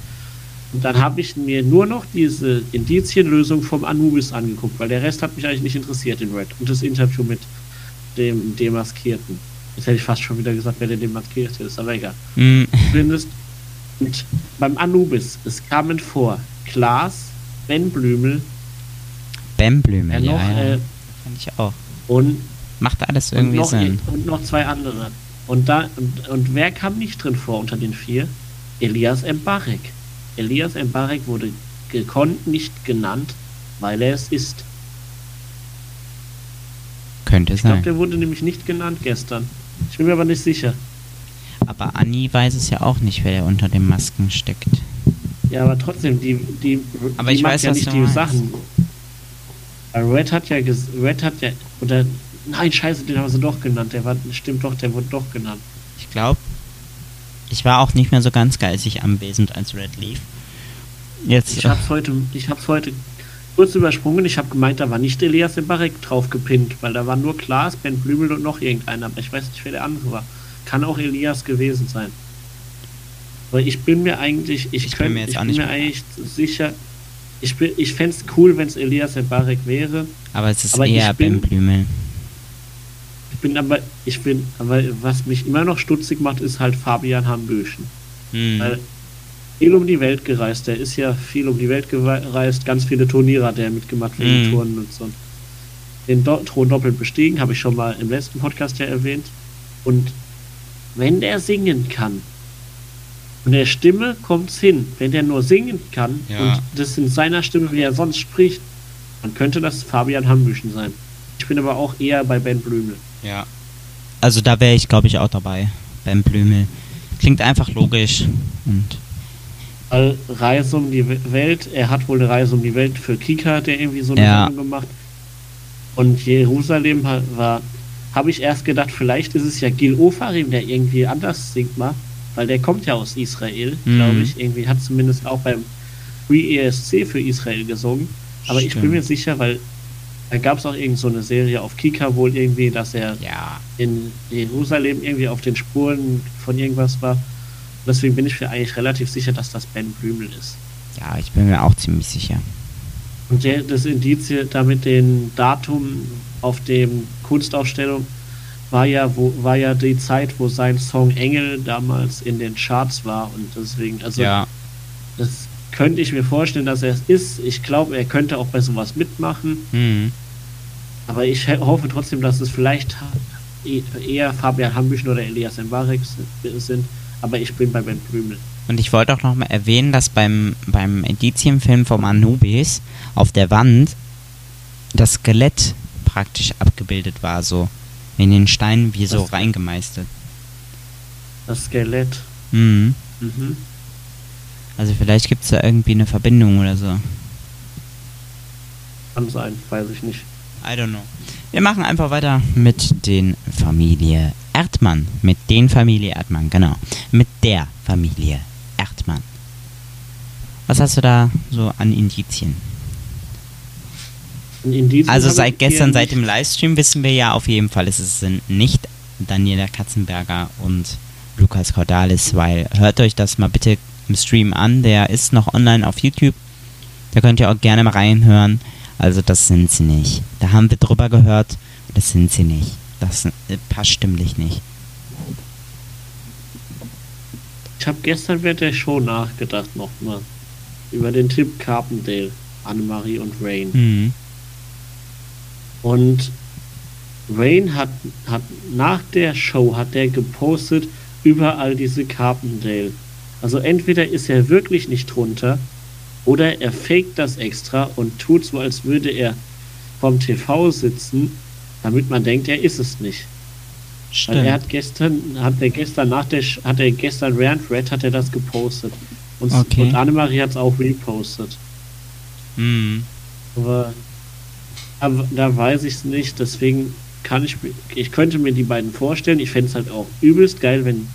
Und 0.74 0.84
dann 0.84 0.98
habe 0.98 1.22
ich 1.22 1.36
mir 1.38 1.64
nur 1.64 1.86
noch 1.86 2.06
diese 2.14 2.62
Indizienlösung 2.72 3.62
vom 3.62 3.86
Anubis 3.86 4.34
angeguckt, 4.34 4.78
weil 4.80 4.90
der 4.90 5.02
Rest 5.04 5.22
hat 5.22 5.36
mich 5.36 5.46
eigentlich 5.46 5.62
nicht 5.62 5.76
interessiert 5.76 6.22
in 6.22 6.34
Red. 6.36 6.48
Und 6.60 6.70
das 6.70 6.82
Interview 6.82 7.24
mit 7.24 7.40
dem 8.18 8.56
Demaskierten. 8.56 9.38
Jetzt 9.76 9.88
hätte 9.88 9.98
ich 9.98 10.04
fast 10.04 10.22
schon 10.22 10.38
wieder 10.38 10.54
gesagt, 10.54 10.78
wer 10.80 10.88
der 10.88 10.98
Demaskierte 10.98 11.64
ist, 11.64 11.78
aber 11.80 11.94
egal. 11.94 12.14
Mhm. 12.36 12.68
Zumindest. 12.92 13.28
Und 14.00 14.26
beim 14.60 14.78
Anubis, 14.78 15.38
es 15.46 15.62
kamen 15.70 16.00
vor 16.00 16.40
Klaas, 16.66 17.26
Ben 17.68 17.90
Blümel, 17.90 18.42
Bämblüme, 19.58 20.12
wer 20.14 20.20
ja, 20.20 20.32
noch, 20.34 20.40
ja. 20.42 20.64
äh, 20.74 20.78
Fand 21.24 21.38
ich 21.38 21.48
auch. 21.58 21.74
und 22.08 22.38
Macht 22.82 23.08
alles 23.08 23.32
und 23.32 23.38
irgendwie 23.38 23.58
noch, 23.60 23.70
Sinn. 23.70 24.00
und 24.08 24.26
noch 24.26 24.44
zwei 24.44 24.66
andere. 24.66 25.12
Und, 25.48 25.70
da, 25.70 25.90
und, 25.96 26.28
und 26.30 26.54
wer 26.56 26.72
kam 26.72 26.98
nicht 26.98 27.24
drin 27.24 27.36
vor 27.36 27.60
unter 27.60 27.78
den 27.78 27.94
vier? 27.94 28.28
Elias 28.80 29.22
Mbarek. 29.24 29.80
Elias 30.38 30.74
Mbarek 30.76 31.28
wurde 31.28 31.50
gekonnt 31.92 32.48
nicht 32.48 32.84
genannt, 32.86 33.34
weil 33.80 34.02
er 34.02 34.14
es 34.16 34.28
ist. 34.30 34.64
Könnte 37.26 37.54
Ich 37.54 37.62
glaube, 37.62 37.76
sein. 37.78 37.84
der 37.84 37.96
wurde 37.98 38.18
nämlich 38.18 38.42
nicht 38.42 38.66
genannt 38.66 39.00
gestern. 39.04 39.50
Ich 39.92 39.98
bin 39.98 40.08
mir 40.08 40.14
aber 40.14 40.26
nicht 40.26 40.42
sicher. 40.44 40.74
Aber 41.68 41.96
Anni 41.96 42.30
weiß 42.32 42.54
es 42.56 42.70
ja 42.70 42.82
auch 42.82 43.00
nicht, 43.00 43.24
wer 43.24 43.32
der 43.32 43.46
unter 43.46 43.68
den 43.70 43.88
Masken 43.88 44.30
steckt. 44.30 44.68
Ja, 45.50 45.64
aber 45.64 45.78
trotzdem, 45.78 46.20
die, 46.20 46.36
die, 46.62 46.80
Aber 47.18 47.30
die 47.32 47.38
ich 47.38 47.44
weiß, 47.44 47.64
ja 47.64 47.72
nicht 47.72 47.92
die 47.92 47.98
meinst. 47.98 48.14
Sachen. 48.14 48.54
Red 49.94 50.32
hat 50.32 50.50
ja 50.50 50.60
ges 50.62 50.88
Red 51.02 51.24
hat 51.24 51.40
ja 51.42 51.52
oder 51.80 52.06
nein, 52.48 52.72
scheiße, 52.72 53.04
den 53.04 53.18
haben 53.18 53.30
sie 53.30 53.40
doch 53.40 53.60
genannt. 53.62 53.94
Der 53.94 54.04
war 54.06 54.16
stimmt 54.32 54.64
doch, 54.64 54.76
der 54.76 54.94
wurde 54.94 55.08
doch 55.10 55.24
genannt. 55.32 55.62
Ich 55.98 56.10
glaube, 56.12 56.38
ich 57.50 57.64
war 57.66 57.80
auch 57.80 57.94
nicht 57.94 58.12
mehr 58.12 58.22
so 58.22 58.32
ganz 58.32 58.60
geistig 58.60 59.04
anwesend, 59.04 59.56
als 59.56 59.76
Red 59.76 59.98
lief. 59.98 60.20
Jetzt, 61.28 61.58
Ich 61.58 61.66
hab's 61.66 61.90
heute, 61.90 62.12
ich 62.34 62.50
hab's 62.50 62.68
heute 62.68 62.92
kurz 63.56 63.74
übersprungen. 63.76 64.26
Ich 64.26 64.38
habe 64.38 64.50
gemeint, 64.50 64.80
da 64.80 64.90
war 64.90 64.98
nicht 65.00 65.22
Elias 65.24 65.56
Mbarek 65.56 66.02
drauf 66.02 66.30
gepinnt, 66.30 66.76
weil 66.82 66.94
da 66.94 67.06
war 67.08 67.16
nur 67.16 67.38
Klaas, 67.38 67.76
Ben 67.76 67.98
Blümel 68.00 68.32
und 68.32 68.44
noch 68.44 68.62
irgendeiner. 68.62 69.08
Aber 69.08 69.20
ich 69.20 69.32
weiß 69.32 69.44
nicht, 69.52 69.64
wer 69.64 69.72
der 69.72 69.84
andere 69.84 70.12
war. 70.12 70.24
Kann 70.66 70.84
auch 70.84 70.98
Elias 70.98 71.46
gewesen 71.46 71.88
sein. 71.88 72.12
Aber 73.52 73.62
ich 73.62 73.80
bin 73.82 74.04
mir 74.04 74.20
eigentlich, 74.20 74.68
ich, 74.72 74.86
Ich 74.86 74.92
bin 74.92 74.98
könnt- 74.98 75.14
mir 75.14 75.20
jetzt 75.22 75.30
ich 75.32 75.38
auch 75.38 75.42
bin 75.42 75.48
nicht 75.50 75.58
mir 75.58 75.68
eigentlich 75.70 76.04
sicher, 76.36 76.74
ich, 77.42 77.56
bin- 77.56 77.72
ich 77.78 77.94
fände 77.94 78.16
es 78.18 78.26
cool, 78.36 78.58
wenn 78.58 78.68
es 78.68 78.76
Elias 78.76 79.16
Mbarek 79.16 79.60
wäre. 79.66 80.08
aber 80.34 80.50
es 80.50 80.66
ist 80.66 80.74
aber 80.76 80.88
eher 80.88 81.14
bin- 81.14 81.40
Ben 81.40 81.50
Blümel. 81.50 81.86
Ich 83.46 83.52
bin 83.52 83.58
aber, 83.60 83.78
ich 84.06 84.22
bin, 84.22 84.44
aber 84.58 84.82
was 85.04 85.28
mich 85.28 85.46
immer 85.46 85.64
noch 85.64 85.78
stutzig 85.78 86.20
macht, 86.20 86.42
ist 86.42 86.60
halt 86.60 86.76
Fabian 86.76 87.28
Hambüchen. 87.28 87.86
Hm. 88.32 88.60
Weil 88.60 88.80
viel 89.60 89.76
um 89.76 89.86
die 89.86 90.00
Welt 90.00 90.26
gereist. 90.26 90.66
Der 90.66 90.78
ist 90.78 90.96
ja 90.96 91.14
viel 91.14 91.48
um 91.48 91.60
die 91.60 91.70
Welt 91.70 91.88
gereist. 91.90 92.66
Ganz 92.66 92.86
viele 92.86 93.08
Turniere 93.08 93.46
hat 93.46 93.60
er 93.60 93.70
mitgemacht 93.70 94.18
wegen 94.18 94.48
Mhm. 94.48 94.52
Touren 94.52 94.78
und 94.80 94.92
so. 94.92 95.08
Den 96.08 96.24
Do 96.24 96.38
Thron 96.38 96.70
doppelt 96.70 96.98
bestiegen, 96.98 97.40
habe 97.40 97.54
ich 97.54 97.60
schon 97.60 97.76
mal 97.76 97.96
im 98.00 98.10
letzten 98.10 98.40
Podcast 98.40 98.80
ja 98.80 98.88
erwähnt. 98.88 99.28
Und 99.84 100.12
wenn 100.96 101.22
der 101.22 101.40
singen 101.40 101.88
kann, 101.88 102.24
und 103.46 103.52
der 103.52 103.68
Stimme 103.68 104.16
kommt's 104.24 104.58
hin, 104.60 104.88
wenn 104.98 105.12
der 105.12 105.22
nur 105.22 105.44
singen 105.44 105.80
kann 105.92 106.20
Ja. 106.30 106.40
und 106.56 106.62
das 106.76 106.98
in 106.98 107.10
seiner 107.10 107.44
Stimme, 107.44 107.72
wie 107.72 107.82
er 107.82 107.94
sonst 107.94 108.18
spricht, 108.18 108.60
dann 109.22 109.36
könnte 109.36 109.62
das 109.62 109.84
Fabian 109.84 110.28
Hambüchen 110.28 110.74
sein. 110.74 110.94
Ich 111.38 111.46
bin 111.46 111.60
aber 111.60 111.76
auch 111.76 111.94
eher 112.00 112.24
bei 112.24 112.40
Ben 112.40 112.60
Blümel. 112.60 112.96
Ja. 113.26 113.46
Also 114.22 114.42
da 114.42 114.60
wäre 114.60 114.76
ich, 114.76 114.88
glaube 114.88 115.08
ich, 115.08 115.18
auch 115.18 115.28
dabei. 115.28 115.70
Ben 116.04 116.24
Blümel. 116.24 116.68
Klingt 117.20 117.42
einfach 117.42 117.70
logisch. 117.74 118.26
Und 118.66 118.86
Weil 119.90 120.18
Reise 120.30 120.78
um 120.78 120.92
die 120.92 121.08
We- 121.08 121.32
Welt, 121.32 121.70
er 121.74 121.90
hat 121.90 122.08
wohl 122.08 122.20
eine 122.20 122.30
Reise 122.30 122.56
um 122.56 122.64
die 122.64 122.74
Welt 122.76 122.98
für 122.98 123.18
Kika, 123.18 123.62
der 123.62 123.80
irgendwie 123.80 124.02
so 124.02 124.14
eine 124.14 124.22
Ja. 124.24 124.46
Sendung 124.48 124.66
gemacht. 124.66 124.88
Und 125.96 126.26
Jerusalem 126.26 127.04
war, 127.36 127.62
habe 128.14 128.30
ich 128.30 128.42
erst 128.42 128.66
gedacht, 128.66 128.92
vielleicht 128.92 129.36
ist 129.36 129.44
es 129.44 129.62
ja 129.62 129.70
Gil 129.70 129.94
Ofarim, 129.96 130.52
der 130.52 130.64
irgendwie 130.64 131.06
anders 131.08 131.54
singt 131.54 131.78
mal, 131.78 131.94
weil 132.36 132.48
der 132.48 132.60
kommt 132.60 132.86
ja 132.86 132.96
aus 132.96 133.16
Israel, 133.16 133.78
Mhm. 133.86 133.96
glaube 133.96 134.20
ich. 134.22 134.38
Irgendwie 134.40 134.68
hat 134.68 134.82
zumindest 134.82 135.26
auch 135.26 135.40
beim 135.40 135.64
Free 136.28 136.58
ESC 136.58 137.06
für 137.06 137.22
Israel 137.22 137.64
gesungen. 137.66 138.08
Aber 138.48 138.60
ich 138.60 138.70
bin 138.70 138.80
Stimmt. 138.80 138.94
mir 138.94 139.02
sicher, 139.04 139.40
weil 139.40 139.60
da 140.30 140.38
gab 140.38 140.58
es 140.58 140.66
auch 140.66 140.74
irgend 140.74 140.98
so 140.98 141.08
eine 141.08 141.22
Serie 141.22 141.62
auf 141.62 141.78
Kika 141.78 142.16
wohl 142.16 142.36
irgendwie, 142.36 142.72
dass 142.72 142.94
er 142.94 143.16
ja. 143.22 143.60
in 143.78 144.12
Jerusalem 144.32 145.04
irgendwie 145.04 145.28
auf 145.28 145.42
den 145.42 145.56
Spuren 145.56 146.22
von 146.44 146.58
irgendwas 146.58 147.02
war. 147.02 147.18
Deswegen 147.86 148.16
bin 148.16 148.26
ich 148.26 148.42
mir 148.42 148.50
eigentlich 148.50 148.76
relativ 148.76 149.10
sicher, 149.10 149.32
dass 149.32 149.52
das 149.52 149.66
Ben 149.68 149.92
Blümel 149.92 150.30
ist. 150.38 150.56
Ja, 151.00 151.18
ich 151.20 151.32
bin 151.32 151.48
mir 151.48 151.62
auch 151.62 151.76
ziemlich 151.76 152.08
sicher. 152.08 152.40
Und 153.30 153.44
der, 153.44 153.62
das 153.64 153.86
Indiz 153.86 154.28
hier 154.28 154.46
da 154.46 154.64
mit 154.64 154.86
dem 154.86 155.32
Datum 155.36 156.02
auf 156.42 156.60
dem 156.64 157.08
Kunstausstellung 157.24 158.06
war 158.72 158.86
ja, 158.86 159.16
wo, 159.16 159.34
war 159.42 159.56
ja 159.56 159.74
die 159.74 159.98
Zeit, 159.98 160.40
wo 160.40 160.48
sein 160.48 160.80
Song 160.80 161.12
Engel 161.12 161.62
damals 161.64 162.22
in 162.22 162.40
den 162.40 162.56
Charts 162.56 163.06
war. 163.06 163.32
Und 163.34 163.50
deswegen, 163.56 164.04
also 164.04 164.22
ja. 164.22 164.48
das 165.18 165.45
könnte 165.76 166.02
ich 166.02 166.12
mir 166.14 166.24
vorstellen, 166.24 166.66
dass 166.66 166.84
er 166.84 166.94
es 166.94 167.02
ist. 167.08 167.40
Ich 167.40 167.62
glaube, 167.64 167.98
er 167.98 168.06
könnte 168.06 168.38
auch 168.38 168.48
bei 168.48 168.62
sowas 168.62 168.96
mitmachen. 168.96 169.58
Hm. 169.72 170.12
Aber 171.08 171.26
ich 171.26 171.48
hoffe 171.48 171.88
trotzdem, 171.88 172.22
dass 172.22 172.42
es 172.42 172.50
vielleicht 172.50 172.96
e- 173.66 173.84
eher 174.08 174.34
Fabian 174.34 174.74
Hambüchen 174.74 175.10
oder 175.10 175.22
Elias 175.22 175.58
Mbarek 175.58 176.02
sind. 176.58 176.86
Aber 177.22 177.38
ich 177.40 177.54
bin 177.54 177.72
bei 177.72 177.82
Ben 177.82 178.00
Blümel. 178.00 178.38
Und 178.68 178.80
ich 178.80 178.92
wollte 178.94 179.14
auch 179.14 179.22
noch 179.22 179.36
mal 179.36 179.46
erwähnen, 179.46 179.92
dass 179.92 180.10
beim, 180.10 180.56
beim 180.66 181.04
Indizienfilm 181.04 181.86
vom 181.86 182.04
Anubis 182.04 182.82
auf 183.14 183.32
der 183.32 183.52
Wand 183.52 183.96
das 184.94 185.14
Skelett 185.14 185.76
praktisch 186.06 186.52
abgebildet 186.60 187.22
war, 187.22 187.44
so 187.44 187.68
in 188.18 188.32
den 188.32 188.48
Steinen 188.48 188.94
wie 188.94 189.06
so 189.06 189.22
Das- 189.24 189.34
reingemeistert. 189.34 190.08
Das 191.48 191.66
Skelett. 191.66 192.18
Mhm. 192.52 192.96
Mhm. 193.20 193.58
Also 194.78 194.94
vielleicht 194.98 195.30
gibt 195.30 195.44
es 195.44 195.50
da 195.50 195.64
irgendwie 195.64 195.92
eine 195.92 196.06
Verbindung 196.06 196.60
oder 196.60 196.76
so. 196.76 197.00
Kann 199.14 199.30
sein, 199.30 199.58
weiß 199.70 199.88
ich 199.92 200.04
nicht. 200.04 200.20
I 200.66 200.70
don't 200.78 200.90
know. 200.90 201.04
Wir 201.52 201.62
machen 201.62 201.84
einfach 201.84 202.10
weiter 202.10 202.42
mit 202.56 203.06
den 203.06 203.38
Familie 203.58 204.34
Erdmann. 204.52 205.08
Mit 205.22 205.38
den 205.50 205.70
Familie 205.70 206.12
Erdmann, 206.16 206.50
genau. 206.50 206.76
Mit 207.12 207.28
der 207.44 207.68
Familie 207.86 208.40
Erdmann. 208.78 209.22
Was 210.68 210.80
hast 210.80 210.98
du 210.98 211.02
da 211.02 211.30
so 211.52 211.72
an 211.78 211.94
Indizien? 211.94 212.56
Ein 214.66 214.74
Indiz 214.74 215.08
Also 215.08 215.30
seit 215.30 215.60
gestern, 215.60 215.94
seit 215.94 216.12
dem. 216.12 216.24
Livestream 216.24 216.76
wissen 216.76 217.04
wir 217.04 217.14
ja 217.14 217.34
auf 217.34 217.48
jeden 217.48 217.70
Fall, 217.70 217.88
es 217.88 218.20
sind 218.20 218.50
nicht 218.50 218.90
Daniela 219.20 219.68
Katzenberger 219.68 220.50
und 220.60 220.98
Lukas 221.38 221.74
Cordalis, 221.74 222.34
weil 222.34 222.68
hört 222.74 223.00
euch 223.00 223.14
das 223.14 223.38
mal 223.38 223.50
bitte 223.50 223.78
im 224.08 224.16
Stream 224.16 224.54
an, 224.54 224.84
der 224.84 225.10
ist 225.10 225.34
noch 225.34 225.54
online 225.54 225.88
auf 225.88 226.00
YouTube. 226.00 226.36
Da 227.14 227.22
könnt 227.22 227.40
ihr 227.40 227.50
auch 227.50 227.60
gerne 227.60 227.84
mal 227.84 227.92
reinhören. 227.92 228.60
Also 228.98 229.22
das 229.22 229.48
sind 229.48 229.72
sie 229.72 229.84
nicht. 229.84 230.22
Da 230.40 230.52
haben 230.52 230.70
wir 230.70 230.78
drüber 230.78 231.10
gehört, 231.10 231.58
das 231.94 232.12
sind 232.12 232.32
sie 232.32 232.44
nicht. 232.44 232.72
Das 233.00 233.26
äh, 233.26 233.32
passt 233.70 233.92
stimmlich 233.92 234.38
nicht. 234.38 234.62
Ich 237.80 237.88
habe 237.88 237.98
gestern 238.02 238.42
während 238.42 238.62
der 238.62 238.74
Show 238.74 239.00
nachgedacht 239.00 239.76
nochmal. 239.76 240.20
Über 240.92 241.12
den 241.12 241.30
Tipp 241.30 241.60
Carpendale, 241.60 242.32
Annemarie 242.64 243.20
und 243.20 243.34
Rain. 243.42 243.70
Mhm. 243.74 244.14
Und 245.84 246.32
Rain 247.36 247.76
hat, 247.76 247.90
hat 248.28 248.42
nach 248.76 249.02
der 249.14 249.36
Show 249.36 249.76
hat 249.76 249.96
er 249.96 250.08
gepostet 250.08 250.88
überall 251.24 251.76
diese 251.76 252.06
Carpendale. 252.06 252.92
Also 253.46 253.60
entweder 253.60 254.08
ist 254.08 254.28
er 254.28 254.50
wirklich 254.50 254.90
nicht 254.90 255.06
drunter 255.06 255.60
oder 256.26 256.62
er 256.62 256.72
faked 256.72 257.20
das 257.20 257.38
extra 257.38 257.92
und 257.96 258.18
tut 258.18 258.44
so, 258.44 258.58
als 258.58 258.86
würde 258.86 259.12
er 259.12 259.36
vom 260.02 260.20
TV 260.20 260.72
sitzen, 260.72 261.32
damit 261.84 262.10
man 262.10 262.24
denkt, 262.24 262.48
er 262.48 262.60
ist 262.60 262.80
es 262.80 263.00
nicht. 263.00 263.28
Weil 264.26 264.38
er 264.48 264.54
hat 264.54 264.68
gestern, 264.68 265.22
hat 265.40 265.62
er 265.62 265.70
gestern 265.70 266.10
nach 266.10 266.26
der, 266.26 266.42
hat 266.42 266.80
er 266.80 266.90
gestern 266.90 267.38
während 267.38 267.70
Red 267.70 267.92
hat 267.92 268.04
er 268.04 268.10
das 268.10 268.32
gepostet. 268.32 268.94
Und, 269.40 269.54
Okay. 269.54 269.84
und 269.84 269.94
Annemarie 269.94 270.42
hat 270.42 270.50
es 270.50 270.58
auch 270.58 270.80
repostet. 270.80 271.56
Mhm. 272.56 273.04
Aber, 273.58 273.94
aber 275.00 275.28
da 275.36 275.56
weiß 275.56 275.84
ich 275.84 275.94
es 275.94 276.04
nicht, 276.04 276.40
deswegen 276.40 276.96
kann 277.22 277.46
ich 277.46 277.58
ich 277.94 278.12
könnte 278.12 278.40
mir 278.40 278.54
die 278.54 278.64
beiden 278.64 278.92
vorstellen. 278.92 279.40
Ich 279.40 279.52
fände 279.52 279.70
es 279.70 279.76
halt 279.76 279.92
auch 279.92 280.08
übelst 280.22 280.62
geil, 280.62 280.84
wenn 280.84 281.08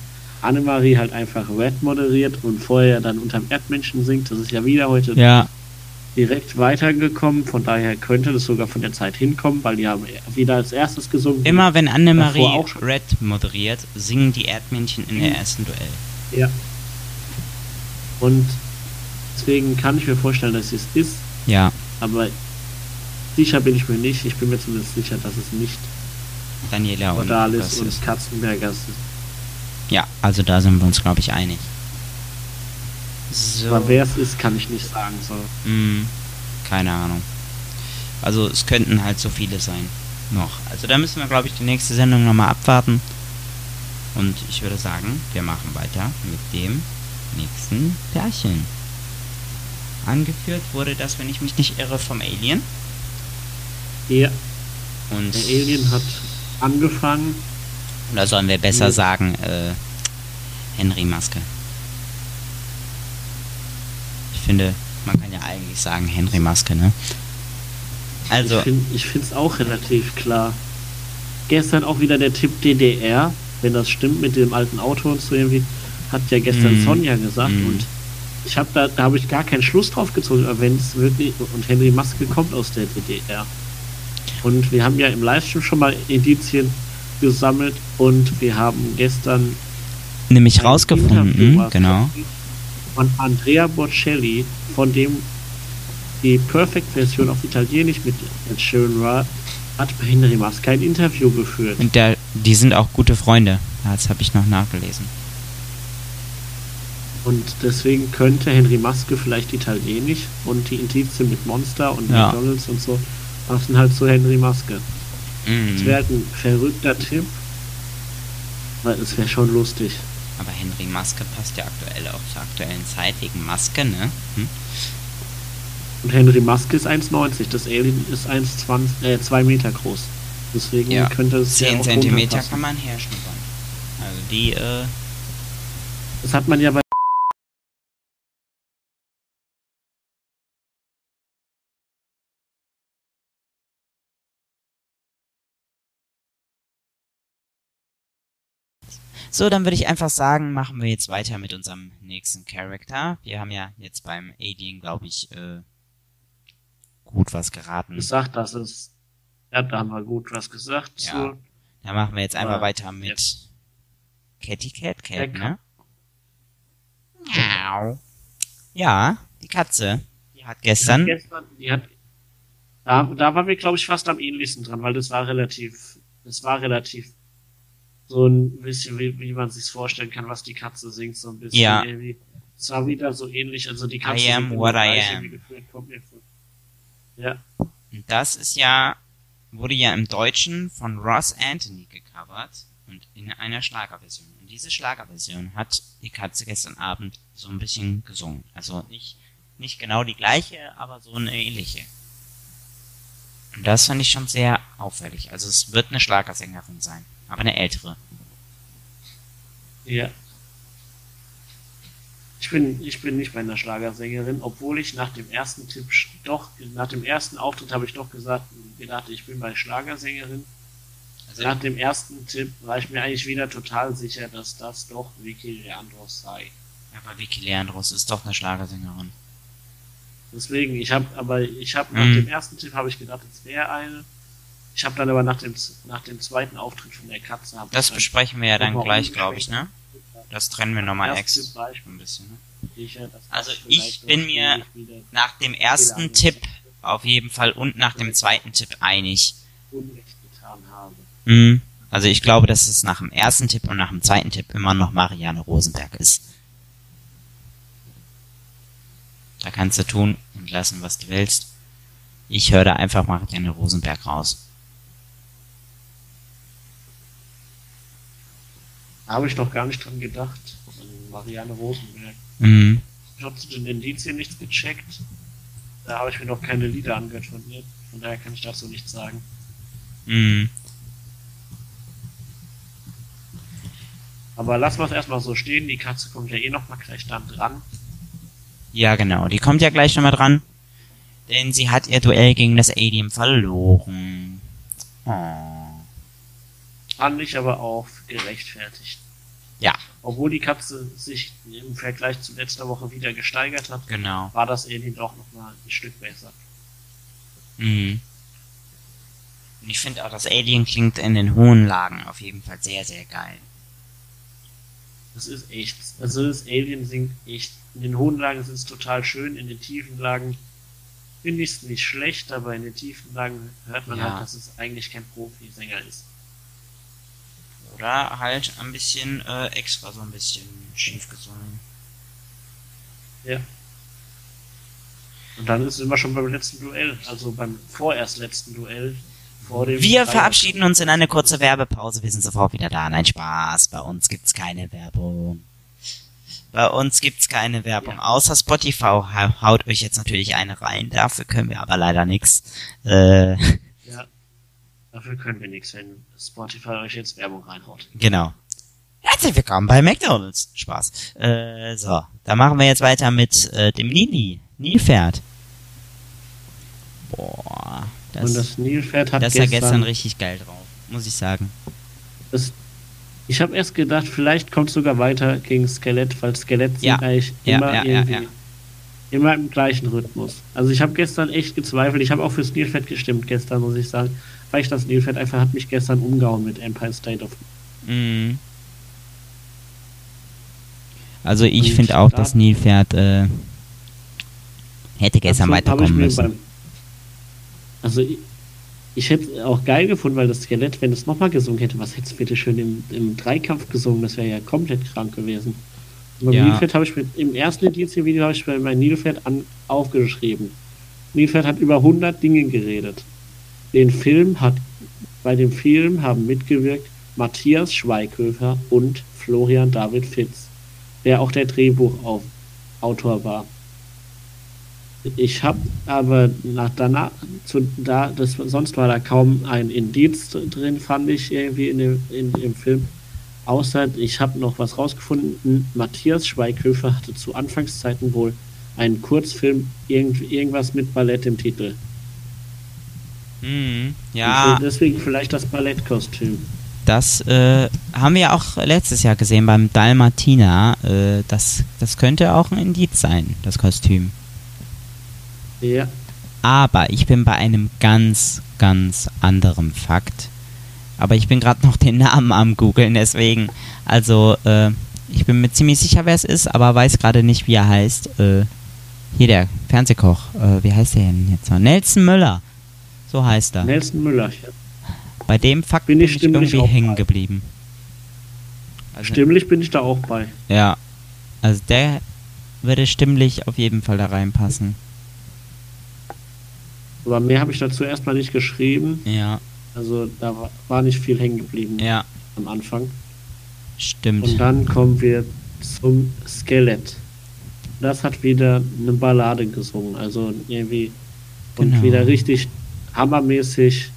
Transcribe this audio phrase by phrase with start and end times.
[0.43, 4.31] Annemarie halt einfach Red moderiert und vorher dann unterm Erdmenschen singt.
[4.31, 5.49] Das ist ja wieder heute Ja,
[6.17, 7.45] direkt weitergekommen.
[7.45, 11.11] Von daher könnte das sogar von der Zeit hinkommen, weil die haben wieder als erstes
[11.11, 11.45] gesungen.
[11.45, 12.69] immer wenn Annemarie auch.
[12.83, 15.79] Red moderiert, singen die Erdmännchen in der ersten Duell.
[16.33, 16.51] Ja.
[18.21, 18.47] Und
[19.37, 21.15] deswegen kann ich mir vorstellen, dass es ist,
[21.47, 22.29] Ja, aber
[23.37, 24.25] sicher bin ich mir nicht.
[24.25, 25.79] Ich bin mir zumindest sicher, dass es nicht
[26.71, 28.03] Daniela und Lukas und.
[28.03, 28.81] Katzenberger ist.
[29.91, 31.59] Ja, also da sind wir uns, glaube ich, einig.
[33.33, 33.69] So.
[33.69, 35.15] Aber wer es ist, kann ich nicht sagen.
[35.27, 35.35] So.
[35.65, 36.07] Hm,
[36.69, 37.23] keine Ahnung.
[38.23, 39.89] Also es könnten halt so viele sein.
[40.31, 40.51] Noch.
[40.71, 43.01] Also da müssen wir, glaube ich, die nächste Sendung nochmal abwarten.
[44.15, 46.83] Und ich würde sagen, wir machen weiter mit dem
[47.37, 48.65] nächsten Pärchen.
[50.07, 52.63] Angeführt wurde das, wenn ich mich nicht irre, vom Alien.
[54.09, 54.31] Ja,
[55.11, 56.03] Und der Alien hat
[56.61, 57.35] angefangen.
[58.13, 58.93] Oder sollen wir besser Nee.
[58.93, 59.71] sagen, äh,
[60.77, 61.41] Henry Maske.
[64.51, 64.75] finde,
[65.07, 66.93] man kann ja eigentlich sagen Henry Maske, ne?
[68.31, 68.63] Also.
[68.93, 70.53] Ich finde es auch relativ klar.
[71.49, 73.33] Gestern auch wieder der Tipp DDR,
[73.63, 75.63] wenn das stimmt mit dem alten Auto und so irgendwie,
[76.11, 76.85] hat ja gestern mm.
[76.85, 77.67] Sonja gesagt mm.
[77.67, 77.85] und
[78.45, 81.33] ich habe da, da habe ich gar keinen Schluss drauf gezogen, aber wenn es wirklich,
[81.55, 83.47] und Henry Maske kommt aus der DDR.
[84.43, 86.73] Und wir haben ja im Livestream schon mal Indizien
[87.21, 89.55] gesammelt und wir haben gestern
[90.29, 92.09] nämlich rausgefunden, genau.
[92.95, 94.45] Von Andrea Bocelli,
[94.75, 95.17] von dem
[96.23, 98.15] die Perfect-Version auf Italienisch mit
[98.61, 99.27] Sheeran war,
[99.79, 101.79] hat bei Henry Maske ein Interview geführt.
[101.79, 103.59] Und der, die sind auch gute Freunde.
[103.85, 105.07] Das habe ich noch nachgelesen.
[107.25, 112.27] Und deswegen könnte Henry Maske vielleicht Italienisch und die Indizien mit Monster und ja.
[112.27, 112.99] McDonalds und so
[113.49, 114.81] passen halt zu Henry Maske.
[115.47, 115.75] Mhm.
[115.75, 117.25] Das wäre halt ein verrückter Tipp,
[118.83, 119.93] weil es wäre schon lustig.
[120.39, 124.11] Aber Henry Maske passt ja aktuell auch zur aktuellen Zeit wegen Maske, ne?
[124.37, 124.49] Hm?
[126.03, 130.01] Und Henry Maske ist 1,90, das Alien ist 1,20, äh, 2 Meter groß.
[130.55, 131.09] Deswegen ja.
[131.09, 133.35] könnte es 10 ja Zentimeter kann man herschnuppern.
[134.01, 134.85] Also die, äh.
[136.23, 136.81] Das hat man ja bei
[149.31, 153.19] So, dann würde ich einfach sagen, machen wir jetzt weiter mit unserem nächsten Charakter.
[153.23, 155.61] Wir haben ja jetzt beim Alien, glaube ich, äh,
[157.05, 157.95] gut was geraten.
[157.95, 158.93] Gesagt, dass es,
[159.53, 161.01] ja, da haben wir gut was gesagt.
[161.03, 161.11] Ja.
[161.13, 161.39] Zu,
[161.83, 163.51] dann machen wir jetzt einfach ja, weiter mit jetzt.
[164.43, 165.59] Catty Cat Cat, ne?
[168.73, 170.01] Ja, die Katze.
[170.35, 171.07] Die hat gestern.
[171.07, 171.83] Die hat gestern die hat,
[172.85, 176.43] da, da waren wir, glaube ich, fast am ähnlichsten dran, weil das war relativ, das
[176.43, 177.15] war relativ
[178.11, 181.39] so ein bisschen, wie, wie man sich vorstellen kann, was die Katze singt, so ein
[181.39, 181.85] bisschen ja.
[181.85, 182.19] irgendwie.
[182.59, 185.41] Es war wieder so ähnlich, also die Katze I am what I am.
[187.17, 187.43] Ja.
[187.59, 188.97] Und das ist ja,
[189.53, 194.27] wurde ja im Deutschen von Ross Anthony gecovert und in einer Schlagerversion.
[194.41, 198.43] Und diese Schlagerversion hat die Katze gestern Abend so ein bisschen gesungen.
[198.55, 199.19] Also nicht,
[199.57, 201.85] nicht genau die gleiche, aber so eine ähnliche.
[203.55, 205.31] Und das fand ich schon sehr auffällig.
[205.31, 207.97] Also es wird eine Schlagersängerin sein aber eine ältere.
[209.85, 210.11] Ja.
[212.41, 215.87] Ich bin, ich bin nicht bei einer Schlagersängerin, obwohl ich nach dem ersten Tipp
[216.25, 218.45] doch, nach dem ersten Auftritt habe ich doch gesagt,
[218.79, 220.45] gedacht, ich bin bei Schlagersängerin.
[221.29, 225.13] Also nach dem ersten Tipp war ich mir eigentlich wieder total sicher, dass das doch
[225.19, 226.51] Vicky Leandros sei.
[227.05, 229.13] Aber Vicky Leandros ist doch eine Schlagersängerin.
[230.33, 232.15] Deswegen, ich habe, aber ich habe nach mhm.
[232.15, 234.05] dem ersten Tipp habe ich gedacht, es wäre eine.
[234.75, 235.55] Ich habe dann aber nach dem,
[235.85, 237.57] nach dem zweiten Auftritt von der Katze...
[237.73, 239.69] Das besprechen wir ja dann gleich, glaube ich, ne?
[240.31, 242.27] Das trennen wir nochmal extra ein bisschen.
[242.29, 243.11] Ne?
[243.31, 244.65] Also ich bin mir
[245.11, 246.41] nach dem ersten Tipp
[246.83, 249.35] auf jeden Fall und nach dem zweiten Tipp einig.
[251.25, 251.63] Mhm.
[251.91, 254.75] Also ich glaube, dass es nach dem ersten Tipp und nach dem zweiten Tipp immer
[254.75, 256.23] noch Marianne Rosenberg ist.
[259.41, 261.49] Da kannst du tun und lassen, was du willst.
[262.29, 264.47] Ich höre da einfach Marianne Rosenberg raus.
[269.11, 270.57] Habe ich noch gar nicht dran gedacht.
[271.11, 272.15] Marianne Rosenberg.
[272.39, 272.81] Mhm.
[273.19, 275.01] Ich habe zu den Indizien nichts gecheckt.
[275.85, 277.65] Da habe ich mir noch keine Lieder angehört von ihr.
[277.91, 279.21] Von daher kann ich dazu nichts sagen.
[280.07, 280.49] Mhm.
[284.37, 285.67] Aber lassen wir es erstmal so stehen.
[285.67, 287.63] Die Katze kommt ja eh noch mal gleich dann dran.
[288.73, 289.27] Ja, genau.
[289.27, 290.41] Die kommt ja gleich nochmal dran.
[291.29, 294.41] Denn sie hat ihr Duell gegen das Alien verloren.
[295.05, 295.50] Oh.
[297.01, 299.01] Fand ich aber auch gerechtfertigt.
[299.59, 299.75] Ja.
[300.03, 304.29] Obwohl die Katze sich im Vergleich zu letzter Woche wieder gesteigert hat, genau.
[304.35, 306.31] war das Alien doch nochmal ein Stück besser.
[307.57, 308.03] Mhm.
[309.63, 312.85] Und ich finde auch, das Alien klingt in den hohen Lagen auf jeden Fall sehr,
[312.85, 313.39] sehr geil.
[315.15, 315.77] Das ist echt.
[316.01, 317.53] Also das Alien singt echt.
[317.75, 320.37] In den hohen Lagen ist es total schön, in den tiefen Lagen
[321.23, 324.11] finde ich es nicht schlecht, aber in den tiefen Lagen hört man ja.
[324.11, 326.05] halt, dass es eigentlich kein Profisänger ist.
[327.75, 331.61] Oder halt ein bisschen äh, extra so ein bisschen schief gesungen.
[333.25, 333.41] Ja.
[335.39, 338.97] Und dann ist immer schon beim letzten Duell, also beim vorerst letzten Duell.
[339.49, 342.03] Vor dem Wir verabschieden uns in eine kurze Werbepause.
[342.03, 342.91] Wir sind sofort wieder da.
[342.91, 343.69] Nein, Spaß.
[343.69, 345.43] Bei uns gibt's keine Werbung.
[346.53, 347.95] Bei uns gibt's keine Werbung.
[347.95, 348.03] Ja.
[348.03, 349.03] Außer Spotify
[349.41, 350.91] haut euch jetzt natürlich eine rein.
[350.91, 352.43] Dafür können wir aber leider nichts.
[352.85, 353.37] Äh.
[354.93, 357.87] Dafür können wir nichts, wenn Spotify euch jetzt Werbung reinhaut.
[357.95, 358.33] Genau.
[359.01, 360.51] Herzlich willkommen bei McDonalds.
[360.55, 361.15] Spaß.
[361.17, 364.41] Äh, so, dann machen wir jetzt weiter mit äh, dem Nini.
[364.59, 365.23] Nilpferd.
[367.13, 371.51] Boah, das, Und das Nilpferd hat das gestern, gestern richtig geil drauf, muss ich sagen.
[372.31, 372.53] das,
[373.27, 376.95] ich habe erst gedacht, vielleicht kommt es sogar weiter gegen Skelett, weil Skelett Ja.
[376.99, 378.29] sind eigentlich Ja, immer ja, ja, irgendwie
[379.13, 380.37] immer im gleichen Rhythmus.
[380.55, 382.01] Also ich habe gestern echt gezweifelt.
[382.03, 384.17] Ich habe auch fürs Nilpferd gestimmt gestern, muss ich sagen.
[384.51, 387.31] Weil ich das Nilpferd einfach hat mich gestern umgehauen mit Empire State of
[387.87, 388.39] Mhm.
[391.25, 393.27] Also ich finde auch, da- das Nilpferd äh,
[394.99, 396.17] hätte gestern weiterkommen müssen.
[396.17, 396.39] beim-
[397.83, 398.19] also ich,
[398.95, 402.07] ich hätte auch geil gefunden, weil das Skelett, wenn es nochmal gesungen hätte, was hätte
[402.09, 404.03] es bitte schön im, im Dreikampf gesungen?
[404.03, 405.55] Das wäre ja komplett krank gewesen.
[406.21, 406.45] Und beim Ja.
[406.45, 410.51] Nilpferd habe ich mit, im ersten Indizien-Video habe ich bei mein Nilpferd an, aufgeschrieben.
[411.15, 413.03] Nilpferd hat über 100 Dinge geredet.
[413.73, 414.55] Den Film hat,
[415.23, 420.49] bei dem Film haben mitgewirkt Matthias Schweighöfer und Florian David Fitz,
[421.05, 423.45] der auch der Drehbuchautor war.
[425.17, 427.11] Ich habe aber nach danach,
[427.47, 432.03] zu, da, das, sonst war da kaum ein Indiz drin, fand ich irgendwie in dem,
[432.11, 432.87] in, im Film.
[433.47, 435.67] Außer ich habe noch was rausgefunden.
[435.75, 438.35] Matthias Schweighöfer hatte zu Anfangszeiten wohl
[438.77, 441.75] einen Kurzfilm, irgend, irgendwas mit Ballett im Titel.
[443.43, 443.95] Mhm.
[444.13, 446.39] Und Ja, deswegen vielleicht das Ballettkostüm.
[446.87, 450.75] das äh, haben wir auch letztes Jahr gesehen beim Dalmatina.
[450.83, 454.11] Äh, das, das könnte auch ein Indiz sein, das Kostüm.
[455.61, 455.89] Ja,
[456.43, 460.29] Aber ich bin bei einem ganz, ganz anderen Fakt.
[460.99, 463.49] Aber ich bin gerade noch den Namen am googeln, deswegen.
[463.85, 464.71] Also, äh,
[465.13, 468.19] ich bin mir ziemlich sicher, wer es ist, aber weiß gerade nicht, wie er heißt.
[468.21, 468.45] Äh,
[469.19, 470.21] hier der Fernsehkoch.
[470.35, 471.59] Äh, wie heißt der denn jetzt mal?
[471.61, 472.41] Nelson Müller.
[473.11, 473.65] So heißt er.
[473.65, 474.31] Nelson Müller.
[475.27, 476.95] Bei dem Fakt Bin bin ich ich stimmlich irgendwie hängen bei.
[476.97, 477.43] geblieben.
[478.95, 480.27] Also, Stimmlich bin ich da auch bei.
[480.49, 480.77] Ja.
[481.43, 482.01] Also der
[482.63, 484.75] würde stimmlich auf jeden Fall da reinpassen.
[487.07, 489.01] Aber mehr habe ich dazu erstmal nicht geschrieben.
[489.05, 489.41] Ja,
[489.75, 490.35] Also da
[490.69, 492.05] war, nicht viel hängen geblieben ja,
[492.37, 492.91] am Anfang.
[493.79, 494.25] stimmt.
[494.25, 495.25] Und dann kommen wir
[495.81, 496.97] zum Skelett.
[497.81, 500.91] Das hat wieder eine Ballade gesungen, also irgendwie
[501.57, 501.83] und Genau.
[501.83, 502.49] wieder richtig
[502.95, 503.91] hammermäßig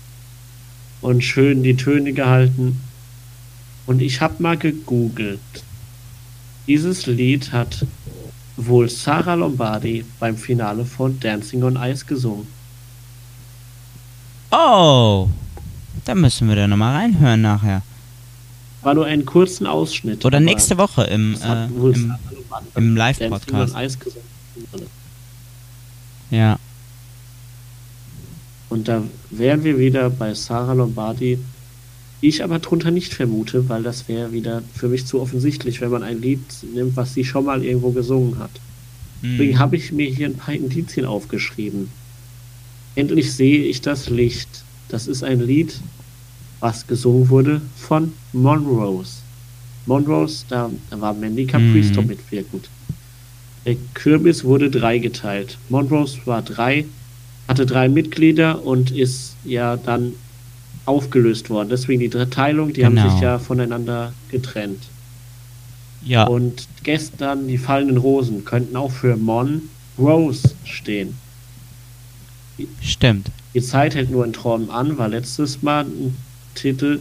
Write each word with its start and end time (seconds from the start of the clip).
und 1.01 1.23
schön 1.23 1.63
die 1.63 1.75
Töne 1.75 2.13
gehalten. 2.13 2.81
Und 3.85 4.01
ich 4.01 4.21
habe 4.21 4.41
mal 4.41 4.57
gegoogelt. 4.57 5.39
Dieses 6.67 7.05
Lied 7.05 7.51
hat 7.51 7.85
wohl 8.55 8.89
Sarah 8.89 9.33
Lombardi 9.33 10.05
beim 10.19 10.37
Finale 10.37 10.85
von 10.85 11.19
Dancing 11.19 11.63
on 11.63 11.75
Ice 11.75 12.05
gesungen. 12.05 12.47
Oh, 14.51 15.27
da 16.05 16.15
müssen 16.15 16.47
wir 16.47 16.55
da 16.55 16.67
nochmal 16.67 16.95
reinhören 16.95 17.41
nachher. 17.41 17.81
War 18.83 18.93
nur 18.93 19.05
einen 19.05 19.25
kurzen 19.25 19.65
Ausschnitt. 19.65 20.25
Oder 20.25 20.39
nächste 20.39 20.77
Woche 20.77 21.03
im, 21.05 21.35
äh, 21.41 21.65
im 21.65 22.13
im 22.75 22.95
Live-Podcast. 22.95 23.75
Ja. 26.29 26.59
Und 28.73 28.87
da 28.87 29.03
wären 29.29 29.63
wir 29.63 29.77
wieder 29.77 30.09
bei 30.09 30.33
Sarah 30.33 30.73
Lombardi. 30.73 31.37
Ich 32.21 32.43
aber 32.43 32.57
drunter 32.57 32.89
nicht 32.89 33.13
vermute, 33.13 33.69
weil 33.69 33.83
das 33.83 34.07
wäre 34.07 34.31
wieder 34.33 34.63
für 34.73 34.87
mich 34.87 35.05
zu 35.05 35.21
offensichtlich, 35.21 35.79
wenn 35.79 35.91
man 35.91 36.01
ein 36.01 36.19
Lied 36.19 36.39
nimmt, 36.73 36.95
was 36.95 37.13
sie 37.13 37.23
schon 37.23 37.45
mal 37.45 37.63
irgendwo 37.63 37.91
gesungen 37.91 38.39
hat. 38.39 38.49
Deswegen 39.21 39.53
Hm. 39.53 39.59
habe 39.59 39.75
ich 39.75 39.91
mir 39.91 40.09
hier 40.09 40.25
ein 40.25 40.37
paar 40.37 40.55
Indizien 40.55 41.05
aufgeschrieben. 41.05 41.89
Endlich 42.95 43.31
sehe 43.33 43.63
ich 43.63 43.81
das 43.81 44.09
Licht. 44.09 44.49
Das 44.89 45.05
ist 45.05 45.23
ein 45.23 45.39
Lied, 45.39 45.79
was 46.59 46.87
gesungen 46.87 47.29
wurde 47.29 47.61
von 47.75 48.11
Monrose. 48.31 49.17
Monrose, 49.85 50.45
da, 50.49 50.71
da 50.89 50.99
war 50.99 51.13
Mandy 51.13 51.45
Capristo 51.45 52.01
Mhm. 52.01 52.07
mitwirkend. 52.07 52.69
Der 53.67 53.75
Kürbis 53.93 54.43
wurde 54.43 54.71
dreigeteilt. 54.71 55.59
Monrose 55.69 56.17
war 56.25 56.41
drei, 56.41 56.85
hatte 57.47 57.65
drei 57.65 57.89
Mitglieder 57.89 58.63
und 58.65 58.91
ist 58.91 59.35
ja 59.43 59.77
dann 59.77 60.13
aufgelöst 60.85 61.49
worden. 61.49 61.69
Deswegen 61.69 61.99
die 61.99 62.09
Teilung, 62.09 62.73
die 62.73 62.85
haben 62.85 62.95
Genau. 62.95 63.09
sich 63.09 63.21
ja 63.21 63.39
voneinander 63.39 64.13
getrennt. 64.29 64.83
Ja, 66.05 66.25
Und 66.25 66.67
gestern 66.83 67.47
die 67.47 67.57
fallenden 67.57 67.97
Rosen 67.97 68.43
könnten 68.43 68.75
auch 68.75 68.91
für 68.91 69.15
Mon 69.15 69.63
Rose 69.97 70.53
stehen. 70.65 71.15
stimmt. 72.81 73.27
Die 73.53 73.61
Zeit 73.61 73.95
hält 73.95 74.09
nur 74.11 74.25
in 74.25 74.33
Träumen 74.33 74.69
an, 74.69 74.97
war 74.97 75.07
letztes 75.07 75.61
Mal 75.61 75.85
ein 75.85 76.15
Titel, 76.55 76.99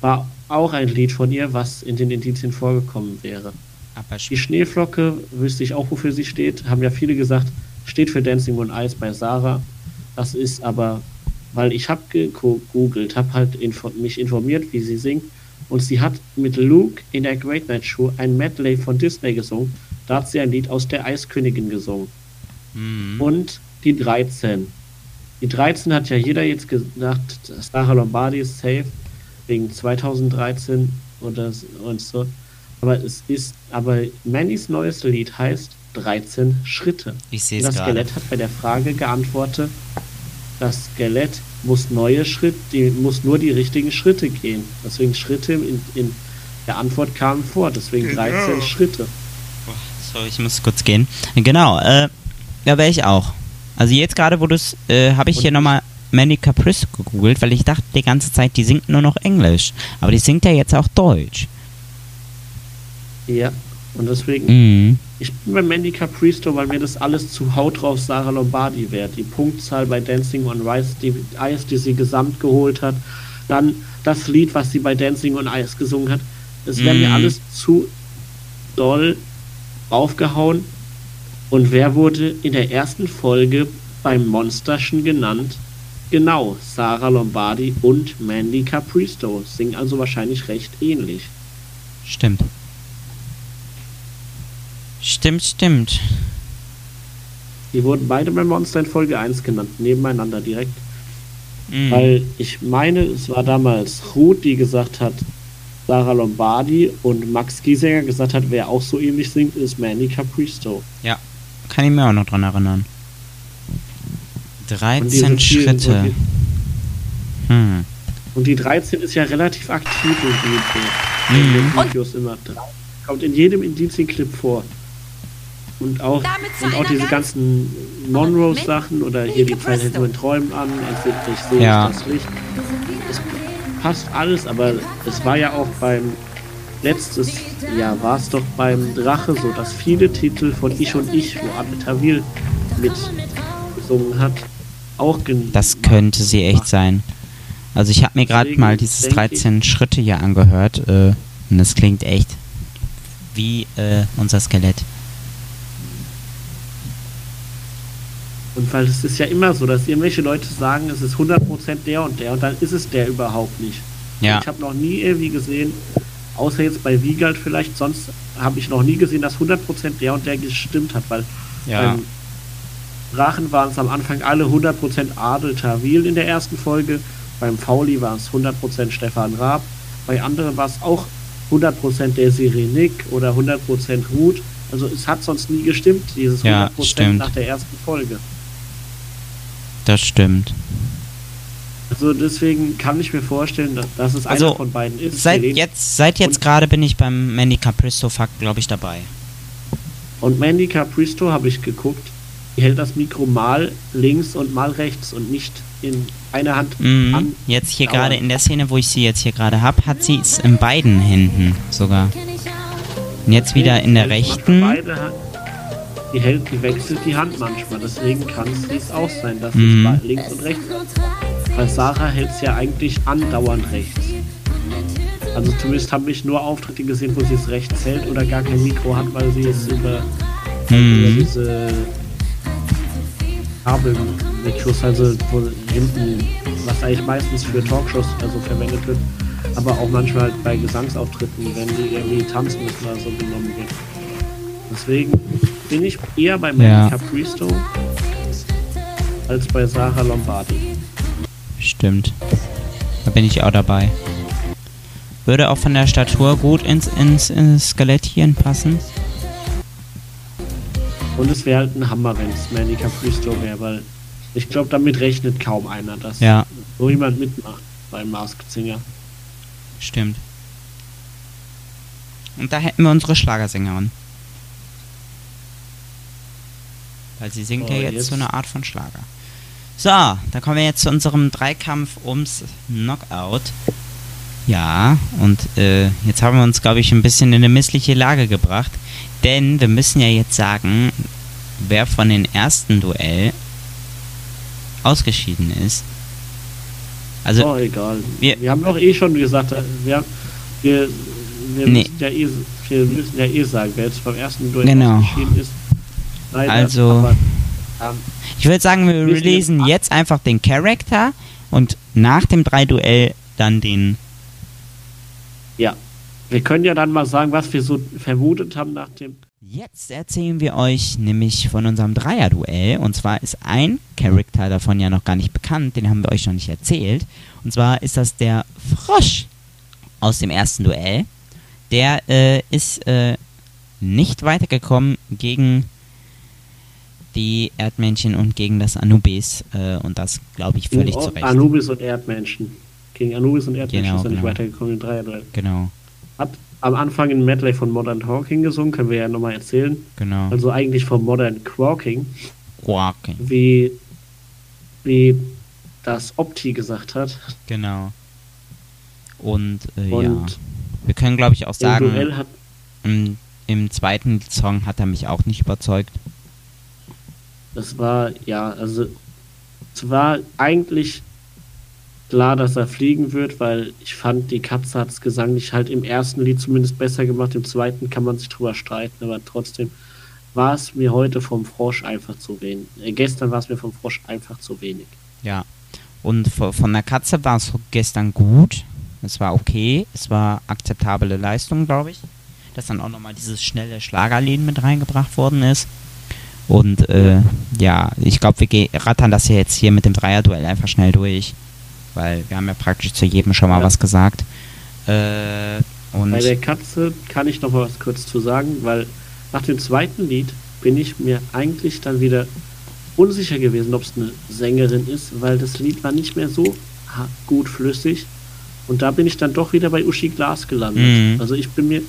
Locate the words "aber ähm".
306.90-307.96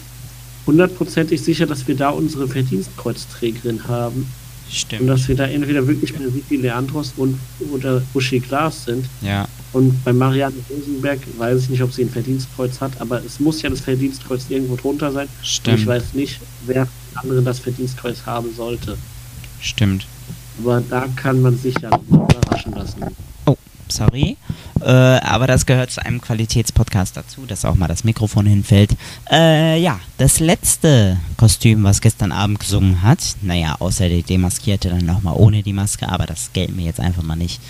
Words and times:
hundertprozentig 0.67 1.41
sicher, 1.41 1.65
dass 1.65 1.87
wir 1.87 1.95
da 1.95 2.09
unsere 2.09 2.47
Verdienstkreuzträgerin 2.47 3.87
haben. 3.87 4.27
Stimmt. 4.71 5.01
Und 5.01 5.07
dass 5.07 5.27
wir 5.27 5.35
da 5.35 5.45
entweder 5.45 5.85
wirklich 5.85 6.17
mit 6.17 6.33
Vicky 6.33 6.55
Leandros 6.55 7.13
und, 7.17 7.37
oder 7.71 8.01
Uschi 8.13 8.39
Glas 8.39 8.85
sind. 8.85 9.05
Ja. 9.21 9.47
Und 9.73 10.03
bei 10.03 10.13
Marianne 10.13 10.55
Rosenberg 10.69 11.19
weiß 11.37 11.63
ich 11.63 11.69
nicht, 11.69 11.83
ob 11.83 11.91
sie 11.91 12.03
ein 12.03 12.09
Verdienstkreuz 12.09 12.79
hat, 12.79 12.99
aber 12.99 13.23
es 13.23 13.39
muss 13.39 13.61
ja 13.61 13.69
das 13.69 13.81
Verdienstkreuz 13.81 14.45
irgendwo 14.49 14.75
drunter 14.75 15.11
sein. 15.11 15.27
Stimmt. 15.43 15.75
Und 15.75 15.81
ich 15.81 15.87
weiß 15.87 16.13
nicht, 16.13 16.39
wer 16.65 16.87
andere 17.15 17.41
das 17.41 17.59
Verdienstkreuz 17.59 18.25
haben 18.25 18.53
sollte. 18.55 18.97
Stimmt. 19.59 20.07
Aber 20.59 20.81
da 20.89 21.07
kann 21.15 21.41
man 21.41 21.57
sich 21.57 21.75
ja 21.81 21.89
überraschen 22.09 22.73
lassen. 22.73 23.01
Sorry. 23.91 24.37
Äh, 24.81 24.85
aber 24.85 25.47
das 25.47 25.65
gehört 25.65 25.91
zu 25.91 26.03
einem 26.03 26.21
Qualitätspodcast 26.21 27.15
dazu, 27.15 27.45
dass 27.47 27.65
auch 27.65 27.75
mal 27.75 27.87
das 27.87 28.03
Mikrofon 28.03 28.45
hinfällt. 28.45 28.95
Äh, 29.29 29.79
ja, 29.81 29.99
das 30.17 30.39
letzte 30.39 31.17
Kostüm, 31.37 31.83
was 31.83 32.01
gestern 32.01 32.31
Abend 32.31 32.59
gesungen 32.59 33.03
hat, 33.03 33.19
naja, 33.41 33.75
außer 33.79 34.09
der 34.09 34.23
Demaskierte 34.23 34.89
dann 34.89 35.05
nochmal 35.05 35.35
ohne 35.37 35.61
die 35.63 35.73
Maske, 35.73 36.09
aber 36.09 36.25
das 36.25 36.51
gelten 36.53 36.77
wir 36.77 36.85
jetzt 36.85 36.99
einfach 36.99 37.23
mal 37.23 37.35
nicht, 37.35 37.61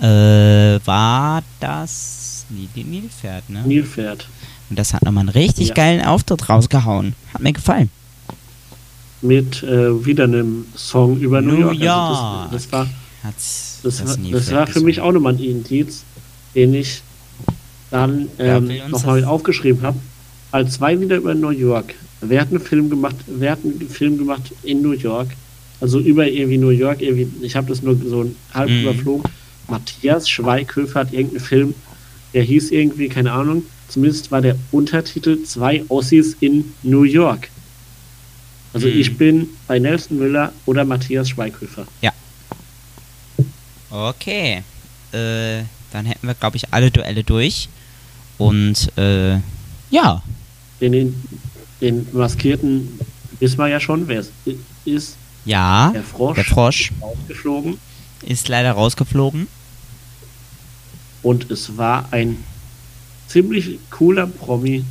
äh, 0.00 0.78
war 0.84 1.42
das 1.60 2.46
Nilpferd, 2.48 3.50
ne? 3.50 3.62
Nilpferd. 3.66 4.28
Und 4.70 4.78
das 4.78 4.94
hat 4.94 5.02
nochmal 5.02 5.22
einen 5.22 5.28
richtig 5.30 5.68
ja. 5.68 5.74
geilen 5.74 6.04
Auftritt 6.04 6.48
rausgehauen. 6.48 7.14
Hat 7.32 7.42
mir 7.42 7.52
gefallen 7.52 7.90
mit 9.24 9.62
äh, 9.62 10.04
wieder 10.04 10.24
einem 10.24 10.66
Song 10.76 11.18
über 11.18 11.40
New, 11.40 11.54
New 11.54 11.70
York. 11.70 11.78
York. 11.78 11.96
Also 11.96 12.52
das, 12.52 12.62
das, 12.64 12.72
war, 12.72 12.86
das, 13.84 13.98
das, 13.98 14.18
war, 14.18 14.30
das 14.32 14.52
war 14.52 14.66
für 14.66 14.80
mich 14.80 15.00
auch 15.00 15.12
nochmal 15.12 15.34
ein 15.34 15.42
Indiz, 15.42 16.04
den 16.54 16.74
ich 16.74 17.02
dann 17.90 18.28
ähm, 18.38 18.70
nochmal 18.90 19.24
aufgeschrieben 19.24 19.82
habe. 19.82 19.98
Als 20.50 20.74
zwei 20.74 21.00
wieder 21.00 21.16
über 21.16 21.34
New 21.34 21.50
York. 21.50 21.94
Wer 22.20 22.40
hat 22.40 22.50
einen 22.50 22.60
Film 22.60 22.90
gemacht? 22.90 23.16
Wer 23.26 23.52
hat 23.52 23.60
einen 23.64 23.88
Film 23.88 24.18
gemacht 24.18 24.52
in 24.62 24.82
New 24.82 24.92
York? 24.92 25.28
Also 25.80 25.98
über 25.98 26.26
irgendwie 26.26 26.58
New 26.58 26.70
York. 26.70 27.02
Irgendwie, 27.02 27.28
ich 27.44 27.56
habe 27.56 27.68
das 27.68 27.82
nur 27.82 27.96
so 27.96 28.30
halb 28.52 28.70
mhm. 28.70 28.82
überflogen. 28.82 29.30
Matthias 29.68 30.28
Schweighöfer 30.28 31.00
hat 31.00 31.12
irgendeinen 31.12 31.44
Film, 31.44 31.74
der 32.32 32.42
hieß 32.42 32.70
irgendwie, 32.70 33.08
keine 33.08 33.32
Ahnung, 33.32 33.64
zumindest 33.88 34.30
war 34.30 34.40
der 34.40 34.56
Untertitel 34.72 35.42
Zwei 35.44 35.84
Ossis 35.88 36.36
in 36.40 36.72
New 36.82 37.02
York. 37.02 37.48
Also 38.72 38.88
hm. 38.88 39.00
ich 39.00 39.16
bin 39.16 39.48
bei 39.68 39.78
Nelson 39.78 40.18
Müller 40.18 40.52
oder 40.66 40.84
Matthias 40.84 41.30
Schweighöfer. 41.30 41.86
Ja. 42.02 42.12
Okay. 43.94 44.64
Äh, 45.12 45.62
dann 45.92 46.06
hätten 46.06 46.26
wir, 46.26 46.34
glaube 46.34 46.56
ich, 46.56 46.74
alle 46.74 46.90
Duelle 46.90 47.22
durch. 47.22 47.68
Und 48.38 48.90
äh, 48.98 49.38
ja. 49.90 50.22
Den, 50.80 51.14
den, 51.80 52.08
Maskierten 52.12 52.98
wissen 53.38 53.58
wir 53.58 53.68
ja 53.68 53.78
schon, 53.78 54.08
wer 54.08 54.20
es 54.20 54.32
ist. 54.84 55.16
Ja, 55.44 55.92
der 55.94 56.02
Frosch. 56.02 56.34
Der 56.34 56.44
Frosch. 56.44 56.90
Ist 56.90 57.02
rausgeflogen. 57.02 57.78
Ist 58.22 58.48
leider 58.48 58.72
rausgeflogen. 58.72 59.46
Und 61.22 61.50
es 61.52 61.76
war 61.76 62.08
ein 62.10 62.38
ziemlich 63.28 63.78
cooler 63.90 64.26
Promi, 64.26 64.84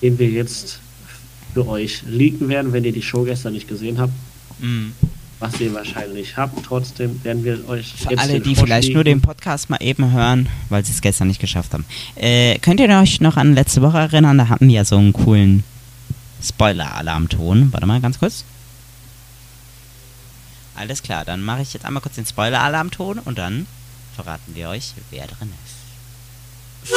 den 0.00 0.18
wir 0.18 0.30
jetzt 0.30 0.78
für 1.52 1.66
euch 1.66 2.02
leaken 2.06 2.48
werden, 2.48 2.72
wenn 2.72 2.84
ihr 2.84 2.92
die 2.92 3.02
Show 3.02 3.24
gestern 3.24 3.54
nicht 3.54 3.66
gesehen 3.66 3.98
habt. 3.98 4.12
Mm. 4.60 4.90
Was 5.44 5.60
ihr 5.60 5.74
wahrscheinlich 5.74 6.38
habt. 6.38 6.64
Trotzdem 6.64 7.22
werden 7.22 7.44
wir 7.44 7.68
euch. 7.68 7.92
Für 7.92 8.16
alle, 8.16 8.40
die 8.40 8.56
vielleicht 8.56 8.94
nur 8.94 9.04
den 9.04 9.20
Podcast 9.20 9.68
mal 9.68 9.76
eben 9.82 10.10
hören, 10.10 10.48
weil 10.70 10.82
sie 10.86 10.92
es 10.92 11.02
gestern 11.02 11.28
nicht 11.28 11.38
geschafft 11.38 11.74
haben. 11.74 11.84
Äh, 12.16 12.58
könnt 12.60 12.80
ihr 12.80 12.88
euch 12.88 13.20
noch 13.20 13.36
an 13.36 13.54
letzte 13.54 13.82
Woche 13.82 13.98
erinnern? 13.98 14.38
Da 14.38 14.48
hatten 14.48 14.68
wir 14.68 14.76
ja 14.76 14.84
so 14.86 14.96
einen 14.96 15.12
coolen 15.12 15.62
Spoiler-Alarmton. 16.42 17.74
Warte 17.74 17.86
mal 17.86 18.00
ganz 18.00 18.18
kurz. 18.18 18.46
Alles 20.76 21.02
klar, 21.02 21.26
dann 21.26 21.42
mache 21.42 21.60
ich 21.60 21.74
jetzt 21.74 21.84
einmal 21.84 22.00
kurz 22.00 22.14
den 22.14 22.24
Spoiler-Alarmton 22.24 23.18
und 23.18 23.36
dann 23.36 23.66
verraten 24.16 24.54
wir 24.54 24.70
euch, 24.70 24.94
wer 25.10 25.26
drin 25.26 25.52
ist. 25.66 26.94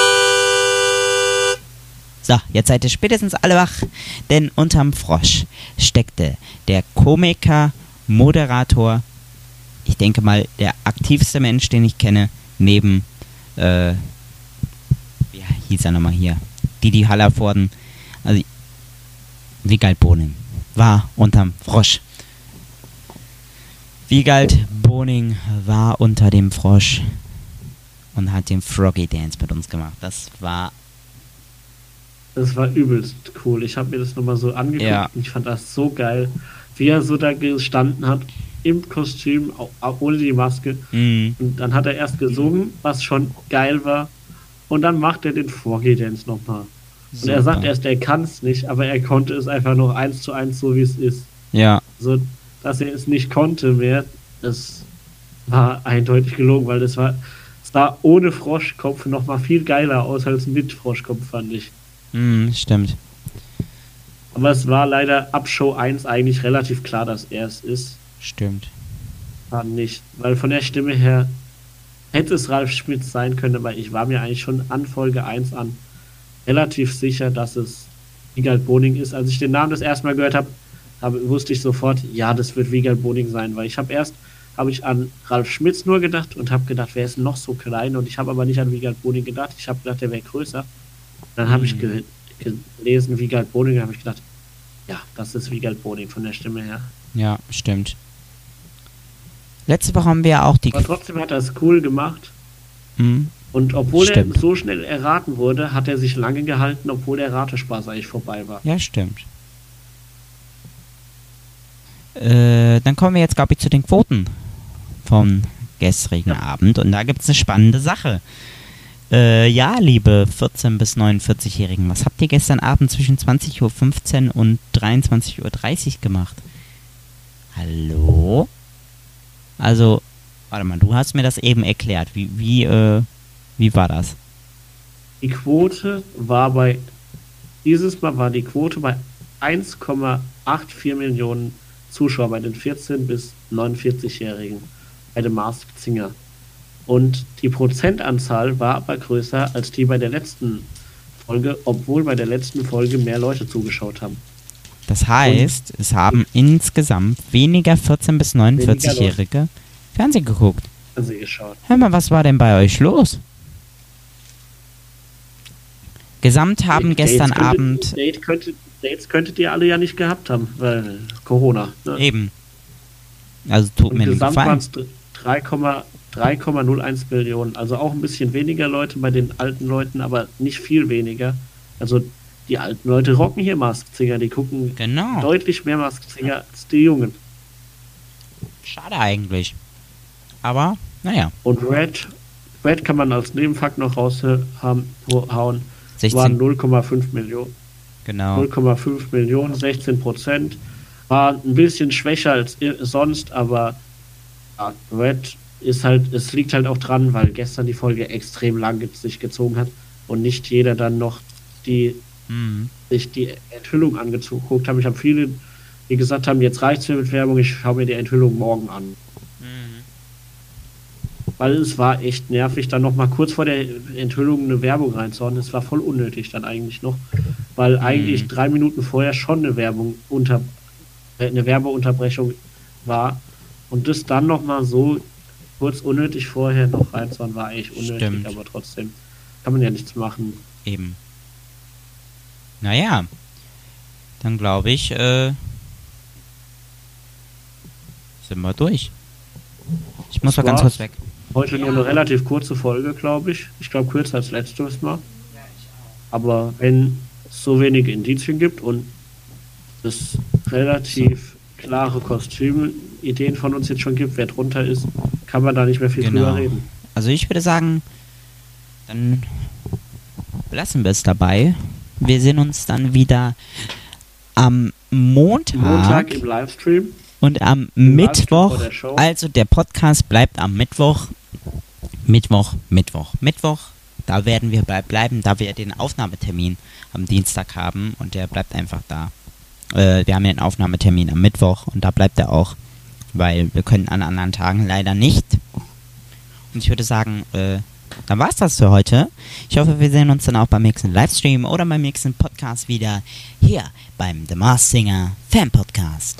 So, 2.21 2.39
jetzt 2.53 2.67
seid 2.67 2.85
ihr 2.85 2.89
spätestens 2.89 3.33
alle 3.33 3.55
wach, 3.55 3.73
denn 4.29 4.51
unterm 4.55 4.93
Frosch 4.93 5.43
steckte 5.77 6.37
der 6.69 6.83
Komiker, 6.93 7.73
Moderator, 8.08 9.01
ich 9.86 9.97
denke 9.97 10.22
mal 10.22 10.47
der 10.60 10.74
aktivste 10.84 11.39
Mensch, 11.39 11.70
den 11.70 11.84
ich 11.86 11.97
kenne, 11.97 12.30
neben, 12.58 13.03
äh, 13.55 13.93
wie 15.32 15.43
hieß 15.70 15.86
er 15.86 15.91
nochmal 15.91 16.14
hier, 16.14 16.38
Didi 16.84 17.03
Hallervorden, 17.03 17.70
also 18.24 18.41
Wiegald 19.64 19.99
Boning 19.99 20.34
war 20.76 21.10
unterm 21.16 21.53
Frosch. 21.64 21.99
Wiegald 24.08 24.58
Boning 24.82 25.36
war 25.66 25.99
unter 25.99 26.30
dem 26.30 26.51
Frosch 26.51 27.01
und 28.16 28.32
hat 28.32 28.49
den 28.49 28.62
Froggy 28.62 29.08
Dance 29.08 29.38
mit 29.41 29.51
uns 29.51 29.68
gemacht. 29.68 29.93
Das 29.99 30.30
war 30.39 30.72
das 32.36 32.55
war 32.55 32.68
übelst 32.70 33.16
cool. 33.43 33.64
Ich 33.64 33.78
habe 33.78 33.89
mir 33.89 33.97
das 33.97 34.16
nochmal 34.16 34.38
so 34.38 34.53
angeguckt 34.53 34.89
ja. 34.89 35.10
und 35.14 35.22
ich 35.22 35.32
fand 35.32 35.47
das 35.47 35.74
so 35.74 35.89
geil, 35.89 36.30
wie 36.78 36.88
er 36.88 37.01
so 37.01 37.17
da 37.17 37.34
gestanden 37.34 38.07
hat, 38.07 38.21
im 38.63 38.88
Kostüm, 38.89 39.51
ohne 39.99 40.17
die 40.17 40.34
Maske. 40.34 40.78
Mhm. 40.91 41.36
Und 41.39 41.59
dann 41.59 41.73
hat 41.73 41.86
er 41.86 41.95
erst 41.95 42.19
gesungen, 42.19 42.73
was 42.82 43.03
schon 43.03 43.32
geil 43.49 43.84
war. 43.86 44.09
Und 44.69 44.82
dann 44.82 44.99
macht 44.99 45.25
er 45.25 45.32
den 45.32 45.49
Vorgeh-Dance 45.49 46.23
nochmal. 46.28 46.63
Und 47.21 47.30
er 47.30 47.41
sagt 47.41 47.63
erst, 47.63 47.86
er 47.86 47.95
kann 47.95 48.23
es 48.23 48.43
nicht, 48.43 48.69
aber 48.69 48.86
er 48.86 48.99
konnte 48.99 49.34
es 49.34 49.47
einfach 49.47 49.75
noch 49.75 49.95
eins 49.95 50.21
zu 50.21 50.34
eins 50.34 50.59
so, 50.59 50.75
wie 50.75 50.82
es 50.82 50.97
ist. 50.97 51.23
Ja. 51.53 51.82
So, 51.99 52.19
dass 52.63 52.82
er 52.82 52.93
es 52.93 53.07
nicht 53.07 53.30
konnte 53.30 53.71
mehr, 53.71 54.03
das 54.41 54.84
war 55.47 55.82
eindeutig 55.86 56.36
gelogen, 56.36 56.67
weil 56.67 56.82
das 56.82 56.97
war, 56.97 57.15
es 57.63 57.71
sah 57.71 57.97
ohne 58.01 58.34
Froschkopf 58.34 59.05
nochmal 59.05 59.39
viel 59.39 59.63
geiler 59.63 60.03
aus 60.03 60.28
als 60.28 60.47
mit 60.47 60.73
Froschkopf, 60.73 61.30
fand 61.32 61.53
ich. 61.53 61.71
Mhm, 62.11 62.51
stimmt. 62.53 62.97
Aber 64.38 64.51
es 64.51 64.67
war 64.67 64.85
leider 64.85 65.29
ab 65.31 65.47
Show 65.47 65.73
1 65.73 66.05
eigentlich 66.05 66.43
relativ 66.43 66.83
klar, 66.83 67.05
dass 67.07 67.25
er 67.31 67.47
es 67.47 67.61
ist. 67.61 67.97
Stimmt. 68.19 68.67
War 69.49 69.63
nicht. 69.63 70.03
Weil 70.17 70.35
von 70.35 70.51
der 70.51 70.61
Stimme 70.61 70.93
her 70.93 71.27
hätte 72.11 72.35
es 72.35 72.47
Ralf 72.47 72.69
Schmitz 72.69 73.11
sein 73.11 73.35
können, 73.35 73.55
aber 73.55 73.73
ich 73.73 73.93
war 73.93 74.05
mir 74.05 74.21
eigentlich 74.21 74.41
schon 74.41 74.61
an 74.69 74.85
Folge 74.85 75.23
1 75.23 75.53
an 75.53 75.75
relativ 76.45 76.93
sicher, 76.93 77.31
dass 77.31 77.55
es 77.55 77.88
Wiegald 78.35 78.67
Boning 78.67 78.97
ist. 78.97 79.15
Als 79.15 79.31
ich 79.31 79.39
den 79.39 79.49
Namen 79.49 79.71
das 79.71 79.81
erste 79.81 80.05
Mal 80.05 80.15
gehört 80.15 80.35
habe, 80.35 80.47
habe 81.01 81.27
wusste 81.27 81.53
ich 81.53 81.61
sofort, 81.63 81.97
ja, 82.13 82.35
das 82.35 82.55
wird 82.55 82.71
Wiegald 82.71 83.01
Boning 83.01 83.31
sein, 83.31 83.55
weil 83.55 83.65
ich 83.65 83.79
habe 83.79 83.91
erst 83.91 84.13
habe 84.55 84.69
ich 84.69 84.85
an 84.85 85.11
Ralf 85.29 85.49
Schmitz 85.49 85.85
nur 85.85 85.99
gedacht 85.99 86.38
und 86.38 86.51
habe 86.51 86.65
gedacht, 86.65 86.91
wer 86.93 87.05
ist 87.05 87.17
noch 87.17 87.38
so 87.38 87.55
klein 87.55 87.95
und 87.95 88.07
ich 88.07 88.19
habe 88.19 88.29
aber 88.29 88.45
nicht 88.45 88.59
an 88.59 88.71
Wiegald 88.71 89.01
Boning 89.01 89.25
gedacht. 89.25 89.55
Ich 89.57 89.67
habe 89.67 89.79
gedacht, 89.83 90.01
der 90.01 90.11
wäre 90.11 90.21
größer. 90.21 90.63
Dann 91.35 91.49
habe 91.49 91.65
ich 91.65 91.75
mhm. 91.75 91.79
ge 91.79 92.03
gelesen, 92.79 93.17
Wiegald 93.17 93.51
Boning, 93.51 93.81
habe 93.81 93.93
ich 93.93 93.99
gedacht, 93.99 94.21
ja, 94.88 95.01
das 95.15 95.35
ist 95.35 95.51
Wiegald 95.51 95.83
Boning 95.83 96.09
von 96.09 96.23
der 96.23 96.33
Stimme 96.33 96.63
her. 96.63 96.81
Ja, 97.13 97.39
stimmt. 97.49 97.95
Letzte 99.67 99.93
Woche 99.95 100.05
haben 100.05 100.23
wir 100.23 100.31
ja 100.31 100.45
auch 100.45 100.57
die. 100.57 100.73
Aber 100.73 100.83
trotzdem 100.83 101.19
hat 101.19 101.31
er 101.31 101.38
es 101.38 101.53
cool 101.61 101.81
gemacht. 101.81 102.31
Mhm. 102.97 103.29
Und 103.51 103.73
obwohl 103.73 104.05
stimmt. 104.05 104.35
er 104.35 104.39
so 104.39 104.55
schnell 104.55 104.83
erraten 104.83 105.38
wurde, 105.38 105.73
hat 105.73 105.88
er 105.88 105.97
sich 105.97 106.15
lange 106.15 106.43
gehalten, 106.43 106.89
obwohl 106.89 107.17
der 107.17 107.31
Ratespaß 107.33 107.88
eigentlich 107.88 108.07
vorbei 108.07 108.47
war. 108.47 108.61
Ja, 108.63 108.77
stimmt. 108.79 109.19
Äh, 112.15 112.81
dann 112.81 112.95
kommen 112.95 113.15
wir 113.15 113.21
jetzt, 113.21 113.35
glaube 113.35 113.53
ich, 113.53 113.59
zu 113.59 113.69
den 113.69 113.83
Quoten 113.83 114.25
vom 115.05 115.43
gestrigen 115.79 116.31
ja. 116.31 116.39
Abend. 116.39 116.79
Und 116.79 116.91
da 116.91 117.03
gibt 117.03 117.21
es 117.21 117.29
eine 117.29 117.35
spannende 117.35 117.79
Sache. 117.79 118.21
Äh, 119.10 119.47
ja, 119.47 119.78
liebe 119.80 120.28
14- 120.30 120.78
bis 120.78 120.97
49-Jährigen, 120.97 121.89
was 121.89 122.03
habt 122.03 122.22
ihr 122.22 122.28
gestern 122.28 122.60
Abend 122.60 122.91
zwischen 122.91 123.18
20.15 123.18 124.28
Uhr 124.28 124.36
und 124.36 124.60
23.30 124.76 125.39
Uhr 125.41 125.93
gemacht? 126.01 126.36
Hallo? 127.55 128.49
Also, 129.58 130.01
warte 130.49 130.66
mal, 130.66 130.78
du 130.78 130.93
hast 130.93 131.16
mir 131.16 131.24
das 131.24 131.38
eben 131.38 131.64
erklärt. 131.64 132.10
Wie, 132.14 132.30
wie, 132.36 132.64
äh, 132.66 133.01
wie 133.58 133.74
war 133.74 133.88
das? 133.88 134.16
Die 135.22 135.30
Quote 135.30 136.03
war 136.18 136.51
bei, 136.51 136.78
dieses 137.64 138.01
Mal 138.01 138.18
war 138.18 138.30
die 138.30 138.43
Quote 138.43 138.82
bei 138.82 138.97
1,84 139.39 140.95
Millionen 140.95 141.53
Zuschauer 141.91 142.30
bei 142.30 142.39
den 142.41 142.53
14- 142.53 143.08
bis 143.08 143.32
49-Jährigen 143.51 144.62
bei 145.14 145.22
dem 145.22 145.34
Masked 145.34 145.80
Singer. 145.80 146.12
Und 146.88 147.25
die 147.41 147.49
Prozentanzahl 147.49 148.59
war 148.59 148.75
aber 148.75 148.97
größer 148.97 149.53
als 149.53 149.71
die 149.71 149.85
bei 149.85 149.97
der 149.97 150.09
letzten 150.09 150.63
Folge, 151.25 151.57
obwohl 151.65 152.03
bei 152.05 152.15
der 152.15 152.25
letzten 152.25 152.65
Folge 152.65 152.97
mehr 152.97 153.19
Leute 153.19 153.47
zugeschaut 153.47 154.01
haben. 154.01 154.17
Das 154.88 155.05
heißt, 155.07 155.73
es 155.77 155.93
haben 155.93 156.25
insgesamt 156.33 157.19
weniger 157.31 157.73
14- 157.73 158.17
bis 158.17 158.35
49-Jährige 158.35 159.49
Fernsehen 159.93 160.23
geguckt. 160.23 160.63
Fernsehen 160.93 161.19
geschaut. 161.19 161.57
Hör 161.67 161.75
mal, 161.77 161.91
was 161.91 162.09
war 162.09 162.23
denn 162.23 162.38
bei 162.38 162.57
euch 162.63 162.79
los? 162.79 163.19
Gesamt 166.21 166.65
haben 166.65 166.95
Dates 166.95 167.11
gestern 167.11 167.31
könntet- 167.31 167.43
Abend 167.47 167.97
Date 167.97 168.21
könntet, 168.21 168.55
Dates 168.81 169.09
könntet 169.09 169.39
ihr 169.39 169.51
alle 169.51 169.65
ja 169.65 169.77
nicht 169.77 169.97
gehabt 169.97 170.29
haben, 170.29 170.47
weil 170.57 170.99
Corona. 171.25 171.73
Ne? 171.85 171.97
eben. 171.99 172.31
Also 173.49 173.69
tut 173.75 173.91
Und 173.91 173.97
mir 173.97 174.05
den 174.05 174.13
gesamt 174.13 174.35
waren 174.35 174.57
es 174.57 174.69
3,01 176.18 177.03
Millionen. 177.09 177.55
Also 177.55 177.78
auch 177.78 177.91
ein 177.93 178.01
bisschen 178.01 178.34
weniger 178.34 178.68
Leute 178.68 178.99
bei 178.99 179.11
den 179.11 179.32
alten 179.39 179.68
Leuten, 179.68 180.01
aber 180.01 180.28
nicht 180.39 180.59
viel 180.59 180.89
weniger. 180.89 181.36
Also 181.80 182.01
die 182.49 182.57
alten 182.57 182.88
Leute 182.88 183.13
rocken 183.13 183.43
hier 183.43 183.55
Masked 183.55 183.95
Singer. 183.95 184.18
Die 184.18 184.30
gucken 184.30 184.76
Genau. 184.76 185.22
deutlich 185.22 185.65
mehr 185.65 185.78
Masked 185.78 186.09
Singer 186.09 186.43
als 186.51 186.68
die 186.68 186.84
Jungen. 186.84 187.13
Schade 188.63 188.97
eigentlich. 188.97 189.55
Aber, 190.41 190.78
naja. 191.03 191.32
Und 191.43 191.61
Red, 191.70 192.07
Red 192.63 192.86
kann 192.86 192.95
man 192.95 193.11
als 193.11 193.34
Nebenfakt 193.34 193.78
noch 193.78 193.97
raushauen, 193.97 194.45
waren 195.09 195.61
16. 195.97 196.38
0,5 196.38 197.11
Millionen. 197.13 197.53
Genau. 198.05 198.41
0,5 198.41 199.01
Millionen, 199.11 199.55
16 199.55 199.99
Prozent. 199.99 200.57
War 201.09 201.34
ein 201.43 201.55
bisschen 201.55 201.91
schwächer 201.91 202.34
als 202.34 202.57
sonst, 202.82 203.32
aber 203.32 203.76
ja, 204.57 204.74
Red 204.91 205.36
ist 205.62 205.84
halt, 205.84 206.14
es 206.14 206.34
liegt 206.34 206.53
halt 206.53 206.68
auch 206.68 206.78
dran, 206.78 207.14
weil 207.14 207.28
gestern 207.28 207.66
die 207.66 207.74
Folge 207.74 208.10
extrem 208.10 208.58
lang 208.58 208.88
sich 208.93 209.20
gezogen 209.20 209.55
hat 209.58 209.68
und 210.08 210.22
nicht 210.22 210.47
jeder 210.49 210.76
dann 210.76 210.97
noch 210.97 211.20
die, 211.66 211.95
Mhm. 212.30 212.70
sich 212.89 213.12
die 213.12 213.30
Enthüllung 213.51 213.97
angeguckt 213.97 214.68
haben. 214.68 214.80
Ich 214.80 214.86
habe 214.86 214.97
viele, 214.97 215.30
die 215.89 215.95
gesagt 215.95 216.28
haben, 216.28 216.41
jetzt 216.41 216.62
reicht's 216.62 216.89
mir 216.89 216.95
mit 216.95 217.12
Werbung, 217.14 217.38
ich 217.38 217.49
schaue 217.49 217.76
mir 217.76 217.86
die 217.86 217.93
Enthüllung 217.93 218.38
morgen 218.38 218.68
an. 218.70 218.84
Weil 221.38 221.53
es 221.58 221.78
war 221.78 222.01
echt 222.01 222.30
nervig, 222.32 222.68
dann 222.68 222.82
noch 222.82 222.95
mal 222.95 223.08
kurz 223.08 223.34
vor 223.34 223.45
der 223.45 223.64
Enthüllung 223.95 224.43
eine 224.45 224.62
Werbung 224.62 224.93
reinzuhauen. 224.93 225.38
Es 225.38 225.53
war 225.53 225.62
voll 225.62 225.80
unnötig 225.80 226.32
dann 226.32 226.45
eigentlich 226.45 226.82
noch, 226.82 226.97
weil 227.55 227.78
eigentlich 227.78 228.28
drei 228.28 228.49
Minuten 228.49 228.82
vorher 228.82 229.14
schon 229.14 229.45
eine 229.45 229.55
Werbung 229.55 229.95
unter 230.10 230.41
äh, 231.20 231.28
eine 231.28 231.45
Werbeunterbrechung 231.45 232.34
war 232.86 233.22
und 233.70 233.88
das 233.88 234.03
dann 234.05 234.26
noch 234.28 234.43
mal 234.43 234.66
so 234.66 234.99
kurz 235.60 235.82
unnötig 235.82 236.28
vorher 236.28 236.68
noch 236.68 236.93
reinzuhauen, 236.93 237.36
war 237.36 237.47
eigentlich 237.47 237.72
unnötig, 237.76 237.97
Stimmt. 237.97 238.28
aber 238.28 238.45
trotzdem 238.45 238.93
kann 239.43 239.53
man 239.53 239.62
ja 239.62 239.70
nichts 239.70 239.95
machen. 239.95 240.34
Eben. 240.66 240.95
Naja. 242.62 243.05
Dann 244.22 244.38
glaube 244.38 244.72
ich, 244.72 244.91
äh, 244.91 245.32
sind 248.28 248.41
wir 248.41 248.53
durch. 248.53 248.91
Ich 250.12 250.24
muss 250.24 250.36
Das 250.36 250.43
mal 250.43 250.51
ganz 250.51 250.62
kurz 250.62 250.80
weg. 250.80 250.91
Heute 251.34 251.60
nur 251.60 251.70
eine 251.70 251.86
relativ 251.86 252.26
kurze 252.26 252.55
Folge, 252.55 252.93
glaube 252.93 253.32
ich. 253.32 253.47
Ich 253.60 253.70
glaube 253.70 253.91
kürzer 253.91 254.16
als 254.18 254.32
letztes 254.32 254.82
Mal. 254.82 254.97
Aber 256.10 256.53
wenn 256.58 256.97
es 257.30 257.43
so 257.43 257.60
wenige 257.60 257.91
Indizien 257.91 258.39
gibt 258.39 258.62
und 258.62 258.88
es 259.84 260.18
relativ 260.47 261.36
klare 261.58 261.99
Kostümideen 261.99 263.36
von 263.36 263.53
uns 263.53 263.70
jetzt 263.70 263.82
schon 263.82 263.95
gibt, 263.95 264.18
wer 264.18 264.28
drunter 264.28 264.64
ist, 264.64 264.86
kann 265.26 265.43
man 265.43 265.55
da 265.55 265.66
nicht 265.66 265.80
mehr 265.80 265.89
viel 265.89 266.03
Genau. 266.03 266.26
drüber 266.26 266.36
reden. 266.38 266.64
Also 266.95 267.10
ich 267.10 267.30
würde 267.30 267.41
sagen, 267.41 267.82
dann 268.88 269.24
belassen 270.49 270.84
wir 270.84 270.91
es 270.91 271.03
dabei. 271.03 271.55
Wir 271.99 272.22
sehen 272.22 272.39
uns 272.39 272.66
dann 272.66 272.93
wieder 272.93 273.36
am 274.36 274.72
Montag, 274.91 275.60
Montag 275.60 276.14
im 276.14 276.26
Livestream. 276.26 276.88
und 277.20 277.41
am 277.41 277.70
im 277.76 277.95
Mittwoch. 277.95 278.58
der. 278.58 278.72
Also 278.97 279.28
der 279.28 279.45
Podcast 279.45 280.08
bleibt 280.10 280.39
am 280.39 280.53
Mittwoch. 280.55 281.08
Mittwoch, 282.05 282.53
Mittwoch, 282.70 283.14
Mittwoch. 283.20 283.60
Da 284.05 284.24
werden 284.26 284.51
wir 284.51 284.62
bleib 284.62 284.88
bleiben, 284.88 285.22
da 285.22 285.38
wir 285.39 285.51
den 285.53 285.74
Aufnahmetermin 285.74 286.55
am 286.93 287.05
Dienstag 287.05 287.55
haben 287.55 287.95
und 287.99 288.14
der 288.14 288.28
bleibt 288.28 288.55
einfach 288.55 288.82
da. 288.88 289.12
Äh, 289.74 290.05
wir 290.05 290.15
haben 290.15 290.26
ja 290.26 290.32
einen 290.32 290.39
Aufnahmetermin 290.39 291.09
am 291.11 291.22
Mittwoch 291.22 291.68
und 291.68 291.84
da 291.84 291.91
bleibt 291.91 292.20
er 292.20 292.32
auch, 292.32 292.55
weil 293.13 293.49
wir 293.53 293.63
können 293.63 293.88
an 293.88 294.01
anderen 294.01 294.32
Tagen 294.32 294.68
leider 294.68 294.93
nicht. 294.93 295.26
Und 296.53 296.63
ich 296.63 296.70
würde 296.70 296.84
sagen, 296.84 297.24
äh, 297.34 297.59
dann 298.05 298.20
war's 298.20 298.36
das 298.36 298.57
für 298.57 298.70
heute. 298.70 299.09
Ich 299.49 299.57
hoffe, 299.57 299.80
wir 299.80 299.89
sehen 299.89 300.09
uns 300.09 300.26
dann 300.26 300.36
auch 300.36 300.47
beim 300.47 300.61
nächsten 300.61 300.93
Livestream 300.93 301.45
oder 301.45 301.65
beim 301.65 301.82
nächsten 301.82 302.13
Podcast 302.13 302.68
wieder 302.68 303.01
hier 303.41 303.63
beim 303.97 304.26
The 304.28 304.36
Mars 304.36 304.70
Singer 304.70 305.11
Fan 305.30 305.51
Podcast. 305.51 306.15